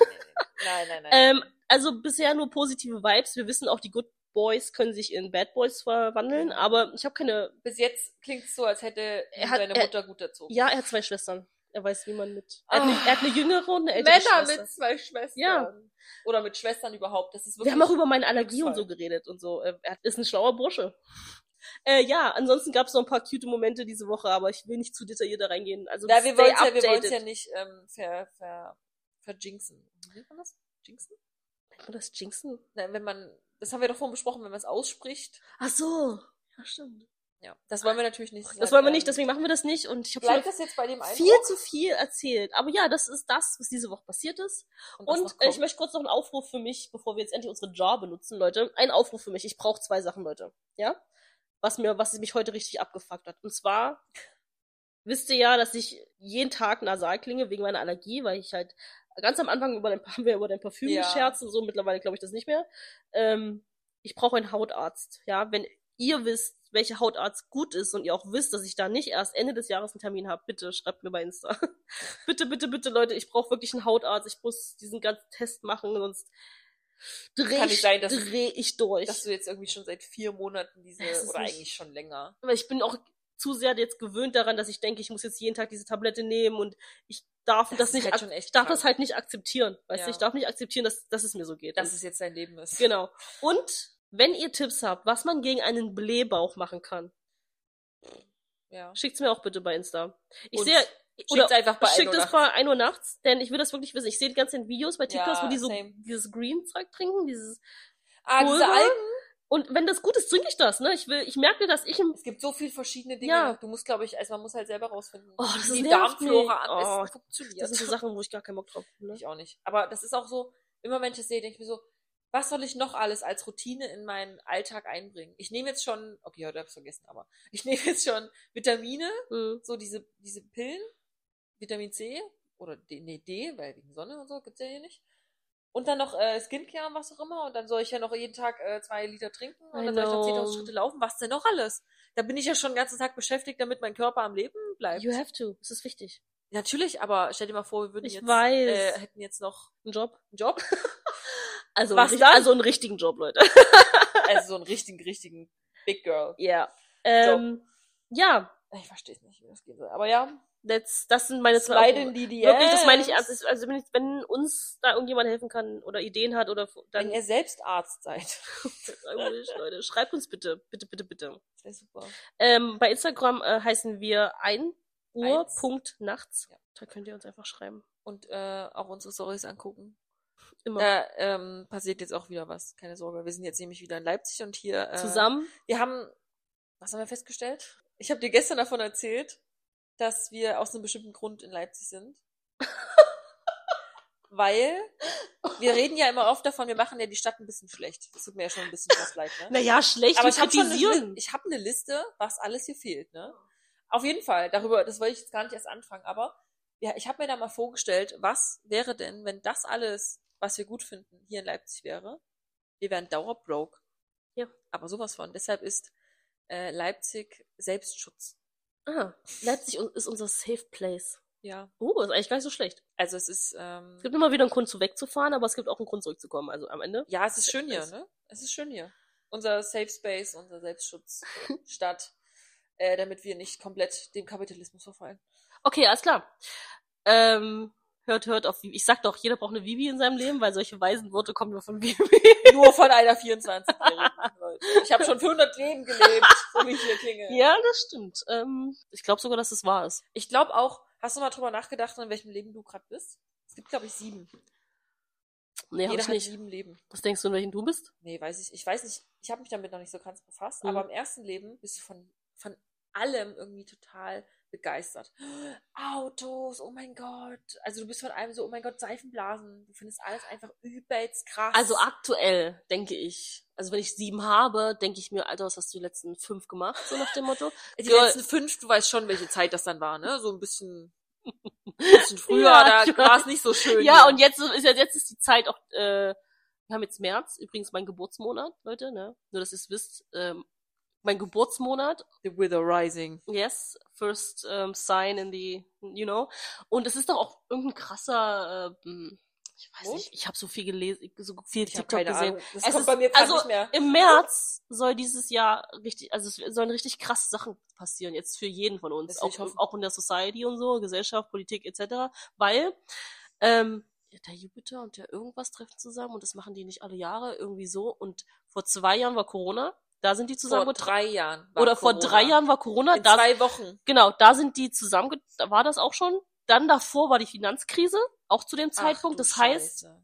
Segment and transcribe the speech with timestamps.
[0.65, 1.13] Nein, nein, nein.
[1.13, 3.37] Ähm, also bisher nur positive Vibes.
[3.37, 7.15] Wir wissen auch, die Good Boys können sich in Bad Boys verwandeln, aber ich habe
[7.15, 7.51] keine.
[7.63, 9.01] Bis jetzt klingt's so, als hätte
[9.33, 10.53] Er hat- seine er- Mutter gut erzogen.
[10.55, 11.47] Ja, er hat zwei Schwestern.
[11.73, 12.63] Er weiß, wie man mit.
[12.71, 12.85] Er hat, Ah.
[12.85, 14.63] eine, er hat eine jüngere und eine ältere Männer Schwester.
[14.63, 15.41] mit zwei Schwestern.
[15.41, 15.75] Ja.
[16.25, 17.35] Oder mit Schwestern überhaupt.
[17.35, 17.73] Das ist Wir wirklich.
[17.75, 19.61] haben auch über meine Allergie und so geredet und so.
[19.61, 20.97] Er ist ein schlauer Bursche.
[21.85, 24.79] Äh, ja, ansonsten gab es noch ein paar cute Momente diese Woche, aber ich will
[24.79, 25.87] nicht zu detailliert da reingehen.
[25.89, 28.79] Also ja, wir wollen ja, wir ja nicht ähm, ver, ver,
[29.23, 29.85] verjinxen.
[30.11, 30.57] Wie nennt man das?
[30.87, 31.17] Jinxen?
[31.79, 32.59] Nennt man das Jinxen?
[32.75, 35.41] Nein, wenn man, das haben wir doch vorhin besprochen, wenn man es ausspricht.
[35.59, 36.19] Ach so.
[36.57, 37.07] Ja, stimmt.
[37.41, 37.57] Ja.
[37.69, 38.49] Das wollen wir natürlich nicht.
[38.59, 39.87] Das wollen wir nicht, deswegen machen wir das nicht.
[39.87, 40.27] Und ich habe
[41.15, 42.53] viel zu viel erzählt.
[42.55, 44.67] Aber ja, das ist das, was diese Woche passiert ist.
[44.99, 47.49] Und noch äh, ich möchte kurz noch einen Aufruf für mich, bevor wir jetzt endlich
[47.49, 48.73] unsere Jar benutzen, Leute.
[48.75, 49.45] Ein Aufruf für mich.
[49.45, 50.53] Ich brauche zwei Sachen, Leute.
[50.77, 51.01] Ja?
[51.61, 53.37] Was mir, was mich heute richtig abgefuckt hat.
[53.43, 54.03] Und zwar
[55.05, 58.75] wisst ihr ja, dass ich jeden Tag nasal klinge wegen meiner Allergie, weil ich halt
[59.21, 61.03] ganz am Anfang über dein, haben wir über dein Parfüm Ja.
[61.03, 61.63] gescherzt und so.
[61.63, 62.67] Mittlerweile glaube ich das nicht mehr.
[63.13, 63.65] Ähm,
[64.03, 65.21] ich brauche einen Hautarzt.
[65.27, 68.89] Ja, wenn ihr wisst, welcher Hautarzt gut ist und ihr auch wisst, dass ich da
[68.89, 71.59] nicht erst Ende des Jahres einen Termin habe, bitte schreibt mir bei Insta.
[72.27, 74.27] bitte, bitte, bitte, Leute, ich brauche wirklich einen Hautarzt.
[74.27, 76.29] Ich muss diesen ganzen Test machen, sonst
[77.37, 79.07] dreh Kann ich, nicht sein, dass- dreh ich durch.
[79.07, 82.37] Dass du jetzt irgendwie schon seit vier Monaten diese, oder nicht- eigentlich schon länger.
[82.43, 82.97] Aber ich bin auch
[83.39, 86.23] zu sehr jetzt gewöhnt daran, dass ich denke, ich muss jetzt jeden Tag diese Tablette
[86.23, 88.69] nehmen und ich darf das, Das nicht, halt ich darf krank.
[88.77, 89.79] das halt nicht akzeptieren.
[89.87, 90.05] Weißt Ja.
[90.07, 91.77] du, ich darf nicht akzeptieren, dass, dass es mir so geht.
[91.79, 92.77] Dass Und- es jetzt dein Leben ist.
[92.79, 93.09] Genau.
[93.41, 97.11] Und wenn ihr Tipps habt, was man gegen einen Blähbauch machen kann,
[98.71, 98.95] Ja.
[98.95, 100.19] schickt's mir auch bitte bei Insta.
[100.51, 100.79] Ich sehe,
[101.33, 103.73] Schickt's einfach bei schickt 1 Uhr es bei 1 Uhr nachts, denn ich will das
[103.73, 104.07] wirklich wissen.
[104.07, 105.93] Ich sehe die ganzen Videos bei TikToks, Ja, wo die so same.
[105.97, 107.61] dieses Green-Zeug trinken, dieses,
[108.23, 108.65] Ah, diese?
[108.65, 108.91] Algen?
[109.49, 110.93] Und wenn das gut ist, trinke ich das, ne?
[110.95, 113.33] Ich will, ich merke, dass ich im, Es gibt so viele verschiedene Dinge.
[113.33, 113.53] Ja.
[113.55, 116.65] Du musst, glaube ich, also man muss halt selber rausfinden, Oh, das wie die Darmflora
[116.65, 117.61] am besten Oh, funktioniert.
[117.63, 119.07] das sind so Sachen, wo ich gar keinen Bock drauf habe.
[119.07, 119.15] Ne?
[119.15, 119.59] Ich auch nicht.
[119.65, 121.81] Aber das ist auch so, immer wenn ich das sehe, denke ich mir so,
[122.31, 125.35] was soll ich noch alles als Routine in meinen Alltag einbringen?
[125.39, 129.11] Ich nehme jetzt schon, okay, heute habe ich vergessen, aber ich nehme jetzt schon Vitamine,
[129.31, 129.61] Mhm.
[129.63, 130.81] so diese, diese Pillen,
[131.59, 132.21] Vitamin C,
[132.59, 135.01] Oder D, nee, D, weil wegen Sonne und so gibt's ja hier nicht.
[135.73, 137.45] Und dann noch äh, Skincare und was auch immer.
[137.47, 139.63] Und dann soll ich ja noch jeden Tag äh, zwei Liter trinken.
[139.71, 140.45] Und I dann soll ich noch know.
[140.47, 141.01] 10.000 Schritte laufen.
[141.01, 141.85] Was denn noch alles?
[142.15, 145.03] Da bin ich ja schon den ganzen Tag beschäftigt, damit mein Körper am Leben bleibt.
[145.03, 145.53] You have to.
[145.61, 146.23] Das ist wichtig.
[146.51, 148.69] Natürlich, aber stell dir mal vor, wir würden Ich jetzt, weiß.
[148.69, 150.15] Äh, hätten jetzt noch Ein Job.
[150.33, 150.61] einen Job.
[151.75, 152.35] Also, Was einen dann?
[152.35, 153.39] also einen richtigen Job, Leute.
[154.29, 155.49] also so einen richtigen, richtigen
[155.87, 156.35] Big Girl.
[156.39, 156.73] Ja.
[157.05, 157.65] Ähm,
[158.11, 159.89] ja, Ich verstehe es nicht, wie das gehen soll.
[159.91, 161.93] Aber ja, das, das sind meine zwei.
[161.93, 162.43] die.
[162.43, 163.31] Wirklich, das meine ich ernst.
[163.31, 167.13] Das- Also wenn, wenn uns da irgendjemand helfen kann oder Ideen hat oder dann Wenn
[167.15, 168.41] ihr selbst Arzt seid.
[169.57, 171.41] Leute, schreibt uns bitte, bitte, bitte, bitte.
[171.63, 172.07] Wäre super.
[172.39, 174.73] Ähm, bei Instagram äh, heißen wir ein
[175.13, 175.57] Uhr Eins.
[175.57, 176.49] Punkt nachts.
[176.51, 176.57] Ja.
[176.79, 177.85] Da könnt ihr uns einfach schreiben.
[178.05, 179.97] Und äh, auch unsere Stories angucken.
[180.65, 182.75] Immer Da ähm, passiert jetzt auch wieder was.
[182.77, 183.25] Keine Sorge.
[183.25, 184.91] Wir sind jetzt nämlich wieder in Leipzig und hier.
[184.93, 185.47] Äh, zusammen.
[185.67, 186.09] Wir haben,
[186.79, 187.79] was haben wir festgestellt?
[187.99, 189.41] Ich habe dir gestern davon erzählt,
[189.99, 192.17] dass wir aus einem bestimmten Grund in Leipzig sind.
[194.31, 194.77] Weil
[195.59, 198.15] wir reden ja immer oft davon, wir machen ja die Stadt ein bisschen schlecht.
[198.15, 199.49] Das tut mir ja schon ein bisschen was leid, ne?
[199.51, 203.35] Naja, schlecht Aber ich habe eine, ich hab eine Liste, was alles hier fehlt, ne?
[203.89, 206.37] Auf jeden Fall, darüber, das wollte ich jetzt gar nicht erst anfangen, aber
[206.81, 210.67] ja, ich habe mir da mal vorgestellt, was wäre denn, wenn das alles, was wir
[210.67, 212.21] gut finden, hier in Leipzig wäre?
[212.79, 213.81] Wir wären dauerbroke.
[214.35, 214.47] Ja.
[214.71, 215.33] Aber sowas von.
[215.33, 215.91] Deshalb ist
[216.49, 218.38] äh, Leipzig Selbstschutz.
[218.89, 221.21] Ah, Leipzig ist unser Safe Place.
[221.43, 221.71] Ja.
[221.79, 222.83] Oh, ist eigentlich gar nicht so schlecht.
[222.97, 225.69] Also es ist, ähm, Es gibt immer wieder einen Grund zu wegzufahren, aber es gibt
[225.69, 226.49] auch einen Grund zurückzukommen.
[226.49, 227.05] Also am Ende.
[227.09, 228.07] ja, es ist schön hier, ne?
[228.29, 228.91] Es ist schön hier.
[229.29, 231.23] Unser Safe Space, unser Selbstschutz,
[231.67, 232.13] Stadt,
[232.79, 235.21] äh, damit wir nicht komplett dem Kapitalismus verfallen.
[235.65, 236.27] Okay, alles klar.
[237.05, 237.73] Ähm,
[238.09, 238.75] hört, hört auf Vivi.
[238.77, 241.53] Ich sag doch, jeder braucht eine Vivi in seinem Leben, weil solche weisen Worte kommen
[241.53, 241.97] nur von Vivi.
[242.55, 244.11] Nur von einer 24-Jährigen.
[244.41, 244.67] Leute.
[244.83, 247.29] Ich habe schon für 100 Leben gelebt, so wie ich hier klinge.
[247.39, 248.25] ja, das stimmt.
[248.29, 250.03] Ähm, ich glaube sogar, dass es wahr ist.
[250.15, 253.19] Ich glaube auch, hast du mal drüber nachgedacht, in welchem Leben du gerade bist?
[253.47, 254.29] Es gibt, glaube ich, sieben.
[255.71, 256.25] Nee, hab Jeder ich hat nicht.
[256.25, 256.79] sieben Leben.
[256.91, 257.93] Was denkst du, in welchem du bist?
[258.01, 258.53] Nee, weiß ich.
[258.55, 260.71] Ich weiß nicht, ich habe mich damit noch nicht so ganz befasst, Mhm.
[260.71, 262.57] aber im ersten Leben bist du von, von
[262.93, 265.13] allem irgendwie total begeistert.
[265.75, 267.39] Autos, oh mein Gott.
[267.63, 269.67] Also du bist von allem so, oh mein Gott, Seifenblasen.
[269.67, 271.55] Du findest alles einfach übelst krass.
[271.55, 275.73] Also aktuell denke ich, also wenn ich sieben habe, denke ich mir, Alter, was hast
[275.75, 277.53] du die letzten fünf gemacht, so nach dem Motto.
[277.79, 280.19] die Girl- letzten fünf, du weißt schon, welche Zeit das dann war, ne?
[280.21, 280.93] So ein bisschen,
[281.25, 281.33] ein
[281.77, 283.85] bisschen früher, Ja, da war es nicht so schön.
[283.85, 284.13] Ja, hier.
[284.13, 286.15] und jetzt ist jetzt ist die Zeit auch, äh,
[286.69, 289.15] wir haben jetzt März, übrigens mein Geburtsmonat, Leute, ne?
[289.31, 290.45] Nur dass ihr es wisst, ähm,
[291.03, 293.23] mein Geburtsmonat, The Wither Rising.
[293.27, 296.29] yes, first ähm, sign in the, you know.
[296.69, 299.19] Und es ist doch auch irgendein krasser, ähm,
[299.57, 299.97] ich weiß Mond?
[299.97, 302.35] nicht, ich habe so viel gelesen, so viel Ich TikTok keine gesehen.
[302.35, 302.43] Ahnung.
[302.55, 303.69] Das Es kommt ist- bei mir also nicht mehr.
[303.73, 308.47] im März soll dieses Jahr richtig, also es sollen richtig krasse Sachen passieren, jetzt für
[308.47, 312.73] jeden von uns, auch, auch in der Society und so, Gesellschaft, Politik etc., weil
[313.41, 313.85] ähm,
[314.27, 317.67] der Jupiter und der irgendwas treffen zusammen und das machen die nicht alle Jahre irgendwie
[317.67, 321.51] so und vor zwei Jahren war Corona, da sind die Vor zusammen drei Jahren.
[321.57, 322.09] oder vor Corona.
[322.09, 323.81] drei Jahren war Corona, In da, zwei Wochen.
[323.85, 326.19] genau, da sind die zusammen, da war das auch schon.
[326.47, 329.19] Dann davor war die Finanzkrise, auch zu dem Ach Zeitpunkt.
[329.19, 330.03] du das heißt, Scheiße.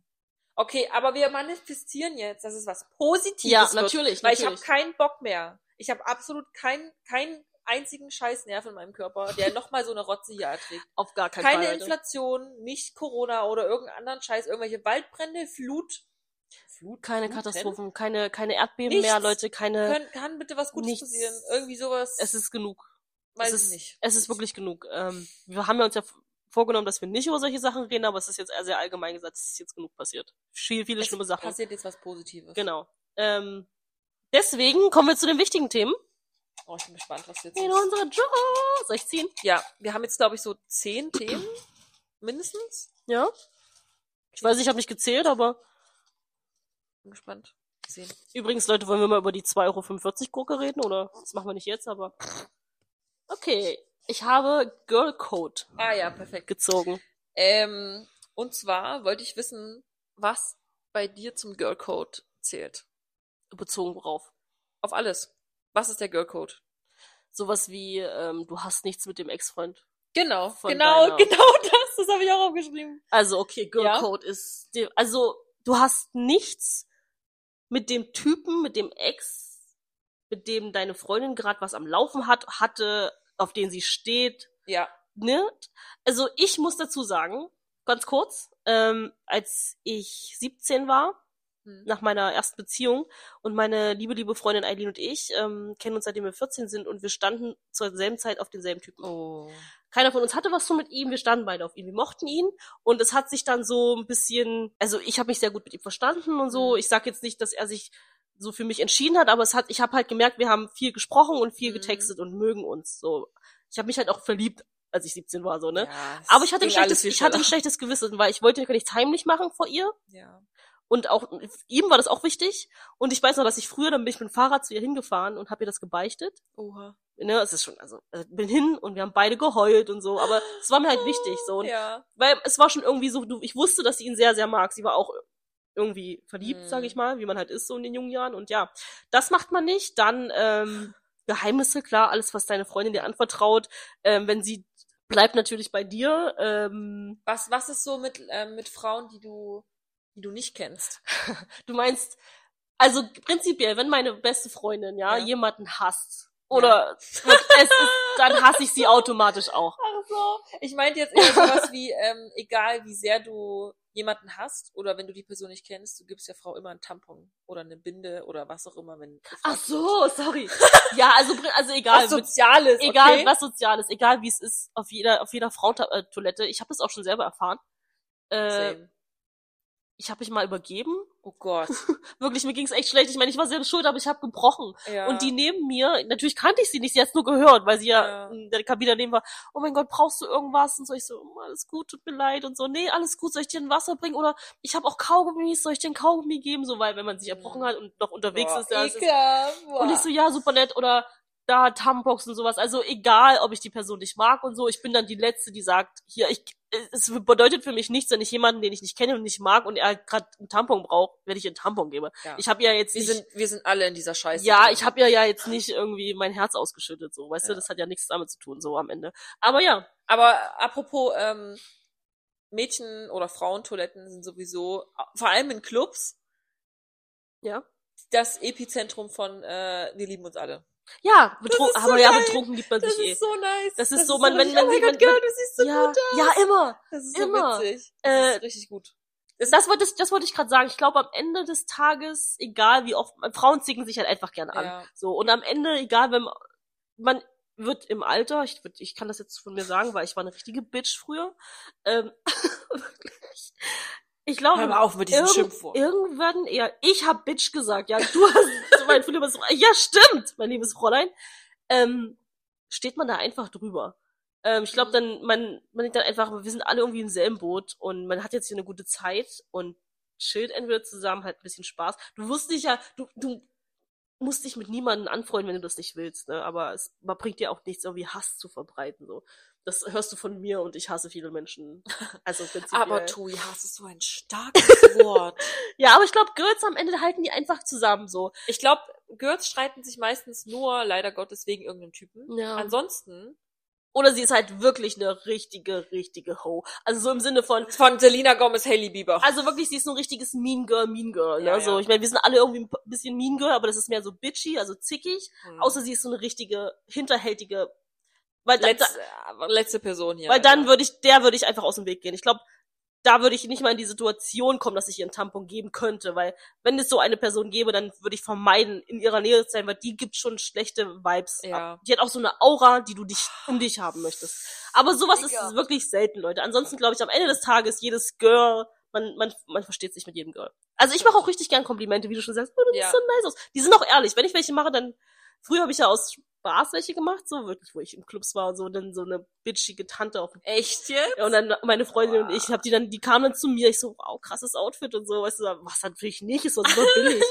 [0.56, 3.74] Okay, aber wir manifestieren jetzt, dass es was Positives ja, wird.
[3.74, 4.66] natürlich, Weil ich habe natürlich.
[4.66, 5.58] keinen Bock mehr.
[5.78, 10.32] Ich habe absolut keinen keinen einzigen Scheißnerv in meinem Körper, der nochmal so eine Rotze
[10.34, 10.84] hier erträgt.
[10.96, 11.72] auf gar keinen Keine Fall.
[11.72, 11.84] Leute.
[11.84, 16.02] Inflation, nicht Corona oder irgendeinen anderen Scheiß, irgendwelche Waldbrände, Flut.
[16.68, 17.02] Flut?
[17.02, 17.42] Keine Fluten?
[17.42, 19.02] Katastrophen, keine, keine Erdbeben Nichts.
[19.10, 19.92] mehr, Leute, keine.
[19.92, 21.00] Kann, kann bitte was Gutes Nichts.
[21.10, 21.34] passieren?
[21.50, 22.16] Irgendwie sowas.
[22.18, 22.84] Es ist genug.
[23.34, 23.98] weiß es ich ist, nicht.
[24.00, 24.86] Es ist wirklich genug.
[24.92, 26.02] Ähm, wir haben ja uns ja
[26.50, 29.14] vorgenommen, dass wir nicht über solche Sachen reden, aber es ist jetzt eher sehr allgemein
[29.14, 30.32] gesagt, es ist jetzt genug passiert.
[30.52, 31.42] Viel, viele Es schlimme Sachen.
[31.48, 32.54] passiert jetzt was Positives.
[32.54, 32.88] Genau.
[33.16, 33.66] Ähm,
[34.32, 35.94] deswegen kommen wir zu den wichtigen Themen.
[36.66, 37.76] Oh, ich bin gespannt, was jetzt In ist.
[37.82, 38.30] unsere Job.
[38.86, 39.28] Soll ich ziehen?
[39.42, 41.44] Ja, wir haben jetzt, glaube ich, so zehn Themen.
[42.20, 42.92] Mindestens.
[43.06, 43.28] Ja.
[44.32, 45.60] Ich weiß, ich habe nicht gezählt, aber
[47.04, 47.54] Bin gespannt.
[47.86, 48.10] Sehen.
[48.32, 49.58] übrigens, Leute, wollen wir mal über die 2,45
[50.22, 50.80] Euro Gurke reden?
[50.80, 52.16] Oder das machen wir nicht jetzt, aber.
[53.28, 53.78] Okay.
[54.06, 56.46] Ich habe Girl Code Ah ja, perfekt.
[56.46, 57.00] gezogen.
[57.34, 59.84] Ähm, und zwar wollte ich wissen,
[60.16, 60.56] was
[60.92, 62.86] bei dir zum Girl Code zählt.
[63.50, 64.32] Bezogen worauf?
[64.80, 65.34] Auf alles.
[65.74, 66.54] Was ist der Girl Code?
[67.32, 69.86] Sowas wie, ähm, du hast nichts mit dem Ex-Freund.
[70.14, 71.96] Genau, genau, deiner- genau das.
[71.96, 73.02] Das habe ich auch aufgeschrieben.
[73.10, 73.98] Also, okay, Girl Ja.
[74.00, 76.86] Code ist, also, du hast nichts
[77.68, 79.76] mit dem Typen, mit dem Ex,
[80.30, 84.88] mit dem deine Freundin gerade was am Laufen hat, hatte, auf den sie steht, Ja.
[85.14, 85.42] ne?
[86.04, 87.48] Also, ich muss dazu sagen,
[87.84, 91.20] ganz kurz, ähm, als ich 17 war.
[91.84, 93.06] Nach meiner ersten Beziehung.
[93.42, 96.86] Und meine liebe, liebe Freundin Eileen und ich ähm, kennen uns seitdem wir 14 sind
[96.86, 99.04] und wir standen zur selben Zeit auf denselben Typen.
[99.04, 99.50] Oh.
[99.90, 102.26] Keiner von uns hatte was so mit ihm, wir standen beide auf ihn, wir mochten
[102.26, 102.48] ihn
[102.82, 105.74] und es hat sich dann so ein bisschen, also ich habe mich sehr gut mit
[105.74, 106.72] ihm verstanden und so.
[106.72, 106.78] Mhm.
[106.78, 107.92] Ich sag jetzt nicht, dass er sich
[108.36, 110.92] so für mich entschieden hat, aber es hat, ich habe halt gemerkt, wir haben viel
[110.92, 111.74] gesprochen und viel Mhm.
[111.74, 113.28] getextet und mögen uns so.
[113.70, 115.84] Ich habe mich halt auch verliebt, als ich 17 war so, ne?
[115.84, 118.68] Ja, Aber ich hatte, ein schlechtes, ich hatte ein schlechtes Gewissen, weil ich wollte ja
[118.70, 119.90] nichts heimlich machen vor ihr.
[120.08, 120.40] Ja.
[120.88, 122.68] Und auch ihm war das auch wichtig.
[122.98, 124.80] Und ich weiß noch, dass ich früher, dann bin ich mit dem Fahrrad zu ihr
[124.80, 126.42] hingefahren und habe ihr das gebeichtet.
[126.56, 126.94] Oha.
[127.16, 130.18] Ne, es ist schon, also äh, bin hin und wir haben beide geheult und so,
[130.20, 131.58] aber es war mir halt wichtig so.
[131.58, 132.04] Und, Ja.
[132.16, 134.72] Weil es war schon irgendwie so, du, ich wusste, dass sie ihn sehr, sehr mag.
[134.72, 135.10] Sie war auch
[135.76, 136.68] irgendwie verliebt, Mhm.
[136.68, 138.34] sage ich mal, wie man halt ist so in den jungen Jahren.
[138.34, 138.70] Und ja,
[139.10, 139.98] das macht man nicht.
[139.98, 140.94] Dann ähm,
[141.26, 143.68] Geheimnisse, klar, alles, was deine Freundin dir anvertraut,
[144.02, 144.64] ähm, wenn sie
[145.08, 146.34] bleibt natürlich bei dir.
[146.38, 149.64] Ähm, Was, was ist so mit, ähm, mit Frauen, die du,
[150.14, 151.00] die du nicht kennst?
[151.66, 152.16] Du meinst,
[152.78, 155.24] also prinzipiell, wenn meine beste Freundin, ja, Ja.
[155.24, 157.80] jemanden hasst, oder es ist,
[158.18, 159.76] dann hasse ich sie automatisch auch.
[159.82, 160.40] Ach so.
[160.60, 165.06] Ich meinte jetzt eher sowas wie, ähm, egal wie sehr du jemanden hast oder wenn
[165.06, 168.24] du die Person nicht kennst, du gibst der Frau immer einen Tampon oder eine Binde
[168.26, 169.60] oder was auch immer, wenn Ach wird.
[169.60, 170.48] so, sorry.
[170.96, 172.04] Ja, also, also egal.
[172.04, 173.26] was Soziales, egal, okay?
[173.26, 176.44] was Soziales, egal wie es ist, auf jeder, auf jeder Frauentoilette.
[176.44, 177.58] Ich habe das auch schon selber erfahren.
[178.28, 178.90] Äh, Same.
[179.96, 180.92] Ich habe mich mal übergeben.
[181.22, 181.68] Oh Gott.
[182.18, 183.10] Wirklich, mir ging's echt schlecht.
[183.10, 184.74] Ich meine, ich war selber schuld, aber ich habe gebrochen.
[184.92, 185.06] Ja.
[185.06, 187.86] Und die neben mir, natürlich kannte ich sie nicht, sie hat's nur gehört, weil sie
[187.88, 188.26] ja, Ja.
[188.30, 189.22] in der Kabine daneben war.
[189.54, 190.78] Oh mein Gott, brauchst du irgendwas?
[190.78, 192.44] Und so, ich so, "Oh, alles gut, tut mir leid.
[192.44, 194.16] Und so, nee, alles gut, soll ich dir ein Wasser bringen?
[194.16, 196.64] Oder ich habe auch Kaugummis, soll ich dir ein Kaugummi geben?
[196.64, 197.66] So, weil wenn man sich erbrochen Mhm.
[197.66, 199.66] hat und noch unterwegs Boah, ist, ja, es ist.
[199.66, 199.80] Boah.
[199.80, 200.76] und ich so, ja, super nett.
[200.76, 201.06] Oder
[201.46, 202.58] da Tampons und sowas.
[202.58, 204.68] Also egal, ob ich die Person nicht mag und so.
[204.68, 206.44] Ich bin dann die Letzte, die sagt, hier, ich,
[206.90, 209.66] es bedeutet für mich nichts, wenn ich jemanden, den ich nicht kenne und nicht mag
[209.66, 212.10] und er gerade einen Tampon braucht, wenn ich einen Tampon gebe.
[212.24, 212.36] Ja.
[212.38, 214.44] Ich habe ja jetzt wir nicht, sind, wir sind alle in dieser Scheiße.
[214.44, 217.56] ja, ich habe ja ja jetzt nicht irgendwie mein Herz ausgeschüttet, so, weißt du, Ja.
[217.56, 219.12] das hat ja nichts damit zu tun, so am Ende.
[219.40, 221.58] Aber ja, Aber apropos ähm,
[222.50, 224.84] Mädchen- oder Frauentoiletten sind sowieso,
[225.14, 226.18] vor allem in Clubs,
[227.42, 227.62] ja.
[228.10, 230.64] das Epizentrum von äh, Wir lieben uns alle.
[231.02, 233.12] Ja, betrun ist so aber ja, betrunken liebt man Das sich eh.
[233.12, 233.74] ist so nice.
[233.76, 235.64] Das ist so, man- wenn- richtig- wenn oh mein Gott, wenn- wenn- du siehst so
[235.64, 236.18] ja, gut aus.
[236.36, 236.80] ja, immer.
[236.90, 237.58] Das ist so immer.
[237.60, 237.92] witzig.
[238.02, 238.88] Das Äh, ist richtig gut.
[239.38, 240.68] Das wollte, das wollte ich gerade sagen.
[240.68, 244.54] Ich glaube, am Ende des Tages, egal wie oft, Frauen zicken sich halt einfach gerne
[244.54, 244.64] an.
[244.64, 244.84] Ja.
[244.94, 246.34] So, und am Ende, egal, wenn man,
[246.96, 247.22] man
[247.56, 250.20] wird im Alter, ich, würd- ich kann das jetzt von mir sagen, weil ich war
[250.22, 251.34] eine richtige Bitch früher.
[251.84, 252.12] Ähm,
[252.70, 253.52] wirklich.
[254.24, 255.76] Ich glaube, Hör mal auf mit diesem Schimpfwort.
[255.76, 260.72] irgendwann eher, ich hab Bitch gesagt, ja, du hast, mein liebes, ja, stimmt, mein liebes
[260.72, 261.08] Fräulein,
[261.68, 262.16] ähm,
[262.68, 263.96] steht man da einfach drüber.
[264.42, 267.38] Ähm, ich glaube dann, man, man denkt dann einfach, wir sind alle irgendwie im selben
[267.38, 269.76] Boot und man hat jetzt hier eine gute Zeit und
[270.18, 271.96] chillt entweder zusammen, halt ein bisschen Spaß.
[272.14, 273.46] Du wirst dich ja, du, du
[274.24, 276.42] musst dich mit niemandem anfreunden, wenn du das nicht willst, ne?
[276.44, 279.24] Aber es man bringt dir auch nichts, irgendwie Hass zu verbreiten, so.
[279.64, 281.82] Das hörst du von mir und ich hasse viele Menschen.
[282.24, 282.82] Also prinzipiell.
[282.82, 284.68] Aber Tui, Hass ist so ein starkes
[285.04, 285.38] Wort.
[285.76, 288.32] ja, aber ich glaube, Girls am Ende halten die einfach zusammen, so.
[288.46, 288.82] Ich glaube,
[289.18, 292.36] Girls streiten sich meistens nur, leider Gottes, wegen irgendeinem Typen.
[292.36, 292.56] Ja.
[292.56, 293.36] Ansonsten,
[293.94, 296.64] Oder sie ist halt wirklich eine richtige, richtige Ho.
[296.84, 299.22] Also so im Sinne von, von Selena Gomez, Hailey Bieber.
[299.24, 301.46] also wirklich, sie ist so ein richtiges Mean Girl, Mean Girl, ne?
[301.46, 301.78] Ja, so, ja.
[301.78, 304.10] ich meine, wir sind alle irgendwie ein bisschen Mean Girl, aber das ist mehr so
[304.12, 305.30] bitchy, also zickig.
[305.44, 305.62] Hm.
[305.62, 307.72] Außer sie ist so eine richtige, hinterhältige,
[308.42, 310.28] weil, da, da, letzte, äh, letzte Person hier.
[310.28, 310.70] weil dann Alter.
[310.70, 312.14] würde ich, der würde ich einfach aus dem Weg gehen.
[312.14, 312.40] Ich glaube,
[313.04, 315.70] da würde ich nicht mal in die Situation kommen, dass ich ihr einen Tampon geben
[315.70, 319.44] könnte, weil wenn es so eine Person gäbe, dann würde ich vermeiden, in ihrer Nähe
[319.44, 321.74] zu sein, weil die gibt schon schlechte Vibes Ja.
[321.74, 321.80] ab.
[321.86, 324.34] Die hat auch so eine Aura, die du dich um dich haben möchtest.
[324.72, 325.50] Aber sowas Ekelhaft.
[325.50, 326.42] ist wirklich selten, Leute.
[326.42, 330.16] Ansonsten glaube ich, am Ende des Tages, jedes Girl, man, man, man versteht sich mit
[330.16, 330.50] jedem Girl.
[330.76, 332.84] Also ich mache auch richtig gern Komplimente, wie du schon sagst, oh, du Ja.
[332.84, 333.34] siehst so nice aus.
[333.54, 334.16] Die sind auch ehrlich.
[334.16, 334.94] Wenn ich welche mache, dann,
[335.42, 338.54] früher habe ich ja aus Spaß welche gemacht, so wirklich, wo ich im Clubs war,
[338.54, 341.16] so dann so eine bitchige Tante auf dem Echt jetzt?
[341.16, 343.70] ja, und dann meine Freundin und ich, hab die dann, die kamen dann zu mir,
[343.70, 346.86] ich so, wow, krasses Outfit und so, weißt du, was natürlich nicht, ist war super
[346.94, 347.22] billig.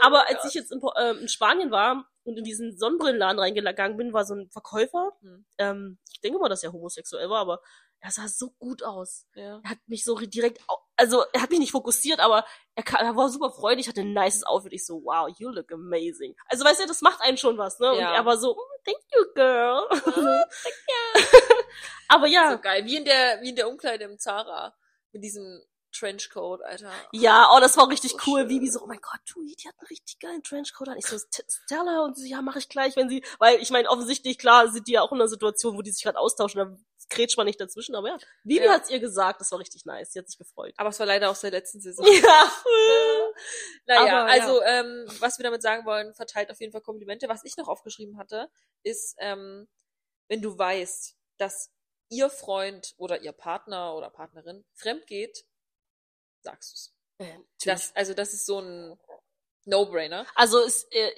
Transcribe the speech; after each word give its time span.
Aber 0.00 0.28
als 0.28 0.44
ich 0.46 0.54
jetzt 0.54 0.72
in, 0.72 0.80
ähm, 0.98 1.18
in 1.20 1.28
Spanien 1.28 1.70
war 1.70 2.06
und 2.24 2.38
in 2.38 2.44
diesen 2.44 2.76
Sonnenbrillenladen 2.76 3.38
reingegangen 3.38 3.96
bin, 3.96 4.12
war 4.12 4.24
so 4.24 4.34
ein 4.34 4.50
Verkäufer, 4.50 5.12
Hm. 5.20 5.44
ähm, 5.58 5.98
ich 6.12 6.20
denke 6.20 6.38
mal, 6.38 6.48
dass 6.48 6.62
er 6.62 6.72
homosexuell 6.72 7.28
war, 7.28 7.40
aber 7.40 7.60
er 8.04 8.10
sah 8.10 8.28
so 8.28 8.50
gut 8.58 8.82
aus. 8.82 9.26
Ja. 9.34 9.60
Er 9.64 9.70
hat 9.70 9.78
mich 9.86 10.04
so 10.04 10.14
direkt, 10.18 10.60
also 10.94 11.24
er 11.32 11.40
hat 11.40 11.48
mich 11.48 11.58
nicht 11.58 11.72
fokussiert, 11.72 12.20
aber 12.20 12.44
er, 12.74 12.82
kam, 12.82 13.00
er 13.00 13.16
war 13.16 13.30
super 13.30 13.50
freundlich, 13.50 13.88
hatte 13.88 14.02
ein 14.02 14.12
nices 14.12 14.44
Outfit. 14.44 14.74
Ich 14.74 14.84
so, 14.84 15.02
wow, 15.04 15.26
you 15.38 15.48
look 15.48 15.72
amazing. 15.72 16.36
Also 16.46 16.66
weißt 16.66 16.82
du, 16.82 16.86
das 16.86 17.00
macht 17.00 17.22
einen 17.22 17.38
schon 17.38 17.56
was, 17.56 17.78
ne? 17.80 17.92
Und 17.92 18.00
Ja. 18.00 18.14
er 18.14 18.26
war 18.26 18.36
so, 18.36 18.52
mm, 18.54 18.84
thank 18.84 18.98
you, 19.14 19.24
girl. 19.34 19.88
aber 22.08 22.26
ja, 22.26 22.50
So 22.52 22.58
geil. 22.58 22.84
Wie 22.84 22.96
in 22.96 23.06
der, 23.06 23.40
wie 23.40 23.48
in 23.48 23.56
der 23.56 23.68
Umkleide 23.68 24.04
im 24.04 24.18
Zara. 24.18 24.74
Mit 25.12 25.24
diesem 25.24 25.62
Trenchcoat, 25.94 26.62
Alter. 26.62 26.92
Ja, 27.12 27.50
oh, 27.54 27.60
das 27.60 27.76
war 27.76 27.88
richtig 27.88 28.10
So 28.12 28.18
cool. 28.26 28.40
schön. 28.40 28.48
Vivi 28.50 28.70
so, 28.70 28.82
oh 28.82 28.86
mein 28.86 29.00
Gott, 29.00 29.20
Tui, 29.26 29.54
die 29.56 29.68
hat 29.68 29.74
einen 29.78 29.86
richtig 29.88 30.18
geilen 30.18 30.42
Trenchcoat 30.42 30.88
an. 30.88 30.98
Ich 30.98 31.06
so, 31.06 31.16
"St- 31.16 31.44
Stella 31.64 32.02
und 32.04 32.16
sie, 32.16 32.28
ja, 32.30 32.42
mache 32.42 32.58
ich 32.58 32.68
gleich, 32.68 32.96
wenn 32.96 33.08
sie, 33.08 33.24
weil 33.38 33.60
ich 33.62 33.70
meine, 33.70 33.88
offensichtlich, 33.88 34.38
klar, 34.38 34.70
sind 34.70 34.86
die 34.88 34.92
ja 34.92 35.02
auch 35.02 35.12
in 35.12 35.18
einer 35.18 35.28
Situation, 35.28 35.76
wo 35.76 35.82
die 35.82 35.90
sich 35.92 36.02
gerade 36.02 36.18
austauschen, 36.18 36.58
dann 36.58 36.84
grätsch 37.10 37.36
mal 37.36 37.44
nicht 37.44 37.60
dazwischen, 37.60 37.94
aber 37.94 38.08
ja. 38.08 38.18
Vivi 38.44 38.64
Ja. 38.64 38.72
hat's 38.72 38.90
ihr 38.90 38.98
gesagt, 38.98 39.40
das 39.40 39.50
war 39.52 39.58
richtig 39.58 39.84
nice. 39.84 40.12
Sie 40.12 40.18
hat 40.18 40.26
sich 40.28 40.38
gefreut. 40.38 40.72
Aber 40.78 40.88
es 40.88 40.98
war 40.98 41.06
leider 41.06 41.30
aus 41.30 41.40
der 41.42 41.50
letzten 41.50 41.80
Saison. 41.82 42.04
Ja. 42.06 42.52
Naja, 43.86 44.22
Aber, 44.22 44.30
also 44.30 44.62
ähm, 44.62 45.06
was 45.18 45.38
wir 45.38 45.42
damit 45.44 45.60
sagen 45.62 45.84
wollen, 45.84 46.14
verteilt 46.14 46.50
auf 46.50 46.60
jeden 46.60 46.72
Fall 46.72 46.80
Komplimente. 46.80 47.28
Was 47.28 47.44
ich 47.44 47.56
noch 47.56 47.68
aufgeschrieben 47.68 48.16
hatte, 48.18 48.48
ist, 48.82 49.16
ähm, 49.18 49.68
wenn 50.28 50.40
du 50.40 50.56
weißt, 50.56 51.16
dass 51.38 51.70
ihr 52.08 52.30
Freund 52.30 52.94
oder 52.96 53.20
ihr 53.22 53.32
Partner 53.32 53.94
oder 53.94 54.08
Partnerin 54.10 54.64
fremd 54.74 55.06
geht, 55.06 55.44
sagst 56.44 56.72
du's. 56.72 56.94
Äh, 57.18 57.38
Das, 57.64 57.94
also 57.96 58.14
das 58.14 58.32
ist 58.34 58.46
so 58.46 58.60
ein 58.60 58.98
No-Brainer. 59.64 60.26
Also 60.34 60.60
es, 60.60 60.84
äh, 60.90 61.10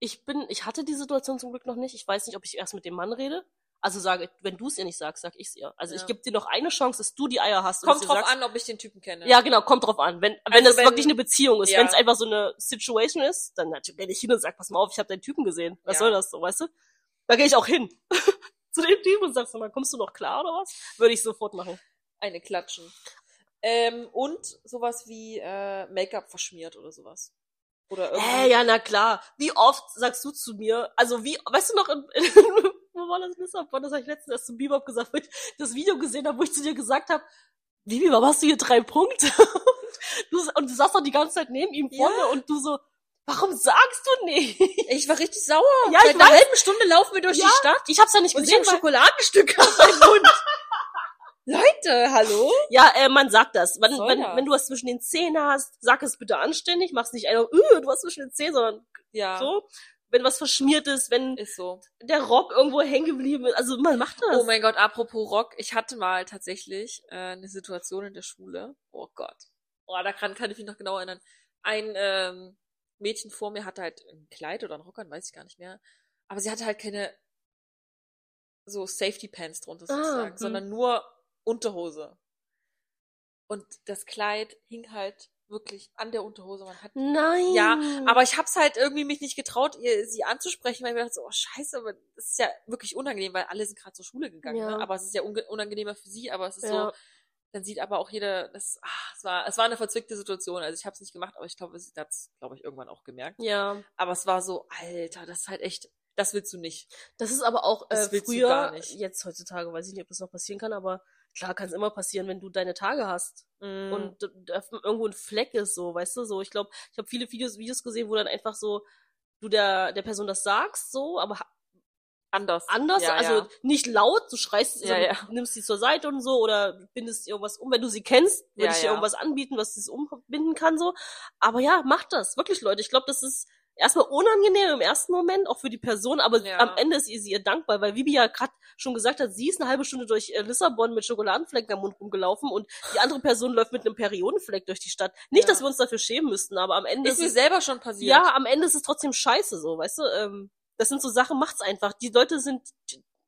ich 0.00 0.24
bin, 0.24 0.44
ich 0.48 0.66
hatte 0.66 0.84
die 0.84 0.94
Situation 0.94 1.38
zum 1.38 1.50
Glück 1.50 1.66
noch 1.66 1.76
nicht. 1.76 1.94
Ich 1.94 2.06
weiß 2.06 2.26
nicht, 2.26 2.36
ob 2.36 2.44
ich 2.44 2.58
erst 2.58 2.74
mit 2.74 2.84
dem 2.84 2.94
Mann 2.94 3.12
rede. 3.12 3.44
Also 3.84 3.98
sage, 3.98 4.30
wenn 4.40 4.56
du 4.56 4.68
es 4.68 4.78
ihr 4.78 4.84
nicht 4.84 4.96
sagst, 4.98 5.22
sag 5.22 5.34
ich's 5.36 5.56
ihr. 5.56 5.74
Also 5.76 5.94
Ja. 5.94 6.00
ich 6.00 6.06
gebe 6.06 6.20
dir 6.20 6.30
noch 6.32 6.46
eine 6.46 6.68
Chance, 6.68 6.98
dass 6.98 7.14
du 7.14 7.26
die 7.26 7.40
Eier 7.40 7.64
hast. 7.64 7.82
Kommt 7.82 8.00
es 8.00 8.06
drauf 8.06 8.18
sagst. 8.18 8.32
an, 8.32 8.42
ob 8.44 8.54
ich 8.54 8.64
den 8.64 8.78
Typen 8.78 9.00
kenne. 9.00 9.26
Ja, 9.28 9.40
genau, 9.40 9.60
kommt 9.62 9.84
drauf 9.84 9.98
an. 9.98 10.20
Wenn, 10.20 10.34
wenn 10.34 10.52
Also 10.52 10.68
es 10.70 10.76
wenn- 10.76 10.84
wirklich 10.84 11.04
eine 11.06 11.16
Beziehung 11.16 11.62
ist, 11.62 11.70
ja. 11.70 11.80
wenn 11.80 11.86
es 11.88 11.94
einfach 11.94 12.14
so 12.14 12.24
eine 12.24 12.54
Situation 12.58 13.22
ist, 13.24 13.52
dann 13.58 13.70
natürlich 13.70 13.98
gehe 13.98 14.08
ich 14.08 14.20
hin 14.20 14.32
und 14.32 14.40
sag, 14.40 14.56
pass 14.56 14.70
mal 14.70 14.78
auf, 14.80 14.90
ich 14.92 14.98
habe 14.98 15.08
deinen 15.08 15.20
Typen 15.22 15.44
gesehen. 15.44 15.78
Was 15.84 15.94
Ja. 15.94 15.98
soll 16.00 16.10
das 16.12 16.30
so, 16.30 16.40
weißt 16.40 16.60
du? 16.60 16.66
Da 17.26 17.34
gehe 17.36 17.46
ich 17.46 17.56
auch 17.56 17.66
hin 17.66 17.88
zu 18.72 18.82
dem 18.82 19.02
Typen 19.02 19.24
und 19.24 19.34
sagst 19.34 19.52
mal, 19.54 19.70
kommst 19.70 19.92
du 19.92 19.96
noch 19.96 20.12
klar 20.12 20.42
oder 20.42 20.50
was? 20.60 20.72
Würde 20.98 21.14
ich 21.14 21.22
sofort 21.22 21.54
machen. 21.54 21.78
Eine 22.20 22.40
klatschen. 22.40 22.92
Ähm, 23.62 24.08
und 24.12 24.44
sowas 24.64 25.04
wie 25.06 25.38
äh, 25.38 25.86
Make-up 25.86 26.28
verschmiert 26.30 26.76
oder 26.76 26.90
sowas. 26.92 27.32
Oder 27.88 28.10
irgendwie. 28.12 28.30
Äh, 28.46 28.50
ja, 28.50 28.64
na 28.64 28.78
klar. 28.78 29.22
Wie 29.36 29.54
oft 29.56 29.84
sagst 29.94 30.24
du 30.24 30.30
zu 30.32 30.54
mir, 30.54 30.90
also 30.96 31.22
wie, 31.24 31.38
weißt 31.44 31.70
du 31.70 31.76
noch, 31.76 31.88
in, 31.88 32.04
in, 32.14 32.24
wo 32.92 33.00
war 33.08 33.20
das 33.20 33.36
Lissabon? 33.36 33.82
Das 33.82 33.92
habe 33.92 34.00
ich 34.00 34.06
letztens 34.08 34.32
erst 34.32 34.46
zum 34.46 34.56
Bebop 34.56 34.84
gesagt, 34.86 35.12
wo 35.12 35.18
ich 35.18 35.28
das 35.58 35.74
Video 35.74 35.98
gesehen 35.98 36.26
habe, 36.26 36.38
wo 36.38 36.42
ich 36.42 36.52
zu 36.52 36.62
dir 36.62 36.74
gesagt 36.74 37.10
habe, 37.10 37.22
Vivi, 37.84 38.10
warum 38.10 38.26
hast 38.26 38.42
du 38.42 38.46
hier 38.46 38.56
drei 38.56 38.80
Punkte? 38.80 39.26
Und 39.26 39.46
du, 40.30 40.50
und 40.54 40.70
du 40.70 40.74
saßt 40.74 40.94
doch 40.94 41.02
die 41.02 41.10
ganze 41.10 41.34
Zeit 41.34 41.50
neben 41.50 41.72
ihm 41.74 41.90
vorne 41.90 42.16
Ja. 42.16 42.26
und 42.26 42.48
du 42.48 42.58
so, 42.60 42.78
warum 43.26 43.52
sagst 43.56 44.06
du 44.20 44.24
nicht? 44.26 44.58
Ich 44.88 45.08
war 45.08 45.18
richtig 45.18 45.44
sauer. 45.44 45.62
Ja, 45.90 46.00
Seit 46.04 46.14
einer 46.16 46.28
halben 46.28 46.56
Stunde 46.56 46.84
laufen 46.86 47.14
wir 47.14 47.22
durch 47.22 47.38
Ja, 47.38 47.46
die 47.46 47.52
Stadt 47.58 47.82
Ich 47.88 47.98
hab's 48.00 48.12
ja 48.14 48.20
nicht 48.20 48.34
und 48.36 48.42
ich 48.44 48.48
gesehen, 48.50 48.60
habe 48.60 48.66
weil, 48.66 48.76
Schokoladenstück 48.76 49.58
auf 49.58 49.78
meinem 49.78 49.98
Mund. 49.98 50.28
Leute, 51.44 52.12
hallo? 52.12 52.52
ja, 52.70 52.92
äh, 52.96 53.08
man 53.08 53.28
sagt 53.28 53.56
das. 53.56 53.80
Wenn, 53.80 53.92
wenn, 53.92 54.20
das? 54.20 54.36
wenn 54.36 54.44
du 54.44 54.52
was 54.52 54.66
zwischen 54.66 54.86
den 54.86 55.00
Zähnen 55.00 55.42
hast, 55.42 55.74
sag 55.80 56.02
es 56.02 56.16
bitte 56.16 56.38
anständig, 56.38 56.92
mach's 56.92 57.12
nicht 57.12 57.28
einfach, 57.28 57.48
äh, 57.52 57.80
du 57.80 57.90
hast 57.90 58.02
zwischen 58.02 58.20
den 58.20 58.32
Zähnen, 58.32 58.54
sondern 58.54 58.86
Ja, 59.10 59.38
so. 59.38 59.68
Wenn 60.10 60.24
was 60.24 60.36
verschmiert 60.36 60.86
ist, 60.88 61.10
wenn 61.10 61.38
ist 61.38 61.56
so. 61.56 61.80
der 62.02 62.22
Rock 62.22 62.52
irgendwo 62.52 62.82
hängen 62.82 63.06
geblieben 63.06 63.46
ist, 63.46 63.54
also 63.54 63.78
man 63.78 63.98
macht 63.98 64.20
das. 64.20 64.36
Oh 64.36 64.44
mein 64.44 64.60
Gott, 64.60 64.76
apropos 64.76 65.30
Rock, 65.30 65.54
ich 65.56 65.72
hatte 65.72 65.96
mal 65.96 66.26
tatsächlich 66.26 67.02
äh, 67.08 67.16
eine 67.16 67.48
Situation 67.48 68.04
in 68.04 68.12
der 68.14 68.22
Schule. 68.22 68.76
Oh 68.90 69.08
Gott. 69.14 69.48
Oh, 69.86 69.96
da 70.04 70.12
kann, 70.12 70.34
ich 70.34 70.58
mich 70.58 70.66
noch 70.66 70.76
genau 70.76 70.98
erinnern. 70.98 71.20
Ein 71.62 71.92
ähm, 71.96 72.58
Mädchen 72.98 73.30
vor 73.30 73.50
mir 73.50 73.64
hatte 73.64 73.82
halt 73.82 74.02
ein 74.12 74.28
Kleid 74.30 74.64
oder 74.64 74.74
ein 74.74 74.82
Rock 74.82 74.98
an, 74.98 75.10
weiß 75.10 75.26
ich 75.26 75.32
gar 75.32 75.44
nicht 75.44 75.58
mehr. 75.58 75.80
Aber 76.28 76.40
sie 76.40 76.50
hatte 76.50 76.66
halt 76.66 76.78
keine 76.78 77.12
so 78.66 78.86
Safety 78.86 79.28
Pants 79.28 79.60
drunter 79.62 79.86
Ah, 79.88 79.96
sozusagen, 79.96 80.30
hm. 80.30 80.36
sondern 80.38 80.68
nur 80.68 81.02
Unterhose. 81.44 82.16
Und 83.48 83.64
das 83.86 84.06
Kleid 84.06 84.56
hing 84.68 84.90
halt 84.92 85.30
wirklich 85.48 85.90
an 85.96 86.10
der 86.12 86.24
Unterhose. 86.24 86.64
Man 86.64 86.80
hat 86.82 86.92
Nein. 86.94 87.52
ja, 87.52 87.78
aber 88.06 88.22
ich 88.22 88.38
hab's 88.38 88.56
halt 88.56 88.78
irgendwie 88.78 89.04
mich 89.04 89.20
nicht 89.20 89.36
getraut, 89.36 89.76
ihr, 89.78 90.06
sie 90.08 90.24
anzusprechen, 90.24 90.82
weil 90.84 90.92
ich 90.92 90.94
mir 90.94 91.02
dachte 91.02 91.14
so, 91.14 91.26
oh 91.26 91.30
scheiße, 91.30 91.76
aber 91.78 91.92
das 92.16 92.30
ist 92.30 92.38
ja 92.38 92.48
wirklich 92.66 92.96
unangenehm, 92.96 93.34
weil 93.34 93.44
alle 93.44 93.66
sind 93.66 93.78
gerade 93.78 93.92
zur 93.92 94.04
Schule 94.06 94.30
gegangen, 94.30 94.56
Ja. 94.56 94.70
ne? 94.78 94.80
aber 94.82 94.94
es 94.94 95.02
ist 95.02 95.14
ja 95.14 95.20
unangenehmer 95.22 95.94
für 95.94 96.08
sie, 96.08 96.30
aber 96.30 96.46
es 96.48 96.56
ist 96.56 96.64
Ja. 96.70 96.86
so, 96.90 96.96
dann 97.52 97.64
sieht 97.64 97.80
aber 97.80 97.98
auch 97.98 98.08
jeder, 98.08 98.48
das, 98.48 98.78
ah, 98.80 98.88
es 99.14 99.24
war, 99.24 99.46
es 99.46 99.58
war 99.58 99.66
eine 99.66 99.76
verzwickte 99.76 100.16
Situation, 100.16 100.62
also 100.62 100.74
ich 100.78 100.86
hab's 100.86 101.00
nicht 101.00 101.12
gemacht, 101.12 101.34
aber 101.36 101.44
ich 101.44 101.56
glaube, 101.58 101.78
sie 101.78 101.92
hat's, 102.00 102.30
glaube 102.38 102.56
ich, 102.56 102.64
irgendwann 102.64 102.88
auch 102.88 103.04
gemerkt. 103.04 103.36
Ja, 103.42 103.82
Aber 103.96 104.12
es 104.12 104.24
war 104.24 104.40
so, 104.40 104.66
Alter, 104.80 105.26
das 105.26 105.40
ist 105.40 105.48
halt 105.48 105.60
echt, 105.60 105.90
das 106.16 106.32
willst 106.32 106.50
du 106.54 106.58
nicht. 106.58 106.90
das 107.18 107.30
ist 107.30 107.42
aber 107.42 107.64
auch 107.64 107.90
äh, 107.90 108.08
früher, 108.22 108.48
gar 108.48 108.70
nicht. 108.70 108.92
jetzt 108.92 109.22
heutzutage 109.26 109.70
weiß 109.70 109.86
ich 109.88 109.92
nicht, 109.92 110.02
ob 110.02 110.08
das 110.08 110.20
noch 110.20 110.30
passieren 110.30 110.58
kann, 110.58 110.72
aber 110.72 111.02
klar 111.36 111.54
kann 111.54 111.66
es 111.68 111.72
immer 111.74 111.90
passieren, 111.90 112.28
wenn 112.28 112.40
du 112.40 112.48
deine 112.50 112.74
Tage 112.74 113.06
hast 113.06 113.46
Mm. 113.60 113.92
und 113.92 114.22
irgendwo 114.84 115.06
ein 115.06 115.12
Fleck 115.12 115.54
ist, 115.54 115.74
so, 115.76 115.94
weißt 115.94 116.16
du, 116.16 116.24
so. 116.24 116.40
Ich 116.40 116.50
glaube, 116.50 116.70
ich 116.90 116.98
habe 116.98 117.06
viele 117.08 117.30
Videos, 117.30 117.58
Videos 117.58 117.82
gesehen, 117.84 118.08
wo 118.08 118.16
dann 118.16 118.26
einfach 118.26 118.54
so 118.54 118.84
du 119.40 119.48
der 119.48 119.92
der 119.92 120.02
Person 120.02 120.26
das 120.26 120.42
sagst, 120.42 120.90
so, 120.92 121.20
aber 121.20 121.38
anders. 122.32 122.64
anders, 122.68 123.02
Ja, 123.02 123.14
also 123.14 123.32
ja. 123.34 123.48
nicht 123.62 123.86
laut, 123.86 124.22
du 124.30 124.36
schreist, 124.36 124.82
Ja, 124.84 124.98
ja. 124.98 125.16
nimmst 125.30 125.52
sie 125.54 125.62
zur 125.62 125.76
Seite 125.78 126.08
und 126.08 126.20
so 126.22 126.40
oder 126.40 126.88
bindest 126.94 127.28
irgendwas 127.28 127.58
um, 127.58 127.70
wenn 127.70 127.82
du 127.82 127.88
sie 127.88 128.02
kennst, 128.02 128.44
würde 128.56 128.72
ich 128.72 128.80
dir 128.80 128.88
irgendwas 128.88 129.14
anbieten, 129.14 129.56
was 129.58 129.74
das 129.74 129.88
umbinden 129.88 130.54
kann, 130.54 130.78
so. 130.78 130.94
Aber 131.40 131.60
ja, 131.60 131.82
mach 131.86 132.04
das, 132.04 132.36
wirklich, 132.36 132.60
Leute. 132.62 132.80
Ich 132.80 132.88
glaube, 132.90 133.04
das 133.06 133.22
ist 133.22 133.48
erstmal 133.82 134.06
unangenehm 134.06 134.70
im 134.74 134.80
ersten 134.80 135.12
Moment, 135.12 135.46
auch 135.48 135.58
für 135.58 135.68
die 135.70 135.78
Person, 135.78 136.20
aber 136.20 136.38
Ja. 136.40 136.58
am 136.60 136.76
Ende 136.76 136.96
ist 136.96 137.08
ihr 137.08 137.20
sie 137.20 137.30
ihr 137.32 137.42
dankbar, 137.42 137.80
weil 137.80 137.94
Vivi 137.94 138.12
ja 138.14 138.26
gerade 138.28 138.52
schon 138.76 138.94
gesagt 138.94 139.20
hat, 139.20 139.34
sie 139.34 139.48
ist 139.48 139.60
eine 139.60 139.68
halbe 139.68 139.84
Stunde 139.84 140.06
durch 140.06 140.30
äh, 140.30 140.40
Lissabon 140.42 140.94
mit 140.94 141.04
Schokoladenflecken 141.04 141.74
am 141.74 141.80
Mund 141.80 142.00
rumgelaufen 142.00 142.50
und 142.50 142.66
die 142.94 142.98
andere 143.00 143.20
Person 143.20 143.52
läuft 143.52 143.72
mit 143.72 143.84
einem 143.84 143.94
Periodenfleck 143.94 144.64
durch 144.66 144.80
die 144.80 144.88
Stadt. 144.88 145.12
Nicht, 145.30 145.44
Ja. 145.44 145.50
dass 145.52 145.60
wir 145.60 145.66
uns 145.66 145.76
dafür 145.76 145.98
schämen 145.98 146.30
müssten, 146.30 146.56
aber 146.58 146.76
am 146.76 146.86
Ende 146.86 147.10
Ist 147.10 147.20
mir 147.20 147.26
es, 147.26 147.34
selber 147.34 147.60
schon 147.60 147.80
passiert. 147.80 148.08
ja, 148.10 148.34
am 148.34 148.46
Ende 148.46 148.66
ist 148.66 148.74
es 148.74 148.82
trotzdem 148.82 149.12
scheiße, 149.12 149.60
so, 149.60 149.76
weißt 149.78 149.98
du, 149.98 150.02
ähm, 150.18 150.50
das 150.78 150.88
sind 150.88 151.02
so 151.02 151.10
Sachen, 151.10 151.38
macht's 151.38 151.60
einfach. 151.60 151.92
Die 151.92 152.08
Leute 152.08 152.40
sind 152.40 152.66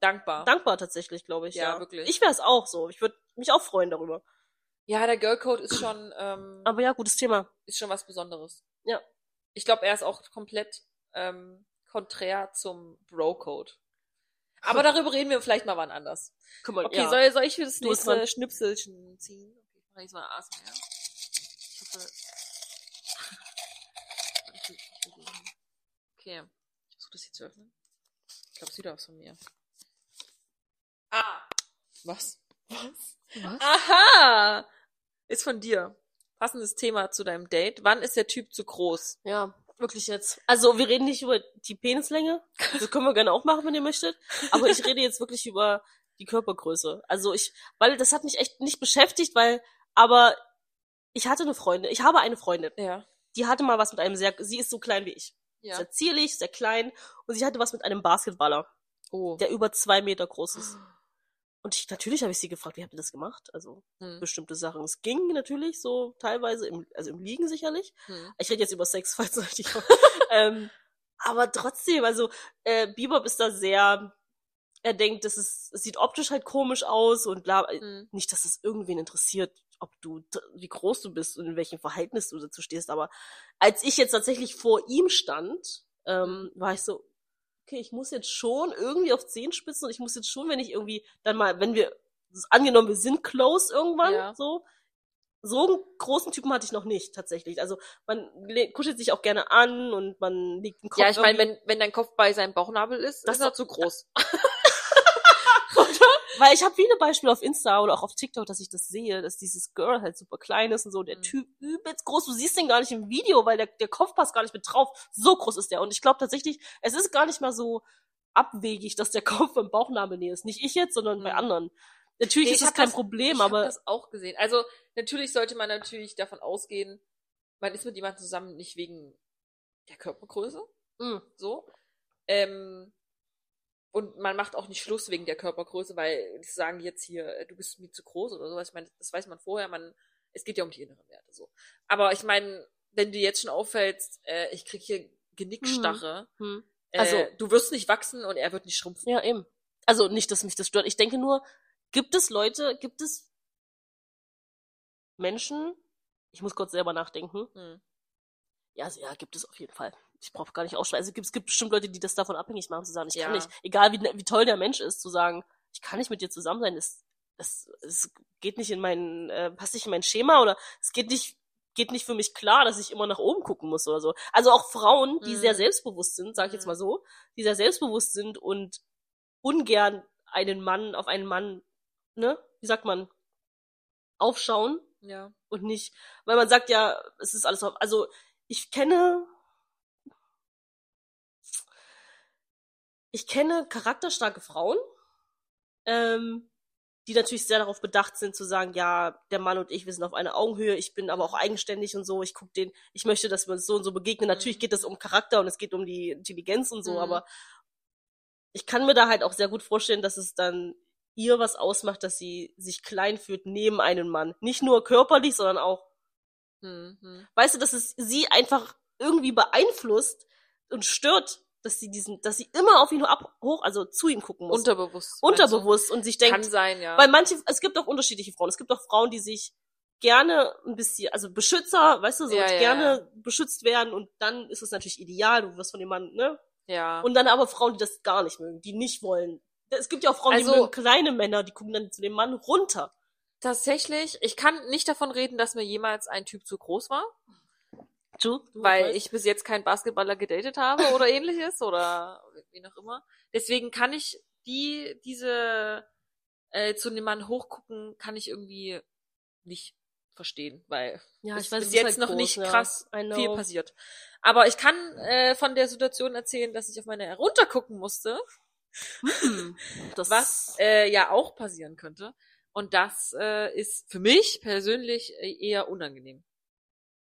dankbar. 0.01 0.45
dankbar 0.45 0.77
tatsächlich, 0.79 1.25
glaube 1.25 1.49
ich. 1.49 1.55
Ja, 1.55 1.75
Ja, 1.75 1.79
wirklich. 1.81 2.09
Ich 2.09 2.21
wäre 2.21 2.31
es 2.31 2.41
auch 2.41 2.67
so. 2.67 2.89
Ich 2.89 3.01
würde 3.01 3.15
mich 3.37 3.53
auch 3.53 3.61
freuen 3.63 3.91
darüber. 3.91 4.23
Ja, 4.87 5.07
der 5.07 5.17
Girlcode 5.17 5.61
ist 5.61 5.79
schon, 5.79 6.13
ähm, 6.19 6.61
Aber 6.65 6.83
ja, 6.83 6.93
gutes 6.93 7.17
Thema. 7.17 7.49
ist 7.67 7.79
schon 7.79 7.89
was 7.89 8.07
Besonderes. 8.07 8.65
Ja. 8.85 9.01
Ich 9.55 9.65
glaube, 9.65 9.87
er 9.87 9.95
ist 9.95 10.03
auch 10.03 10.23
komplett 10.31 10.83
ähm, 11.15 11.65
konträr 11.91 12.53
zum 12.53 12.99
Bro-Code. 13.07 13.73
Aber 14.63 14.83
darüber 14.83 15.13
reden 15.13 15.31
wir 15.31 15.41
vielleicht 15.41 15.67
mal 15.67 15.77
wann 15.77 15.91
anders. 15.91 16.33
Guck 16.65 16.75
mal, 16.75 16.85
Okay, 16.87 16.97
ja. 16.97 17.09
soll, 17.09 17.33
soll 17.33 17.45
ich 17.45 17.55
für 17.55 17.65
das 17.65 17.79
Du 17.79 17.89
nächste 17.89 18.17
dran. 18.17 18.27
Schnipselchen 18.27 19.19
ziehen? 19.19 19.57
Okay, 19.57 19.81
ich 19.87 19.95
mache 19.95 20.03
jetzt 20.03 20.13
mal 20.13 20.27
ASMR. 20.39 20.73
Ich 21.59 21.81
hoffe... 21.81 22.09
Okay, 26.19 26.43
ich 26.89 26.95
versuche 26.97 27.13
das 27.13 27.23
hier 27.23 27.33
zu 27.33 27.45
öffnen. 27.45 27.73
Ich 28.27 28.59
glaube, 28.59 28.71
es 28.71 28.77
sieht 28.77 28.87
aus 28.87 29.05
von 29.05 29.17
mir. 29.17 29.37
Ah! 31.11 31.49
Was? 32.05 32.41
Was? 32.69 33.19
Was? 33.43 33.61
Aha! 33.61 34.69
Ist 35.29 35.43
von 35.45 35.61
dir. 35.61 35.95
Passendes 36.45 36.75
Thema 36.75 37.11
zu 37.11 37.25
deinem 37.25 37.49
Date. 37.49 37.83
Wann 37.85 38.03
ist 38.03 38.17
der 38.17 38.27
Typ 38.27 38.53
zu 38.53 38.65
groß? 38.65 39.21
Ja, 39.25 39.55
wirklich 39.79 40.09
jetzt. 40.09 40.43
Also, 40.47 40.77
wir 40.77 40.87
reden 40.89 41.07
nicht 41.07 41.23
über 41.23 41.39
die 41.67 41.75
Penislänge. 41.75 42.43
Das 42.79 42.91
können 42.91 43.07
wir 43.07 43.15
gerne 43.15 43.33
auch 43.33 43.45
machen, 43.45 43.65
wenn 43.65 43.75
ihr 43.75 43.81
möchtet. 43.81 44.15
Aber 44.51 44.69
ich 44.69 44.85
rede 44.85 45.01
jetzt 45.01 45.21
wirklich 45.21 45.47
über 45.47 45.83
die 46.19 46.27
Körpergröße. 46.27 47.03
Also 47.09 47.33
ich, 47.33 47.55
weil 47.79 47.97
das 47.97 48.13
hat 48.13 48.25
mich 48.25 48.39
echt 48.39 48.61
nicht 48.61 48.79
beschäftigt, 48.79 49.35
weil, 49.35 49.63
aber 49.95 50.37
ich 51.15 51.27
hatte 51.29 51.45
eine 51.45 51.55
Freundin, 51.55 51.91
ich 51.91 52.03
habe 52.03 52.21
eine 52.21 52.37
Freundin, 52.37 52.73
Ja. 52.77 53.05
die 53.37 53.47
hatte 53.47 53.65
mal 53.65 53.79
was 53.79 53.93
mit 53.93 54.01
einem 54.01 54.15
sehr, 54.15 54.35
sie 54.39 54.59
ist 54.59 54.69
so 54.71 54.79
klein 54.79 55.07
wie 55.07 55.15
ich. 55.15 55.35
Ja. 55.63 55.77
Sehr 55.77 55.91
zierlich, 55.91 56.37
sehr 56.37 56.49
klein. 56.49 56.93
Und 57.27 57.37
sie 57.37 57.45
hatte 57.47 57.59
was 57.59 57.73
mit 57.73 57.85
einem 57.87 58.03
Basketballer, 58.03 58.69
Oh. 59.11 59.37
der 59.39 59.49
über 59.51 59.73
zwei 59.73 60.03
Meter 60.03 60.27
groß 60.27 60.57
ist. 60.57 60.77
Und 61.65 61.75
ich, 61.75 61.89
natürlich 61.89 62.21
habe 62.23 62.31
ich 62.31 62.39
sie 62.39 62.49
gefragt, 62.49 62.77
wie 62.77 62.83
habt 62.83 62.93
ihr 62.93 62.99
das 62.99 63.11
gemacht? 63.11 63.49
Also, 63.55 63.83
Hm. 63.99 64.21
bestimmte 64.21 64.55
Sachen. 64.55 64.85
Es 64.85 65.01
ging 65.01 65.29
natürlich 65.29 65.81
so 65.81 66.15
teilweise, 66.19 66.69
im, 66.69 66.87
also 66.95 67.11
im 67.11 67.23
Liegen 67.23 67.49
sicherlich. 67.49 67.95
Hm. 68.05 68.35
Ich 68.37 68.51
rede 68.51 68.61
jetzt 68.61 68.73
über 68.73 68.85
Sex, 68.85 69.15
falls 69.17 69.39
euch 69.39 69.57
nicht. 69.57 69.75
ähm, 70.31 70.69
aber 71.17 71.51
trotzdem, 71.51 72.05
also 72.05 72.29
äh, 72.65 72.93
Bebop 72.93 73.25
ist 73.25 73.41
da 73.41 73.51
sehr. 73.51 74.15
Er 74.83 74.93
denkt, 74.93 75.25
das 75.25 75.39
ist, 75.39 75.73
es 75.73 75.83
sieht 75.83 75.97
optisch 75.97 76.31
halt 76.31 76.45
komisch 76.45 76.85
aus 76.85 77.27
und 77.27 77.43
bla. 77.45 77.67
Hm. 77.67 78.09
Nicht, 78.13 78.31
dass 78.33 78.45
es 78.45 78.63
irgendwen 78.63 78.99
interessiert, 78.99 79.57
ob 79.81 79.99
du, 80.03 80.23
wie 80.55 80.69
groß 80.69 81.01
du 81.01 81.15
bist 81.15 81.39
und 81.39 81.47
in 81.47 81.57
welchem 81.57 81.79
Verhältnis 81.79 82.29
du 82.29 82.39
dazu 82.39 82.61
stehst. 82.61 82.91
Aber 82.91 83.09
als 83.59 83.83
ich 83.83 83.97
jetzt 83.97 84.11
tatsächlich 84.11 84.55
vor 84.55 84.83
ihm 84.87 85.09
stand, 85.09 85.83
ähm, 86.05 86.51
war 86.55 86.75
ich 86.75 86.83
so, 86.83 87.09
okay, 87.67 87.79
ich 87.81 87.93
muss 87.93 88.11
jetzt 88.11 88.31
schon 88.31 88.73
irgendwie 88.73 89.13
auf 89.13 89.27
Zehenspitzen 89.27 89.87
und 89.87 89.91
ich 89.91 89.99
muss 89.99 90.15
jetzt 90.15 90.29
schon, 90.31 90.49
wenn 90.49 90.59
ich 90.59 90.71
irgendwie 90.71 91.05
dann 91.23 91.37
mal, 91.37 91.61
wenn 91.61 91.75
wir, 91.75 91.95
angenommen, 92.51 92.89
wir 92.89 92.97
sind 92.97 93.23
close 93.23 93.73
irgendwann, 93.73 94.13
Ja. 94.13 94.35
so, 94.35 94.65
so 95.43 95.67
einen 95.67 95.79
großen 95.99 96.33
Typen 96.33 96.53
hatte 96.53 96.65
ich 96.67 96.73
noch 96.73 96.85
nicht, 96.85 97.15
tatsächlich. 97.15 97.61
Also, 97.61 97.79
man 98.07 98.29
kuschelt 98.73 98.99
sich 98.99 99.13
auch 99.13 99.23
gerne 99.23 99.51
an 99.51 99.93
und 99.93 100.21
man 100.21 100.61
legt 100.63 100.83
den 100.83 100.91
Kopf 100.91 101.01
Ja, 101.03 101.11
ich 101.11 101.19
meine, 101.19 101.39
wenn, 101.39 101.59
wenn 101.67 101.79
dein 101.79 101.93
Kopf 101.93 102.11
bei 102.17 102.33
seinem 102.33 102.55
Bauchnabel 102.55 102.99
ist, 102.99 103.27
Das 103.29 103.37
ist 103.37 103.43
er 103.43 103.53
zu 103.53 103.67
groß. 103.67 104.07
Weil 106.39 106.55
ich 106.55 106.63
habe 106.63 106.75
viele 106.75 106.97
Beispiele 106.99 107.33
auf 107.33 107.43
Insta 107.43 107.81
oder 107.81 107.95
auch 107.95 108.03
auf 108.03 108.15
TikTok, 108.15 108.47
dass 108.47 108.61
ich 108.61 108.69
das 108.69 108.89
sehe, 108.89 109.23
dass 109.23 109.37
dieses 109.37 109.73
Girl 109.75 110.01
halt 110.03 110.17
super 110.19 110.39
klein 110.39 110.73
ist 110.73 110.87
und 110.87 110.93
so, 110.93 111.03
der 111.03 111.17
Mhm. 111.19 111.23
Typ 111.23 111.49
übelst 111.61 112.05
groß. 112.05 112.27
Du 112.27 112.33
siehst 112.33 112.57
den 112.57 112.69
gar 112.69 112.81
nicht 112.81 112.93
im 112.93 113.09
Video, 113.09 113.45
weil 113.47 113.57
der, 113.57 113.67
der 113.67 113.89
Kopf 113.89 114.15
passt 114.15 114.35
gar 114.35 114.43
nicht 114.43 114.55
mit 114.55 114.65
drauf. 114.67 114.89
So 115.13 115.37
groß 115.37 115.57
ist 115.59 115.71
der. 115.71 115.81
Und 115.81 115.93
ich 115.93 116.01
glaube 116.01 116.19
tatsächlich, 116.19 116.59
es 116.83 116.95
ist 116.95 117.13
gar 117.13 117.27
nicht 117.27 117.41
mal 117.41 117.53
so 117.53 117.83
abwegig, 118.35 118.97
dass 118.97 119.11
der 119.11 119.23
Kopf 119.51 119.55
beim 119.55 119.71
Bauchnabelnähe 119.71 120.33
ist. 120.33 120.45
Nicht 120.45 120.63
ich 120.65 120.75
jetzt, 120.75 120.95
sondern 120.95 121.23
bei 121.23 121.31
Mhm. 121.33 121.39
anderen. 121.39 121.71
Natürlich 122.19 122.49
Nee, 122.49 122.55
ist 122.55 122.61
ich 122.63 122.67
das 122.69 122.75
kein 122.75 122.87
das- 122.87 122.95
Problem, 122.95 123.37
ich 123.37 123.43
aber 123.43 123.65
das 123.65 123.85
auch 123.87 124.11
gesehen. 124.11 124.37
Also 124.39 124.63
natürlich 124.97 125.33
sollte 125.33 125.57
man 125.57 125.69
natürlich 125.69 126.15
davon 126.15 126.39
ausgehen, 126.41 127.01
man 127.61 127.75
ist 127.75 127.85
mit 127.85 127.97
jemandem 127.97 128.19
zusammen 128.23 128.57
nicht 128.57 128.77
wegen 128.77 129.17
der 129.89 129.97
Körpergröße, 129.97 130.63
mh, 130.99 131.23
so. 131.37 131.67
Ähm, 132.29 132.93
und 133.95 134.19
man 134.19 134.35
macht 134.37 134.57
auch 134.57 134.67
nicht 134.67 134.83
Schluss 134.83 135.09
wegen 135.09 135.25
der 135.25 135.37
Körpergröße, 135.37 135.95
weil 135.95 136.41
die 136.41 136.49
sagen 136.51 136.81
jetzt 136.81 137.05
hier, 137.05 137.27
äh, 137.37 137.47
du 137.47 137.55
bist 137.55 137.79
mir 137.79 137.91
zu 137.93 138.03
groß 138.03 138.33
oder 138.33 138.49
sowas. 138.49 138.69
Ich 138.69 138.75
meine, 138.75 138.91
das 138.99 139.13
weiß 139.13 139.29
man 139.29 139.39
vorher, 139.39 139.69
man, 139.69 139.95
es 140.33 140.43
geht 140.45 140.59
ja 140.59 140.65
um 140.65 140.71
die 140.71 140.83
inneren 140.83 141.07
Werte 141.09 141.33
so. 141.33 141.49
Aber 141.87 142.13
ich 142.13 142.25
meine, 142.25 142.67
wenn 142.91 143.13
du 143.13 143.19
jetzt 143.19 143.41
schon 143.43 143.51
auffällst, 143.51 144.21
äh, 144.25 144.53
ich 144.53 144.65
krieg 144.65 144.83
hier 144.83 145.09
Genickstarre, 145.37 146.27
hm. 146.39 146.65
äh, 146.91 146.99
Also- 146.99 147.25
du 147.39 147.51
wirst 147.53 147.71
nicht 147.71 147.87
wachsen 147.89 148.25
und 148.25 148.37
er 148.37 148.51
wird 148.53 148.67
nicht 148.67 148.77
schrumpfen. 148.77 149.09
ja 149.09 149.23
eben. 149.23 149.47
Also 149.87 150.09
nicht, 150.09 150.31
dass 150.33 150.43
mich 150.43 150.57
das 150.57 150.67
stört. 150.67 150.87
Ich 150.87 150.97
denke 150.97 151.19
nur, 151.19 151.45
gibt 151.93 152.15
es 152.17 152.31
Leute, 152.31 152.77
gibt 152.81 153.01
es 153.01 153.31
Menschen, 155.17 155.77
ich 156.33 156.43
muss 156.43 156.57
kurz 156.57 156.73
selber 156.73 156.93
nachdenken, 156.93 157.49
Hm. 157.55 157.81
Ja, 158.75 158.87
also, 158.87 159.01
ja, 159.01 159.15
gibt 159.15 159.37
es 159.37 159.49
auf 159.49 159.59
jeden 159.59 159.73
Fall. 159.73 159.93
Ich 160.21 160.33
brauche 160.33 160.53
gar 160.53 160.63
nicht 160.63 160.77
aussprechen. 160.77 161.01
Also 161.01 161.11
es 161.11 161.15
gibt, 161.15 161.27
es 161.27 161.33
gibt 161.33 161.47
bestimmt 161.47 161.73
Leute, 161.73 161.89
die 161.89 162.01
das 162.01 162.15
davon 162.15 162.37
abhängig 162.37 162.71
machen, 162.71 162.85
zu 162.85 162.93
sagen, 162.93 163.09
ich 163.09 163.15
Ja. 163.15 163.27
kann 163.27 163.35
nicht, 163.35 163.49
egal 163.63 163.93
wie, 163.93 164.01
wie 164.01 164.25
toll 164.25 164.45
der 164.45 164.57
Mensch 164.57 164.81
ist, 164.81 165.01
zu 165.01 165.09
sagen, 165.09 165.45
ich 165.73 165.81
kann 165.81 165.99
nicht 165.99 166.11
mit 166.11 166.21
dir 166.21 166.31
zusammen 166.31 166.61
sein, 166.61 166.77
es, 166.77 167.05
es, 167.37 167.71
es 167.83 168.11
geht 168.41 168.59
nicht 168.59 168.71
in 168.71 168.81
mein, 168.81 169.31
äh, 169.31 169.51
passt 169.51 169.75
nicht 169.75 169.87
in 169.87 169.91
mein 169.91 170.03
Schema 170.03 170.41
oder 170.43 170.57
es 170.81 170.93
geht 170.93 171.11
nicht, 171.11 171.37
geht 171.75 171.91
nicht 171.91 172.07
für 172.07 172.15
mich 172.15 172.35
klar, 172.35 172.65
dass 172.65 172.79
ich 172.79 172.91
immer 172.91 173.07
nach 173.07 173.19
oben 173.19 173.43
gucken 173.43 173.69
muss 173.69 173.87
oder 173.89 174.01
so. 174.01 174.15
Also 174.33 174.51
auch 174.51 174.71
Frauen, 174.71 175.21
die 175.21 175.35
Mhm. 175.35 175.41
sehr 175.41 175.55
selbstbewusst 175.55 176.17
sind, 176.17 176.35
sag 176.37 176.47
ich 176.49 176.53
jetzt 176.53 176.65
Mhm. 176.65 176.69
mal 176.71 176.77
so, 176.77 177.05
die 177.37 177.43
sehr 177.43 177.57
selbstbewusst 177.57 178.13
sind 178.13 178.39
und 178.39 178.81
ungern 179.43 180.03
einen 180.27 180.61
Mann 180.61 180.95
auf 180.95 181.07
einen 181.07 181.27
Mann, 181.27 181.63
ne, 182.15 182.39
wie 182.61 182.67
sagt 182.67 182.85
man, 182.85 183.09
aufschauen, 184.19 184.81
Ja. 185.01 185.33
und 185.49 185.63
nicht, 185.63 185.95
weil 186.25 186.37
man 186.37 186.49
sagt 186.49 186.71
ja, 186.71 187.01
es 187.19 187.35
ist 187.35 187.45
alles 187.45 187.63
auf, 187.63 187.75
also 187.81 188.07
ich 188.55 188.71
kenne, 188.71 189.27
ich 193.11 193.27
kenne 193.27 193.67
charakterstarke 193.69 194.41
Frauen, 194.41 194.79
ähm, 195.87 196.49
die 197.09 197.15
natürlich 197.15 197.49
sehr 197.49 197.59
darauf 197.59 197.81
bedacht 197.81 198.17
sind 198.17 198.37
zu 198.37 198.45
sagen, 198.45 198.73
ja, 198.75 199.21
der 199.33 199.41
Mann 199.41 199.59
und 199.59 199.73
ich, 199.73 199.87
wir 199.87 199.93
sind 199.93 200.05
auf 200.05 200.15
einer 200.15 200.37
Augenhöhe, 200.37 200.77
ich 200.77 200.95
bin 200.95 201.11
aber 201.11 201.25
auch 201.25 201.35
eigenständig 201.35 201.97
und 201.97 202.05
so, 202.05 202.23
ich 202.23 202.33
guck 202.33 202.55
den, 202.55 202.71
ich 202.93 203.05
möchte, 203.05 203.29
dass 203.29 203.49
wir 203.49 203.55
uns 203.55 203.67
so 203.67 203.75
und 203.75 203.83
so 203.83 203.91
begegnen. 203.91 204.29
Natürlich 204.29 204.59
Mhm. 204.59 204.61
geht 204.61 204.73
es 204.73 204.85
um 204.85 205.01
Charakter 205.01 205.41
und 205.41 205.49
es 205.49 205.59
geht 205.59 205.75
um 205.75 205.85
die 205.85 206.11
Intelligenz 206.11 206.71
und 206.71 206.85
so, 206.85 206.93
Mhm. 206.93 206.99
aber 206.99 207.25
ich 208.53 208.67
kann 208.67 208.87
mir 208.87 208.95
da 208.95 209.09
halt 209.09 209.25
auch 209.25 209.33
sehr 209.33 209.49
gut 209.49 209.65
vorstellen, 209.65 210.01
dass 210.01 210.17
es 210.17 210.37
dann 210.37 210.75
ihr 211.17 211.41
was 211.41 211.57
ausmacht, 211.57 212.05
dass 212.05 212.19
sie 212.19 212.55
sich 212.57 212.85
klein 212.85 213.19
fühlt 213.19 213.47
neben 213.47 213.81
einem 213.81 214.09
Mann. 214.09 214.37
Nicht 214.39 214.63
nur 214.63 214.85
körperlich, 214.85 215.35
sondern 215.35 215.59
auch 215.59 215.85
Hm, 216.65 216.99
hm. 217.01 217.29
weißt 217.35 217.55
du, 217.55 217.59
dass 217.59 217.73
es 217.73 217.95
sie 217.97 218.27
einfach 218.31 218.75
irgendwie 218.99 219.33
beeinflusst 219.33 220.27
und 220.71 220.85
stört, 220.85 221.41
dass 221.63 221.79
sie 221.79 221.91
diesen, 221.91 222.21
dass 222.23 222.37
sie 222.39 222.49
immer 222.53 222.83
auf 222.83 222.93
ihn 222.93 223.05
ab, 223.05 223.37
hoch, 223.43 223.63
also 223.63 223.85
zu 223.85 224.09
ihm 224.09 224.21
gucken 224.21 224.49
muss. 224.49 224.59
Unterbewusst. 224.59 225.19
Unterbewusst 225.23 225.91
und 225.91 226.05
sich 226.05 226.19
denkt, 226.19 226.35
Kann 226.35 226.45
sein, 226.45 226.81
ja. 226.81 226.97
weil 226.99 227.09
manche, 227.09 227.37
es 227.47 227.61
gibt 227.61 227.79
auch 227.79 227.87
unterschiedliche 227.87 228.33
Frauen. 228.33 228.49
Es 228.49 228.57
gibt 228.59 228.71
auch 228.71 228.81
Frauen, 228.83 229.11
die 229.11 229.19
sich 229.19 229.53
gerne 230.01 230.55
ein 230.67 230.77
bisschen, 230.77 231.13
also 231.13 231.31
Beschützer, 231.31 232.03
weißt 232.03 232.21
du, 232.21 232.27
so 232.27 232.35
Ja, 232.37 232.51
ja, 232.51 232.59
gerne 232.59 233.11
beschützt 233.15 233.65
werden 233.65 233.93
und 233.95 234.11
dann 234.19 234.51
ist 234.51 234.63
es 234.63 234.71
natürlich 234.71 235.01
ideal, 235.01 235.43
du 235.43 235.57
wirst 235.57 235.71
von 235.71 235.81
dem 235.81 235.89
Mann, 235.89 236.13
ne? 236.13 236.39
ja. 236.67 237.01
Und 237.01 237.15
dann 237.15 237.27
aber 237.29 237.47
Frauen, 237.47 237.75
die 237.75 237.79
das 237.79 238.03
gar 238.03 238.23
nicht 238.23 238.41
mögen, 238.41 238.61
die 238.61 238.73
nicht 238.75 239.03
wollen. 239.03 239.41
Es 239.71 239.89
gibt 239.89 240.05
ja 240.05 240.11
auch 240.11 240.17
Frauen, 240.17 240.37
die 240.37 240.45
Also- 240.45 240.57
mögen 240.57 240.71
kleine 240.71 241.13
Männer, 241.13 241.43
die 241.43 241.53
gucken 241.53 241.73
dann 241.73 241.91
zu 241.91 242.03
dem 242.03 242.13
Mann 242.13 242.35
runter. 242.35 242.93
Tatsächlich, 243.45 244.17
ich 244.23 244.37
kann 244.37 244.59
nicht 244.69 244.89
davon 244.89 245.11
reden, 245.11 245.37
dass 245.37 245.55
mir 245.55 245.63
jemals 245.63 246.09
ein 246.09 246.25
Typ 246.25 246.47
zu 246.47 246.57
groß 246.57 246.89
war, 246.89 247.05
du 248.23 248.41
weil 248.55 248.97
ich 248.97 249.11
bis 249.11 249.27
jetzt 249.27 249.45
keinen 249.45 249.65
Basketballer 249.65 250.17
gedatet 250.17 250.57
habe 250.57 250.83
oder 250.95 251.07
ähnliches 251.11 251.61
oder 251.61 252.25
wie 252.53 252.61
noch 252.61 252.75
immer. 252.79 253.05
Deswegen 253.35 253.71
kann 253.71 253.93
ich 253.93 254.19
die, 254.47 254.99
diese 255.05 255.87
äh, 256.53 256.75
zu 256.75 256.89
dem 256.89 257.05
Mann 257.05 257.29
hochgucken, 257.29 257.99
kann 257.99 258.17
ich 258.17 258.29
irgendwie 258.29 258.81
nicht 259.45 259.77
verstehen, 260.15 260.65
weil 260.69 260.99
ja, 261.21 261.37
ich 261.37 261.53
weiß, 261.53 261.65
bis 261.65 261.75
jetzt 261.75 261.85
halt 261.85 261.99
noch 261.99 262.07
groß, 262.07 262.17
nicht 262.17 262.37
ja. 262.37 262.49
krass 262.49 262.89
viel 263.15 263.29
passiert. 263.35 263.75
Aber 264.23 264.47
ich 264.47 264.57
kann 264.57 264.75
äh, 264.97 265.35
von 265.35 265.55
der 265.55 265.69
Situation 265.69 266.15
erzählen, 266.15 266.55
dass 266.55 266.71
ich 266.71 266.81
auf 266.81 266.87
meine 266.87 267.05
heruntergucken 267.05 267.77
musste, 267.77 268.19
Hm, 269.21 269.57
was 269.97 270.57
äh, 270.59 270.91
ja 270.91 271.11
auch 271.11 271.37
passieren 271.37 271.77
könnte. 271.77 272.15
Und 272.55 272.73
das 272.73 273.15
äh, 273.19 273.55
ist 273.55 273.91
für 273.91 273.99
mich 274.01 274.41
persönlich 274.41 275.13
äh, 275.19 275.37
eher 275.47 275.69
unangenehm. 275.69 276.25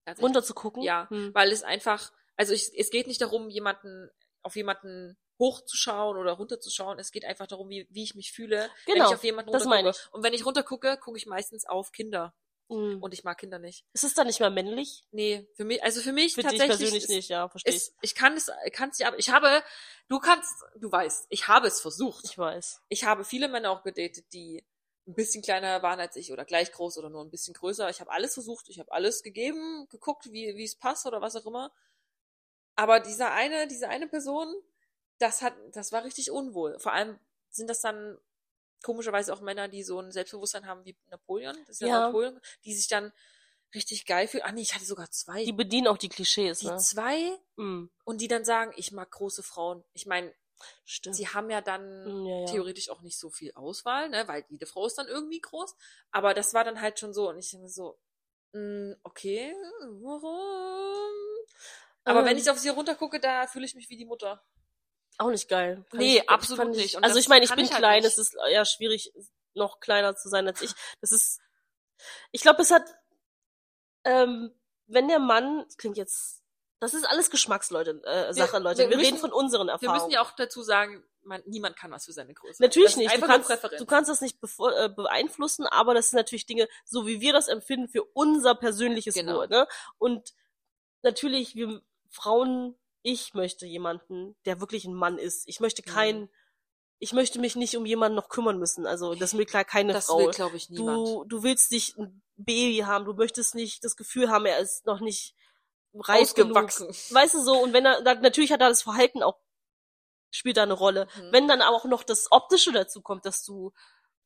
Tatsächlich. 0.04 0.24
runter 0.24 0.42
zu 0.44 0.54
gucken. 0.54 0.82
Ja, 0.82 1.08
Hm. 1.10 1.34
weil 1.34 1.50
es 1.50 1.62
einfach, 1.62 2.12
also 2.36 2.52
ich, 2.52 2.70
es 2.78 2.90
geht 2.90 3.06
nicht 3.06 3.20
darum, 3.20 3.48
jemanden 3.50 4.10
auf 4.42 4.54
jemanden 4.56 5.16
hochzuschauen 5.38 6.16
oder 6.18 6.32
runterzuschauen. 6.32 6.98
Es 6.98 7.10
geht 7.12 7.24
einfach 7.24 7.46
darum, 7.46 7.68
wie, 7.70 7.86
wie 7.90 8.02
ich 8.04 8.14
mich 8.14 8.32
fühle, 8.32 8.70
wenn 8.86 8.94
Genau, 8.94 9.08
ich 9.08 9.14
auf 9.14 9.24
jemanden 9.24 9.52
das 9.52 9.64
meine 9.64 9.88
runtergucke. 9.88 10.16
Und 10.16 10.22
wenn 10.22 10.34
ich 10.34 10.44
runtergucke, 10.46 10.98
gucke 10.98 11.16
ich 11.18 11.26
meistens 11.26 11.66
auf 11.66 11.92
Kinder. 11.92 12.34
Hm. 12.68 13.02
Und 13.02 13.14
ich 13.14 13.24
mag 13.24 13.38
Kinder 13.38 13.58
nicht. 13.58 13.84
Ist 13.94 14.04
es 14.04 14.14
dann 14.14 14.26
nicht 14.26 14.40
mehr 14.40 14.50
männlich? 14.50 15.04
Nee, 15.10 15.48
für 15.54 15.64
mich, 15.64 15.82
also 15.82 16.00
für 16.02 16.12
mich 16.12 16.34
Für 16.34 16.42
dich 16.42 16.50
tatsächlich 16.52 16.78
persönlich 16.78 17.02
ist, 17.04 17.08
nicht, 17.10 17.28
ja, 17.30 17.48
verstehe 17.48 17.72
ich. 17.72 17.76
ist, 17.78 17.94
ich 18.02 18.14
kann 18.14 18.36
es, 18.36 18.50
kann 18.72 18.90
es 18.90 18.98
ja, 18.98 19.08
aber 19.08 19.18
ich 19.18 19.30
habe, 19.30 19.62
du 20.08 20.18
kannst, 20.18 20.62
du 20.78 20.92
weißt, 20.92 21.26
ich 21.30 21.48
habe 21.48 21.66
es 21.66 21.80
versucht. 21.80 22.24
Ich 22.26 22.36
weiß. 22.38 22.82
Ich 22.88 23.04
habe 23.04 23.24
viele 23.24 23.48
Männer 23.48 23.70
auch 23.70 23.82
gedatet, 23.82 24.26
die 24.32 24.64
ein 25.06 25.14
bisschen 25.14 25.42
kleiner 25.42 25.82
waren 25.82 26.00
als 26.00 26.16
ich 26.16 26.32
oder 26.32 26.44
gleich 26.44 26.72
groß 26.72 26.98
oder 26.98 27.10
nur 27.10 27.24
ein 27.24 27.30
bisschen 27.30 27.54
größer. 27.54 27.88
Ich 27.90 28.00
habe 28.00 28.10
alles 28.10 28.34
versucht, 28.34 28.68
ich 28.68 28.78
habe 28.78 28.92
alles 28.92 29.22
gegeben, 29.22 29.86
geguckt, 29.90 30.26
wie 30.26 30.56
wie 30.56 30.64
es 30.64 30.76
passt 30.76 31.06
oder 31.06 31.20
was 31.20 31.36
auch 31.36 31.46
immer. 31.46 31.72
Aber 32.76 33.00
dieser 33.00 33.32
eine, 33.32 33.66
diese 33.66 33.88
eine 33.88 34.06
Person, 34.06 34.54
das 35.18 35.42
hat, 35.42 35.54
das 35.72 35.92
war 35.92 36.04
richtig 36.04 36.30
unwohl. 36.30 36.78
Vor 36.78 36.92
allem 36.92 37.18
sind 37.50 37.68
das 37.68 37.80
dann 37.80 38.18
komischerweise 38.82 39.32
auch 39.32 39.40
Männer, 39.40 39.68
die 39.68 39.82
so 39.82 40.00
ein 40.00 40.12
Selbstbewusstsein 40.12 40.66
haben 40.66 40.84
wie 40.84 40.96
Napoleon, 41.08 41.56
das 41.66 41.80
ist 41.80 41.88
ja. 41.88 42.06
Napoleon, 42.06 42.40
die 42.64 42.74
sich 42.74 42.88
dann 42.88 43.12
richtig 43.74 44.06
geil 44.06 44.26
fühlen. 44.26 44.44
Ah 44.44 44.52
nee, 44.52 44.62
ich 44.62 44.74
hatte 44.74 44.84
sogar 44.84 45.10
zwei. 45.10 45.44
Die 45.44 45.52
bedienen 45.52 45.86
auch 45.86 45.98
die 45.98 46.08
Klischees, 46.08 46.60
die 46.60 46.68
ne? 46.68 46.78
zwei 46.78 47.38
Hm. 47.56 47.90
und 48.04 48.20
die 48.20 48.28
dann 48.28 48.44
sagen, 48.44 48.72
ich 48.76 48.92
mag 48.92 49.10
große 49.10 49.42
Frauen. 49.42 49.84
Ich 49.92 50.06
meine, 50.06 50.34
Stimmt. 50.84 51.16
sie 51.16 51.28
haben 51.28 51.50
ja 51.50 51.60
dann 51.60 52.04
Hm, 52.04 52.26
ja, 52.26 52.40
ja. 52.40 52.46
theoretisch 52.46 52.90
auch 52.90 53.00
nicht 53.02 53.18
so 53.18 53.30
viel 53.30 53.52
Auswahl, 53.54 54.08
ne, 54.08 54.26
weil 54.28 54.44
jede 54.48 54.66
Frau 54.66 54.86
ist 54.86 54.96
dann 54.98 55.08
irgendwie 55.08 55.40
groß. 55.40 55.74
Aber 56.10 56.34
das 56.34 56.54
war 56.54 56.64
dann 56.64 56.80
halt 56.80 56.98
schon 56.98 57.12
so 57.14 57.28
und 57.28 57.38
ich 57.38 57.50
denke 57.50 57.68
so, 57.68 57.98
mh, 58.52 58.96
okay, 59.02 59.54
warum? 60.02 61.10
Aber 62.04 62.20
Ähm. 62.20 62.26
wenn 62.26 62.38
ich 62.38 62.50
auf 62.50 62.58
sie 62.58 62.68
runtergucke, 62.70 63.20
da 63.20 63.46
fühle 63.46 63.66
ich 63.66 63.74
mich 63.74 63.88
wie 63.90 63.96
die 63.96 64.04
Mutter. 64.06 64.42
Auch 65.18 65.30
nicht 65.30 65.48
geil. 65.48 65.84
Fand 65.90 66.00
Nee, 66.02 66.18
ich, 66.18 66.28
absolut 66.30 66.70
ich, 66.74 66.82
nicht. 66.82 66.96
Und 66.96 67.04
also 67.04 67.18
ich 67.18 67.28
meine, 67.28 67.44
ich 67.44 67.50
kann 67.50 67.56
bin 67.56 67.66
ich 67.66 67.72
halt 67.72 67.80
klein, 67.80 68.02
nicht. 68.02 68.06
es 68.06 68.18
ist 68.18 68.34
eher 68.48 68.64
schwierig, 68.64 69.12
noch 69.54 69.80
kleiner 69.80 70.16
zu 70.16 70.28
sein 70.28 70.46
als 70.46 70.62
ich. 70.62 70.72
Das 71.00 71.12
ist, 71.12 71.40
ich 72.32 72.40
glaube, 72.40 72.62
es 72.62 72.70
hat, 72.70 72.84
ähm, 74.04 74.54
wenn 74.86 75.08
der 75.08 75.18
Mann, 75.18 75.64
das 75.66 75.76
klingt 75.76 75.96
jetzt, 75.98 76.39
das 76.80 76.94
ist 76.94 77.04
alles 77.04 77.30
Geschmacksleute, 77.30 78.02
äh, 78.04 78.32
Sache, 78.34 78.58
Leute. 78.58 78.78
wir 78.80 78.90
Wir, 78.90 78.96
müssen- 78.96 79.06
reden 79.14 79.18
von 79.18 79.32
unseren 79.32 79.66
Wir 79.68 79.72
Erfahrungen. 79.74 79.98
müssen 80.02 80.10
ja 80.12 80.22
auch 80.22 80.32
dazu 80.32 80.62
sagen, 80.62 81.04
man, 81.22 81.42
niemand 81.46 81.76
kann 81.76 81.90
was 81.90 82.06
für 82.06 82.12
seine 82.12 82.32
Größe. 82.34 82.62
Natürlich 82.62 82.94
Das 82.94 83.02
ist 83.02 83.10
nicht. 83.12 83.22
Du 83.22 83.26
kannst, 83.26 83.50
du 83.78 83.86
kannst 83.86 84.10
das 84.10 84.20
nicht 84.22 84.40
bevor, 84.40 84.74
äh, 84.76 84.88
beeinflussen, 84.88 85.66
aber 85.66 85.92
das 85.94 86.10
sind 86.10 86.16
natürlich 86.16 86.46
Dinge, 86.46 86.66
so 86.86 87.06
wie 87.06 87.20
wir 87.20 87.32
das 87.34 87.48
empfinden, 87.48 87.88
für 87.88 88.04
unser 88.14 88.54
persönliches 88.54 89.14
Genau. 89.14 89.36
Wohl. 89.36 89.48
Ne? 89.48 89.68
Und 89.98 90.32
natürlich, 91.02 91.54
wir 91.54 91.82
Frauen, 92.08 92.76
ich 93.02 93.34
möchte 93.34 93.66
jemanden, 93.66 94.36
der 94.44 94.60
wirklich 94.60 94.84
ein 94.84 94.94
Mann 94.94 95.18
ist. 95.18 95.44
Ich 95.48 95.60
möchte 95.60 95.82
keinen, 95.82 96.22
Mhm. 96.22 96.28
ich 96.98 97.12
möchte 97.12 97.38
mich 97.38 97.54
nicht 97.56 97.76
um 97.76 97.86
jemanden 97.86 98.16
noch 98.16 98.28
kümmern 98.28 98.58
müssen. 98.58 98.86
Also 98.86 99.14
das 99.14 99.36
will 99.36 99.46
klar 99.46 99.64
keine 99.64 99.92
das 99.92 100.06
Frau. 100.06 100.18
will, 100.18 100.30
glaube 100.30 100.56
ich, 100.56 100.68
niemand. 100.70 100.96
du, 100.98 101.24
du 101.24 101.42
willst 101.42 101.70
nicht 101.72 101.96
ein 101.98 102.22
Baby 102.36 102.78
haben, 102.86 103.04
du 103.04 103.12
möchtest 103.14 103.54
nicht 103.54 103.84
das 103.84 103.96
Gefühl 103.96 104.30
haben, 104.30 104.44
er 104.46 104.58
ist 104.58 104.86
noch 104.86 105.00
nicht 105.00 105.34
reif 105.94 106.34
genug. 106.34 106.56
Ausgewachsen. 106.56 106.88
Weißt 107.14 107.34
du 107.34 107.42
so, 107.42 107.58
und 107.58 107.72
wenn 107.72 107.86
er, 107.86 108.02
da, 108.02 108.14
natürlich 108.14 108.52
hat 108.52 108.60
er 108.60 108.68
das 108.68 108.82
Verhalten 108.82 109.22
auch, 109.22 109.38
spielt 110.30 110.56
da 110.56 110.62
eine 110.62 110.74
Rolle. 110.74 111.08
Mhm. 111.16 111.32
Wenn 111.32 111.48
dann 111.48 111.62
aber 111.62 111.76
auch 111.76 111.84
noch 111.86 112.02
das 112.02 112.30
Optische 112.30 112.72
dazu 112.72 113.02
kommt, 113.02 113.26
dass 113.26 113.44
du 113.44 113.72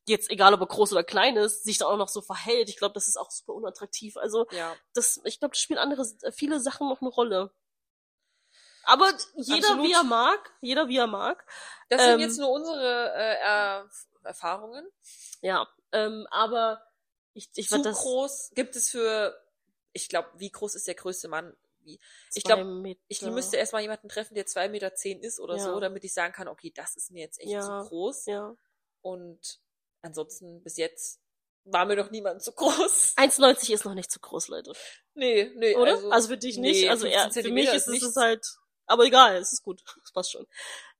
jetzt, 0.07 0.29
egal 0.29 0.53
ob 0.53 0.61
er 0.61 0.67
groß 0.67 0.91
oder 0.91 1.03
klein 1.03 1.35
ist, 1.35 1.63
sich 1.63 1.79
da 1.79 1.87
auch 1.87 1.97
noch 1.97 2.09
so 2.09 2.21
verhält, 2.21 2.69
ich 2.69 2.77
glaube, 2.77 2.93
das 2.93 3.07
ist 3.07 3.17
auch 3.17 3.31
super 3.31 3.53
unattraktiv. 3.53 4.17
Also, 4.17 4.45
Ja. 4.51 4.75
das, 4.93 5.19
ich 5.23 5.39
glaube, 5.39 5.53
das 5.53 5.61
spielen 5.61 5.79
andere, 5.79 6.05
äh, 6.21 6.31
viele 6.31 6.59
Sachen 6.59 6.87
noch 6.87 7.01
eine 7.01 7.09
Rolle. 7.09 7.51
Aber 8.83 9.11
jeder 9.35 9.69
Absolut. 9.69 9.87
wie 9.87 9.93
er 9.93 10.03
mag, 10.03 10.53
jeder 10.61 10.87
wie 10.87 10.97
er 10.97 11.07
mag. 11.07 11.43
Das 11.89 12.01
Ähm, 12.01 12.11
sind 12.11 12.19
jetzt 12.19 12.37
nur 12.37 12.51
unsere 12.51 13.13
äh, 13.15 13.35
er 13.41 13.89
Erfahrungen. 14.23 14.87
Ja, 15.41 15.67
ähm, 15.91 16.27
aber 16.29 16.85
ich, 17.33 17.49
ich 17.55 17.67
Zu 17.67 17.75
fand 17.75 17.85
das 17.85 17.97
groß 17.99 18.51
gibt 18.53 18.75
es 18.75 18.89
für, 18.91 19.35
ich 19.95 20.09
glaube, 20.09 20.29
wie 20.35 20.51
groß 20.51 20.75
ist 20.75 20.87
der 20.87 20.95
größte 20.95 21.27
Mann? 21.29 21.55
Wie, 21.79 21.99
ich 22.33 22.43
glaube, 22.43 22.95
ich 23.07 23.21
müsste 23.21 23.57
erstmal 23.57 23.81
jemanden 23.81 24.09
treffen, 24.09 24.35
der 24.35 24.45
zwei 24.45 24.67
Meter 24.69 24.93
zehn 24.95 25.19
ist 25.21 25.39
oder 25.39 25.55
Ja. 25.55 25.63
so, 25.63 25.79
damit 25.79 26.03
ich 26.03 26.13
sagen 26.13 26.33
kann, 26.33 26.47
okay, 26.47 26.71
das 26.75 26.95
ist 26.97 27.11
mir 27.11 27.21
jetzt 27.21 27.39
echt 27.39 27.49
Ja. 27.51 27.61
zu 27.83 27.89
groß. 27.89 28.25
ja. 28.25 28.55
Und 29.01 29.59
ansonsten 30.01 30.61
bis 30.63 30.77
jetzt 30.77 31.21
war 31.63 31.85
mir 31.85 31.95
doch 31.95 32.11
niemand 32.11 32.41
zu 32.43 32.51
groß. 32.51 33.15
1,90 33.17 33.71
ist 33.73 33.85
noch 33.85 33.93
nicht 33.93 34.11
zu 34.11 34.19
groß, 34.19 34.47
Leute. 34.49 34.73
Nee, 35.13 35.51
nee. 35.55 35.75
Oder? 35.75 36.11
Also, 36.11 36.27
für 36.29 36.37
dich 36.37 36.57
nicht. 36.57 36.81
nee, 36.81 36.89
also 36.89 37.05
eher, 37.07 37.21
15 37.23 37.43
für 37.45 37.51
mich 37.51 37.65
Zentimeter 37.69 37.93
ist 37.93 38.03
es 38.03 38.09
ist 38.09 38.15
halt, 38.17 38.45
aber 38.87 39.03
egal, 39.05 39.37
es 39.37 39.53
ist 39.53 39.61
gut. 39.63 39.81
Das 40.01 40.11
passt 40.11 40.31
schon. 40.31 40.47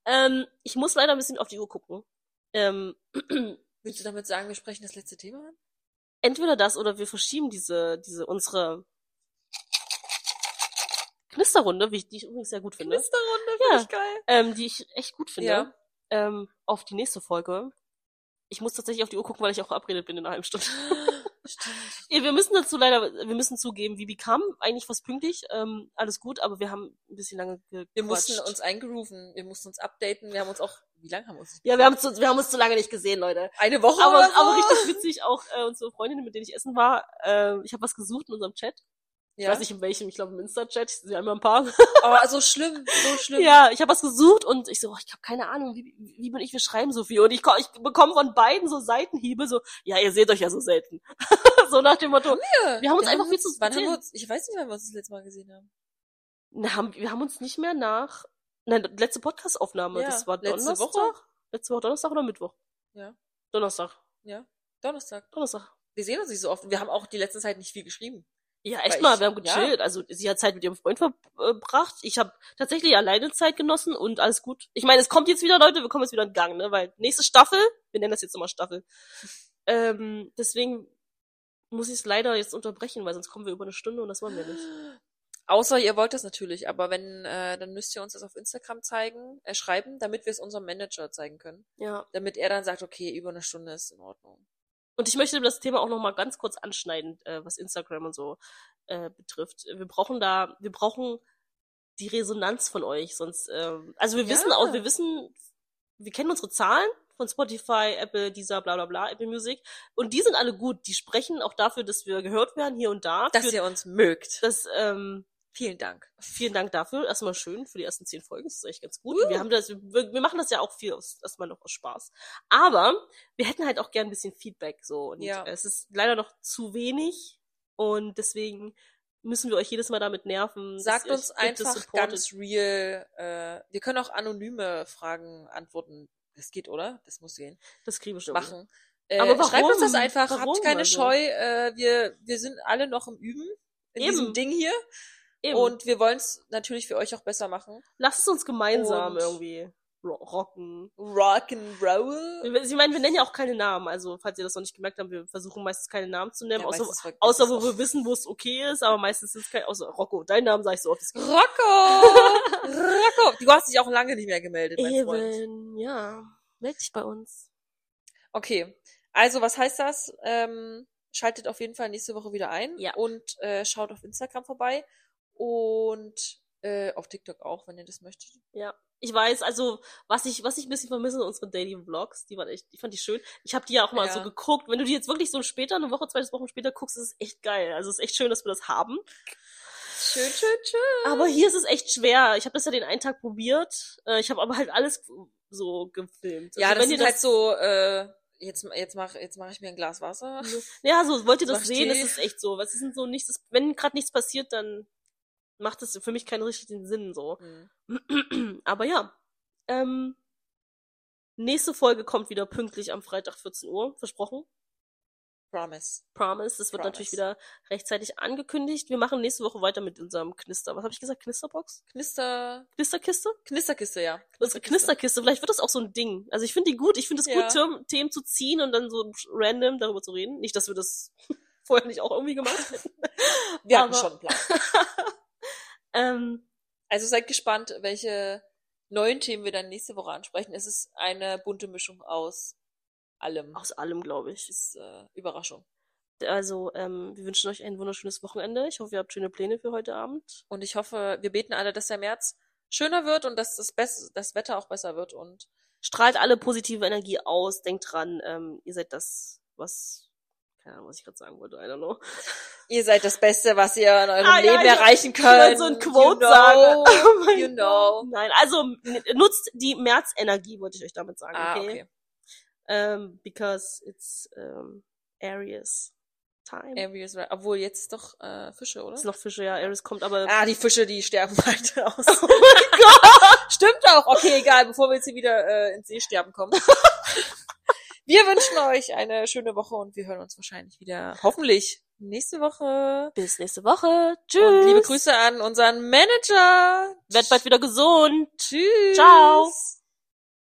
Ähm, 0.06 0.46
ich 0.64 0.76
muss 0.76 0.94
leider 0.96 1.12
ein 1.14 1.18
bisschen 1.18 1.38
auf 1.40 1.48
die 1.48 1.60
Uhr 1.60 1.68
gucken. 1.68 2.04
Ähm, 2.54 2.96
Willst 3.84 4.00
du 4.00 4.04
damit 4.04 4.26
sagen, 4.28 4.48
wir 4.48 4.56
sprechen 4.56 4.84
das 4.84 4.96
letzte 4.96 5.18
Thema 5.18 5.40
an? 5.48 5.58
Entweder 6.26 6.56
das 6.56 6.76
oder 6.78 6.98
wir 6.98 7.08
verschieben 7.08 7.50
diese, 7.50 8.00
diese, 8.00 8.26
unsere 8.26 8.84
Knisterrunde, 11.30 11.92
wie 11.92 11.98
ich, 11.98 12.08
die 12.08 12.18
ich 12.18 12.24
übrigens 12.24 12.50
sehr 12.50 12.62
gut 12.62 12.76
finde, 12.76 12.96
Knisterrunde, 12.96 13.52
Ja. 13.60 13.68
finde 13.70 13.82
ich 13.84 13.90
geil. 13.90 14.16
ähm, 14.28 14.56
die 14.56 14.66
ich 14.66 14.88
echt 14.96 15.16
gut 15.16 15.30
finde, 15.30 15.50
Ja. 15.50 15.74
ähm, 16.10 16.50
auf 16.66 16.86
die 16.86 16.96
nächste 16.96 17.22
Folge. 17.22 17.72
Ich 18.50 18.62
muss 18.62 18.74
tatsächlich 18.74 19.04
auf 19.04 19.10
die 19.10 19.18
Uhr 19.18 19.24
gucken, 19.24 19.44
weil 19.44 19.52
ich 19.52 19.62
auch 19.62 19.68
verabredet 19.68 20.06
bin 20.06 20.18
in 20.18 20.26
einer 20.26 20.32
halben 20.34 20.44
Stunde. 20.44 20.66
Stimmt. 21.46 21.76
Ja, 22.10 22.24
wir 22.24 22.32
müssen 22.32 22.54
dazu 22.54 22.78
leider, 22.78 23.14
wir 23.14 23.36
müssen 23.36 23.58
zugeben, 23.58 23.98
wie 23.98 24.16
kam 24.16 24.42
eigentlich 24.60 24.86
fast 24.86 25.06
pünktlich, 25.06 25.44
ähm, 25.52 25.92
alles 25.96 26.20
gut, 26.20 26.40
aber 26.40 26.60
wir 26.60 26.72
haben 26.72 26.98
ein 27.10 27.16
bisschen 27.16 27.38
lange 27.38 27.60
gequatscht. 27.70 27.90
Wir 27.94 28.04
mussten 28.04 28.40
uns 28.40 28.60
eingerufen, 28.62 29.32
wir 29.36 29.44
mussten 29.44 29.68
uns 29.70 29.80
updaten, 29.80 30.34
wir 30.34 30.40
haben 30.42 30.50
uns 30.50 30.62
auch, 30.62 30.74
wie 31.02 31.10
lange 31.10 31.28
haben 31.28 31.36
wir 31.36 31.42
uns? 31.42 31.60
ja, 31.64 31.78
wir 31.78 31.86
haben, 31.86 31.98
zu, 31.98 32.18
wir 32.18 32.28
haben 32.28 32.38
uns 32.38 32.50
zu 32.50 32.58
lange 32.58 32.76
nicht 32.76 32.90
gesehen, 32.90 33.20
Leute. 33.20 33.52
Eine 33.58 33.82
Woche 33.82 34.04
Aber, 34.04 34.20
oder 34.20 34.28
so? 34.30 34.36
aber 34.36 34.58
richtig 34.58 34.96
witzig, 34.96 35.24
auch 35.24 35.44
äh, 35.56 35.64
unsere 35.66 35.92
Freundin, 35.92 36.24
mit 36.24 36.34
denen 36.36 36.44
ich 36.44 36.56
essen 36.56 36.76
war, 36.76 37.06
äh, 37.24 37.62
ich 37.64 37.74
habe 37.74 37.82
was 37.82 37.96
gesucht 37.96 38.28
in 38.28 38.34
unserem 38.34 38.54
Chat. 38.54 38.76
Ich 39.38 39.44
ja. 39.44 39.52
weiß 39.52 39.60
nicht 39.60 39.72
in 39.72 39.82
welchem, 39.82 40.08
ich 40.08 40.16
glaube 40.16 40.34
im 40.34 40.40
Insta-Chat, 40.40 40.90
ich 40.90 40.98
sehe 41.00 41.18
immer 41.18 41.34
ein 41.34 41.42
paar. 41.42 41.66
Oh, 42.04 42.28
so 42.28 42.40
schlimm, 42.40 42.86
so 42.86 43.18
schlimm. 43.18 43.42
ja, 43.42 43.70
ich 43.72 43.82
habe 43.82 43.92
was 43.92 44.02
gesucht 44.02 44.46
und 44.46 44.70
ich 44.70 44.80
so, 44.80 44.92
oh, 44.92 44.96
ich 45.04 45.12
habe 45.12 45.22
keine 45.22 45.50
Ahnung, 45.50 45.76
wie, 45.76 45.94
wie 45.98 46.30
bin 46.30 46.40
ich, 46.40 46.54
wir 46.54 46.60
schreiben 46.62 46.94
so 46.94 47.04
viel. 47.04 47.20
Und 47.20 47.32
ich, 47.32 47.42
ich 47.58 47.68
bekomme 47.82 48.14
von 48.14 48.34
beiden 48.34 48.70
so 48.70 48.80
Seitenhiebe, 48.80 49.48
so, 49.48 49.60
ja, 49.84 50.00
ihr 50.00 50.14
seht 50.14 50.30
euch 50.30 50.40
ja 50.40 50.50
so 50.50 50.62
selten. 50.62 51.02
so 51.70 51.82
nach 51.82 51.98
dem 51.98 52.12
Motto, 52.12 52.30
Wir, 52.30 52.82
Wir 52.82 52.90
haben 52.90 53.00
uns 53.00 53.08
einfach 53.08 53.28
viel 53.28 53.40
zu 53.40 53.50
Wann 53.60 53.74
haben 53.76 53.84
wir 53.84 53.92
uns, 53.92 54.12
ich 54.14 54.30
weiß 54.30 54.48
nicht, 54.48 54.58
wann 54.58 54.68
wir 54.68 54.74
uns 54.74 54.86
das 54.86 54.94
letzte 54.94 55.12
Mal 55.12 55.24
gesehen 55.24 55.52
haben. 55.52 55.70
na, 56.52 56.76
haben, 56.76 56.94
wir 56.94 57.12
haben 57.12 57.22
uns 57.22 57.42
nicht 57.42 57.58
mehr 57.58 57.74
nach, 57.74 58.24
nein, 58.66 58.84
letzte 58.98 59.20
Podcast-Aufnahme, 59.20 60.02
Ja, 60.02 60.08
das 60.08 60.28
war 60.28 60.38
letzte 60.38 60.74
Donnerstag. 60.74 60.96
Woche. 60.96 61.22
Letzte 61.52 61.74
Woche 61.74 61.82
Donnerstag 61.82 62.12
oder 62.12 62.24
Mittwoch? 62.24 62.54
Ja. 62.94 63.14
Donnerstag. 63.52 63.92
Ja. 64.24 64.46
Donnerstag. 64.82 65.30
Donnerstag. 65.32 65.74
Wir 65.94 66.04
sehen 66.06 66.20
uns 66.20 66.30
nicht 66.30 66.42
so 66.42 66.52
oft. 66.52 66.70
Wir 66.70 66.80
haben 66.80 66.90
auch 66.90 67.08
die 67.08 67.18
letzte 67.18 67.40
Zeit 67.40 67.58
nicht 67.58 67.72
viel 67.72 67.84
geschrieben. 67.84 68.26
Ja, 68.68 68.80
Weil 68.80 68.86
echt 68.88 69.02
mal, 69.02 69.14
ich- 69.14 69.20
wir 69.20 69.28
haben 69.28 69.36
gechillt. 69.36 69.80
Also 69.80 70.02
sie 70.10 70.28
hat 70.28 70.40
Zeit 70.40 70.56
mit 70.56 70.64
ihrem 70.64 70.76
Freund 70.76 70.98
verbracht. 70.98 71.96
Ich 72.02 72.18
habe 72.18 72.34
tatsächlich 72.58 72.98
alleine 72.98 73.32
Zeit 73.32 73.58
genossen 73.58 73.96
und 73.96 74.20
alles 74.20 74.42
gut. 74.42 74.66
Ich 74.74 74.84
meine, 74.84 75.00
es 75.02 75.08
kommt 75.08 75.28
jetzt 75.28 75.44
wieder, 75.44 75.60
Leute, 75.60 75.82
wir 75.82 75.90
kommen 75.90 76.04
jetzt 76.04 76.12
wieder 76.14 76.24
in 76.24 76.34
Gang, 76.34 76.58
ne? 76.58 76.72
Weil 76.72 76.92
nächste 76.98 77.22
Staffel, 77.24 77.60
wir 77.92 78.00
nennen 78.00 78.12
das 78.12 78.22
jetzt 78.24 78.36
immer 78.36 78.48
Staffel. 78.48 78.84
Ähm, 79.68 80.32
deswegen 80.38 80.88
muss 81.70 81.90
ich 81.90 81.96
es 81.96 82.06
leider 82.06 82.36
jetzt 82.36 82.54
unterbrechen, 82.56 83.06
weil 83.06 83.14
sonst 83.14 83.30
kommen 83.30 83.46
wir 83.46 83.54
über 83.54 83.66
eine 83.66 83.72
Stunde 83.74 84.02
und 84.02 84.08
das 84.08 84.22
wollen 84.22 84.36
wir 84.36 84.46
nicht. 84.46 84.64
Außer 85.48 85.78
ihr 85.78 85.96
wollt 85.96 86.14
das 86.14 86.24
natürlich, 86.24 86.68
aber 86.68 86.90
wenn, 86.90 87.24
äh, 87.24 87.60
dann 87.60 87.72
müsst 87.74 87.96
ihr 87.96 88.02
uns 88.02 88.14
das 88.14 88.24
auf 88.24 88.36
Instagram 88.36 88.82
zeigen, 88.82 89.40
äh, 89.44 89.54
schreiben, 89.54 90.00
damit 90.00 90.26
wir 90.26 90.32
es 90.32 90.40
unserem 90.40 90.66
Manager 90.66 91.12
zeigen 91.12 91.38
können. 91.38 91.66
Ja. 91.78 92.08
Damit 92.14 92.36
er 92.36 92.50
dann 92.50 92.64
sagt, 92.64 92.82
okay, 92.82 93.16
über 93.16 93.30
eine 93.30 93.44
Stunde 93.44 93.74
ist 93.74 93.92
in 93.92 94.00
Ordnung. 94.00 94.44
Und 94.98 95.08
ich 95.08 95.16
möchte 95.16 95.42
das 95.42 95.60
Thema 95.60 95.80
auch 95.82 95.90
noch 95.90 96.00
mal 96.00 96.12
ganz 96.12 96.38
kurz 96.38 96.58
anschneiden, 96.58 97.20
äh, 97.26 97.44
was 97.44 97.58
Instagram 97.58 98.06
und 98.06 98.16
so 98.16 98.38
äh, 98.88 99.10
betrifft. 99.10 99.66
Wir 99.66 99.86
brauchen 99.88 100.20
da, 100.20 100.56
wir 100.60 100.72
brauchen 100.72 101.20
die 102.00 102.08
Resonanz 102.08 102.70
von 102.70 102.84
euch, 102.84 103.16
sonst, 103.16 103.50
ähm, 103.54 103.94
also 103.98 104.18
wir 104.18 104.24
Ja. 104.24 104.30
wissen 104.30 104.52
auch, 104.52 104.74
wir 104.74 104.84
wissen, 104.84 105.34
wir 105.98 106.12
kennen 106.12 106.30
unsere 106.30 106.50
Zahlen 106.50 106.90
von 107.18 107.28
Spotify, 107.28 107.96
Apple, 107.98 108.32
dieser, 108.32 108.62
bla 108.62 108.76
bla 108.76 108.86
bla, 108.86 109.10
Apple 109.10 109.28
Music, 109.28 109.62
und 109.96 110.12
die 110.14 110.22
sind 110.22 110.36
alle 110.36 110.54
gut. 110.58 110.86
Die 110.88 110.94
sprechen 110.94 111.42
auch 111.42 111.54
dafür, 111.54 111.84
dass 111.84 112.06
wir 112.06 112.22
gehört 112.22 112.58
werden 112.58 112.78
hier 112.78 112.90
und 112.90 113.06
da. 113.06 113.30
Dass 113.30 113.46
für, 113.48 113.56
ihr 113.56 113.64
uns 113.64 113.86
mögt. 113.86 114.44
das, 114.44 114.68
ähm, 114.76 115.26
Vielen 115.56 115.78
Dank. 115.78 116.06
vielen 116.20 116.52
Dank 116.54 116.72
dafür. 116.74 117.08
Erstmal 117.08 117.34
schön 117.34 117.66
für 117.66 117.78
die 117.78 117.86
ersten 117.86 118.06
zehn 118.06 118.22
Folgen. 118.22 118.44
Das 118.46 118.56
ist 118.58 118.66
echt 118.66 118.82
ganz 118.82 119.02
gut. 119.02 119.16
Uh. 119.16 119.30
Wir 119.30 119.40
haben 119.40 119.50
das, 119.50 119.70
wir, 119.70 120.12
wir 120.12 120.20
machen 120.22 120.38
das 120.38 120.50
ja 120.50 120.60
auch 120.60 120.74
viel 120.78 120.92
aus, 120.94 121.18
erstmal 121.24 121.48
noch 121.48 121.62
aus 121.62 121.72
Spaß. 121.72 122.12
Aber 122.50 123.08
wir 123.38 123.46
hätten 123.46 123.66
halt 123.66 123.80
auch 123.80 123.90
gern 123.92 124.08
ein 124.08 124.10
bisschen 124.10 124.34
Feedback 124.34 124.80
so. 124.84 125.12
Und 125.12 125.22
Ja. 125.22 125.46
es 125.48 125.64
ist 125.64 125.88
leider 125.92 126.16
noch 126.18 126.30
zu 126.42 126.74
wenig. 126.74 127.40
Und 127.78 128.18
deswegen 128.18 128.76
müssen 129.22 129.50
wir 129.50 129.58
euch 129.58 129.70
jedes 129.72 129.90
Mal 129.90 130.00
damit 130.00 130.26
nerven. 130.26 130.80
Sagt 130.80 131.10
uns 131.10 131.32
einfach 131.32 131.90
ganz 131.94 132.34
real, 132.34 133.08
äh, 133.16 133.62
wir 133.72 133.80
können 133.80 133.98
auch 133.98 134.10
anonyme 134.10 134.86
Fragen 134.86 135.48
antworten. 135.48 136.10
Das 136.36 136.52
geht, 136.52 136.68
oder? 136.68 137.02
Das 137.06 137.22
muss 137.22 137.36
gehen. 137.36 137.58
Das 137.86 138.00
kriegen 138.02 138.18
wir 138.18 138.22
schon. 138.22 138.34
Machen. 138.34 138.70
Äh, 139.08 139.20
Aber 139.20 139.42
Schreibt 139.42 139.64
uns 139.64 139.80
das 139.80 139.94
warum? 139.94 140.04
einfach, 140.04 140.30
Warum 140.32 140.50
habt 140.54 140.64
keine 140.64 140.80
also? 140.82 140.96
Scheu. 140.96 141.16
Äh, 141.18 141.76
wir, 141.76 142.18
wir 142.22 142.40
sind 142.40 142.60
alle 142.66 142.88
noch 142.88 143.08
im 143.08 143.16
Üben 143.18 143.48
in 143.94 144.02
Eben. 144.04 144.12
diesem 144.12 144.34
Ding 144.34 144.50
hier. 144.52 144.74
Eben. 145.46 145.58
Und 145.60 145.86
wir 145.86 146.00
wollen 146.00 146.18
es 146.18 146.46
natürlich 146.50 146.88
für 146.88 146.98
euch 146.98 147.14
auch 147.16 147.22
besser 147.22 147.48
machen. 147.48 147.82
lasst 147.98 148.20
es 148.20 148.28
uns 148.28 148.46
gemeinsam 148.46 149.14
Und- 149.14 149.22
irgendwie 149.22 149.70
ro 150.04 150.14
rocken. 150.16 150.92
Rock'n'Roll. 150.98 152.64
Ich 152.64 152.76
meine, 152.76 152.94
wir 152.94 153.00
nennen 153.00 153.16
ja 153.16 153.24
auch 153.24 153.34
keine 153.34 153.56
Namen. 153.56 153.88
Also, 153.88 154.18
falls 154.20 154.38
ihr 154.38 154.44
das 154.44 154.54
noch 154.56 154.62
nicht 154.62 154.76
gemerkt 154.76 155.00
habt, 155.00 155.10
wir 155.10 155.26
versuchen 155.28 155.64
meistens 155.64 155.90
keine 155.90 156.08
Namen 156.08 156.32
zu 156.32 156.46
nennen. 156.46 156.62
Ja, 156.62 156.68
außer, 156.68 157.14
außer 157.20 157.50
wo 157.50 157.64
wir 157.64 157.78
wissen, 157.78 158.06
wo 158.06 158.14
es 158.14 158.28
okay 158.28 158.70
ist. 158.72 158.84
Aber 158.84 158.98
meistens 158.98 159.34
ist 159.36 159.46
es 159.46 159.52
kein, 159.52 159.64
außer 159.64 159.88
Rocco. 159.88 160.24
Deinen 160.24 160.44
Namen 160.46 160.64
sag 160.64 160.76
ich 160.76 160.82
so 160.82 160.92
oft. 160.92 161.02
Rocco! 161.16 162.06
Rocco! 162.64 163.38
Du 163.40 163.52
hast 163.52 163.68
dich 163.68 163.80
auch 163.80 163.90
lange 163.90 164.16
nicht 164.16 164.28
mehr 164.28 164.42
gemeldet, 164.42 164.80
mein 164.80 165.06
Freund. 165.06 165.34
Eben, 165.34 165.78
ja. 165.80 166.24
Meld 166.60 166.80
dich 166.80 166.92
bei 166.92 167.04
uns. 167.04 167.50
Okay. 168.32 168.76
Also, 169.12 169.42
was 169.42 169.58
heißt 169.58 169.80
das? 169.80 170.14
Ähm, 170.24 170.86
schaltet 171.12 171.48
auf 171.48 171.60
jeden 171.62 171.74
Fall 171.76 171.90
nächste 171.90 172.14
Woche 172.16 172.32
wieder 172.34 172.50
ein. 172.50 172.78
Ja. 172.78 172.94
Und 172.96 173.24
äh, 173.40 173.66
schaut 173.66 173.92
auf 173.92 174.04
Instagram 174.04 174.44
vorbei. 174.46 174.86
Und 175.36 176.40
äh, 176.62 176.94
auf 176.94 177.08
TikTok 177.08 177.42
auch, 177.42 177.68
wenn 177.68 177.78
ihr 177.78 177.86
das 177.86 178.02
möchtet. 178.02 178.32
Ja. 178.54 178.74
Ich 179.02 179.14
weiß, 179.14 179.42
also, 179.44 179.82
was 180.08 180.26
ich, 180.26 180.42
was 180.44 180.58
ich 180.58 180.66
ein 180.66 180.70
bisschen 180.70 180.88
vermisse, 180.88 181.18
sind 181.18 181.22
unsere 181.28 181.50
Daily 181.50 181.78
Vlogs. 181.84 182.26
Die 182.26 182.38
waren 182.38 182.48
echt, 182.48 182.66
ich 182.72 182.80
fand 182.80 182.94
die 182.94 182.98
schön. 182.98 183.20
Ich 183.44 183.54
habe 183.54 183.66
die 183.66 183.74
ja 183.74 183.86
auch 183.86 183.92
mal 183.92 184.08
Ja. 184.08 184.14
so 184.14 184.24
geguckt. 184.24 184.68
Wenn 184.68 184.80
du 184.80 184.86
die 184.86 184.94
jetzt 184.94 185.08
wirklich 185.08 185.30
so 185.30 185.44
später, 185.44 185.76
eine 185.76 185.92
Woche, 185.92 186.08
zwei 186.08 186.22
Wochen 186.32 186.48
später 186.48 186.72
guckst, 186.72 186.98
ist 186.98 187.04
es 187.12 187.16
echt 187.20 187.44
geil. 187.44 187.74
Also, 187.74 187.90
es 187.90 188.00
ist 188.00 188.04
echt 188.04 188.16
schön, 188.16 188.30
dass 188.30 188.46
wir 188.46 188.50
das 188.50 188.68
haben. 188.68 188.98
Schön, 189.98 190.30
schön, 190.32 190.58
schön. 190.64 191.12
Aber 191.12 191.28
hier 191.28 191.48
ist 191.48 191.54
es 191.56 191.66
echt 191.66 191.92
schwer. 191.92 192.36
Ich 192.38 192.46
habe 192.46 192.54
das 192.54 192.66
ja 192.66 192.72
den 192.72 192.84
einen 192.84 193.00
Tag 193.00 193.22
probiert. 193.22 193.98
Äh, 194.06 194.20
Ich 194.20 194.30
habe 194.30 194.42
aber 194.42 194.58
halt 194.58 194.70
alles 194.70 195.06
so 195.50 195.88
gefilmt. 195.88 196.56
Ja, 196.58 196.70
also, 196.70 196.82
das 196.82 196.90
ihr 196.92 197.06
halt 197.06 197.20
so, 197.20 197.52
äh, 197.52 198.08
jetzt, 198.40 198.66
jetzt 198.76 198.96
mach, 198.96 199.14
jetzt 199.16 199.38
mach 199.38 199.52
ich 199.52 199.62
mir 199.62 199.70
ein 199.70 199.76
Glas 199.76 200.02
Wasser. 200.02 200.42
Ja, 200.84 201.04
so 201.06 201.26
wollt 201.28 201.42
ihr 201.42 201.48
das 201.48 201.66
sehen, 201.66 201.92
Tee. 201.92 202.02
ist 202.02 202.18
echt 202.18 202.40
so. 202.42 202.58
Was 202.58 202.74
ist 202.74 202.82
denn 202.82 202.94
so 202.94 203.06
nichts, 203.06 203.42
wenn 203.52 203.76
gerade 203.76 203.96
nichts 203.96 204.12
passiert, 204.12 204.52
dann 204.52 204.88
macht 205.58 205.82
es 205.82 205.98
für 206.02 206.12
mich 206.12 206.26
keinen 206.26 206.44
richtigen 206.44 206.86
Sinn 206.86 207.14
so. 207.14 207.38
Hm. 207.88 208.62
Aber 208.66 208.86
ja, 208.86 209.16
ähm, 209.68 210.16
nächste 211.38 211.74
Folge 211.74 212.04
kommt 212.04 212.30
wieder 212.30 212.46
pünktlich 212.46 212.92
am 212.92 213.02
Freitag 213.02 213.36
14 213.36 213.70
Uhr, 213.70 213.96
versprochen. 213.98 214.46
Promise. 215.52 216.02
Promise. 216.14 216.58
Das 216.58 216.74
wird 216.74 216.82
Promise. 216.82 216.86
natürlich 216.88 217.12
wieder 217.14 217.38
rechtzeitig 217.70 218.20
angekündigt. 218.20 218.90
Wir 218.90 218.98
machen 218.98 219.22
nächste 219.22 219.46
Woche 219.46 219.62
weiter 219.62 219.80
mit 219.80 220.02
unserem 220.02 220.36
Knister. 220.36 220.76
Was 220.76 220.84
habe 220.84 220.92
ich 220.92 221.00
gesagt? 221.00 221.24
Knisterbox? 221.24 221.86
Knister, 221.94 222.68
Knisterkiste? 222.76 223.30
Knisterkiste, 223.46 224.02
ja. 224.02 224.22
Unsere 224.40 224.60
Knisterkiste. 224.60 225.22
Vielleicht 225.22 225.42
wird 225.42 225.50
das 225.50 225.62
auch 225.62 225.70
so 225.70 225.80
ein 225.80 225.94
Ding. 225.94 226.28
Also 226.32 226.44
ich 226.44 226.52
finde 226.52 226.72
die 226.72 226.78
gut. 226.78 226.98
Ich 226.98 227.08
finde 227.08 227.22
es 227.22 227.28
Ja. 227.28 227.36
gut, 227.68 227.88
Themen, 227.88 228.12
zu 228.12 228.22
ziehen 228.22 228.60
und 228.60 228.74
dann 228.74 228.90
so 228.90 229.10
random 229.30 229.80
darüber 229.80 230.02
zu 230.02 230.12
reden. 230.12 230.40
Nicht, 230.42 230.58
dass 230.58 230.68
wir 230.68 230.76
das 230.76 231.14
vorher 231.64 231.88
nicht 231.88 232.02
auch 232.02 232.12
irgendwie 232.12 232.36
gemacht 232.36 232.72
hätten. 232.72 232.92
Wir 233.64 233.80
hatten 233.80 233.94
schon 233.94 234.12
einen 234.12 234.20
Plan. 234.20 234.36
Ähm, 235.96 236.48
Also 236.90 237.08
seid 237.08 237.28
gespannt, 237.28 237.74
welche 237.82 238.44
neuen 238.90 239.20
Themen 239.20 239.44
wir 239.44 239.52
dann 239.52 239.70
nächste 239.70 239.96
Woche 239.96 240.12
ansprechen. 240.12 240.54
Es 240.54 240.68
ist 240.68 240.92
eine 240.96 241.40
bunte 241.40 241.68
Mischung 241.68 242.02
aus 242.04 242.56
allem. 243.18 243.56
aus 243.56 243.72
allem, 243.72 244.02
glaube 244.02 244.32
ich. 244.32 244.48
Das 244.48 244.58
ist 244.58 244.76
äh, 244.76 245.06
Überraschung. 245.14 245.66
Also, 246.22 246.72
ähm, 246.76 247.16
wir 247.18 247.26
wünschen 247.26 247.50
euch 247.50 247.64
ein 247.64 247.78
wunderschönes 247.78 248.24
Wochenende. 248.24 248.68
Ich 248.68 248.80
hoffe, 248.80 248.96
ihr 248.96 249.00
habt 249.00 249.12
schöne 249.12 249.30
Pläne 249.30 249.60
für 249.60 249.72
heute 249.72 249.96
Abend. 249.96 250.46
Und 250.48 250.64
ich 250.64 250.76
hoffe, 250.76 251.18
wir 251.20 251.32
beten 251.32 251.54
alle, 251.54 251.74
dass 251.74 251.88
der 251.88 251.98
März 251.98 252.38
schöner 252.70 253.06
wird 253.06 253.26
und 253.26 253.36
dass 253.36 253.56
das, 253.56 253.72
Bess 253.72 254.12
das 254.14 254.36
Wetter 254.36 254.58
auch 254.58 254.68
besser 254.68 254.96
wird. 254.96 255.14
Und 255.14 255.48
Strahlt 255.86 256.18
alle 256.18 256.36
positive 256.36 256.84
Energie 256.84 257.20
aus. 257.20 257.62
Denkt 257.62 257.86
dran, 257.92 258.20
ähm, 258.26 258.60
ihr 258.64 258.74
seid 258.74 258.92
das, 258.92 259.40
was, 259.56 260.10
keine 260.66 260.78
Ahnung, 260.78 260.90
was 260.90 260.98
ich 260.98 261.06
gerade 261.06 261.16
sagen 261.18 261.40
wollte, 261.40 261.58
I 261.58 261.60
don't 261.70 261.78
know. 261.78 261.98
ihr 262.70 262.84
seid 262.84 263.04
das 263.06 263.20
Beste, 263.20 263.56
was 263.56 263.78
ihr 263.78 264.04
in 264.04 264.10
eurem 264.10 264.26
Ah, 264.26 264.40
ja, 264.40 264.52
Leben 264.54 264.64
ich- 264.66 264.70
erreichen 264.80 265.14
Ich 265.16 265.22
könnt. 265.22 265.58
so 265.60 265.64
ein 265.66 265.80
Quote 265.80 266.26
you 266.26 266.30
sagen. 266.30 266.60
know, 266.84 266.86
Oh 267.06 267.24
mein 267.24 267.40
you 267.40 267.48
know. 267.50 268.04
Nein, 268.12 268.32
also 268.42 268.64
nutzt 269.14 269.52
die 269.54 269.76
Märzenergie, 269.76 270.60
wollte 270.60 270.78
ich 270.80 270.84
euch 270.84 270.94
damit 270.94 271.18
sagen, 271.20 271.36
Ah, 271.38 271.58
okay? 271.60 271.70
okay. 271.70 271.86
Ähm, 272.68 273.20
because 273.24 273.80
it's 273.86 274.28
ähm, 274.36 274.84
Aries 275.22 275.94
time. 276.50 276.74
Aries, 276.80 277.16
right. 277.16 277.28
Obwohl 277.30 277.58
jetzt 277.58 277.80
ist 277.82 277.94
doch 277.94 278.20
äh, 278.20 278.52
Fische, 278.54 278.84
oder? 278.84 278.96
ist 278.96 279.06
noch 279.06 279.16
Fische, 279.16 279.44
ja, 279.44 279.54
Aries 279.56 279.84
kommt, 279.84 280.02
aber 280.04 280.26
Ah, 280.30 280.46
die 280.48 280.56
Fische, 280.56 280.88
die 280.88 281.04
sterben 281.04 281.38
weiter 281.46 281.88
aus. 281.88 282.06
oh 282.08 282.28
mein 282.28 282.80
Gott! 282.82 283.52
Stimmt 283.52 283.86
auch. 283.90 284.08
Okay, 284.08 284.40
egal, 284.40 284.66
bevor 284.66 284.90
wir 284.90 284.96
jetzt 284.96 285.06
hier 285.06 285.14
wieder 285.16 285.48
äh, 285.48 285.76
ins 285.76 285.88
Seesterben 285.88 286.34
kommen. 286.34 286.54
Wir 288.06 288.22
wünschen 288.28 288.58
euch 288.70 288.94
eine 288.94 289.26
schöne 289.28 289.56
Woche 289.56 289.76
und 289.76 289.96
wir 289.96 290.06
hören 290.06 290.22
uns 290.22 290.38
wahrscheinlich 290.38 290.80
wieder, 290.80 291.18
hoffentlich, 291.24 291.82
nächste 291.98 292.40
Woche. 292.40 293.12
Bis 293.16 293.40
nächste 293.40 293.64
Woche. 293.64 294.16
Tschüss. 294.28 294.44
Und 294.44 294.68
liebe 294.68 294.82
Grüße 294.82 295.12
an 295.12 295.42
unseren 295.42 295.90
Manager. 295.90 296.96
Werd 297.10 297.30
bald 297.30 297.46
wieder 297.46 297.60
gesund. 297.60 298.30
Tschüss. 298.38 298.96
Ciao. 298.96 299.52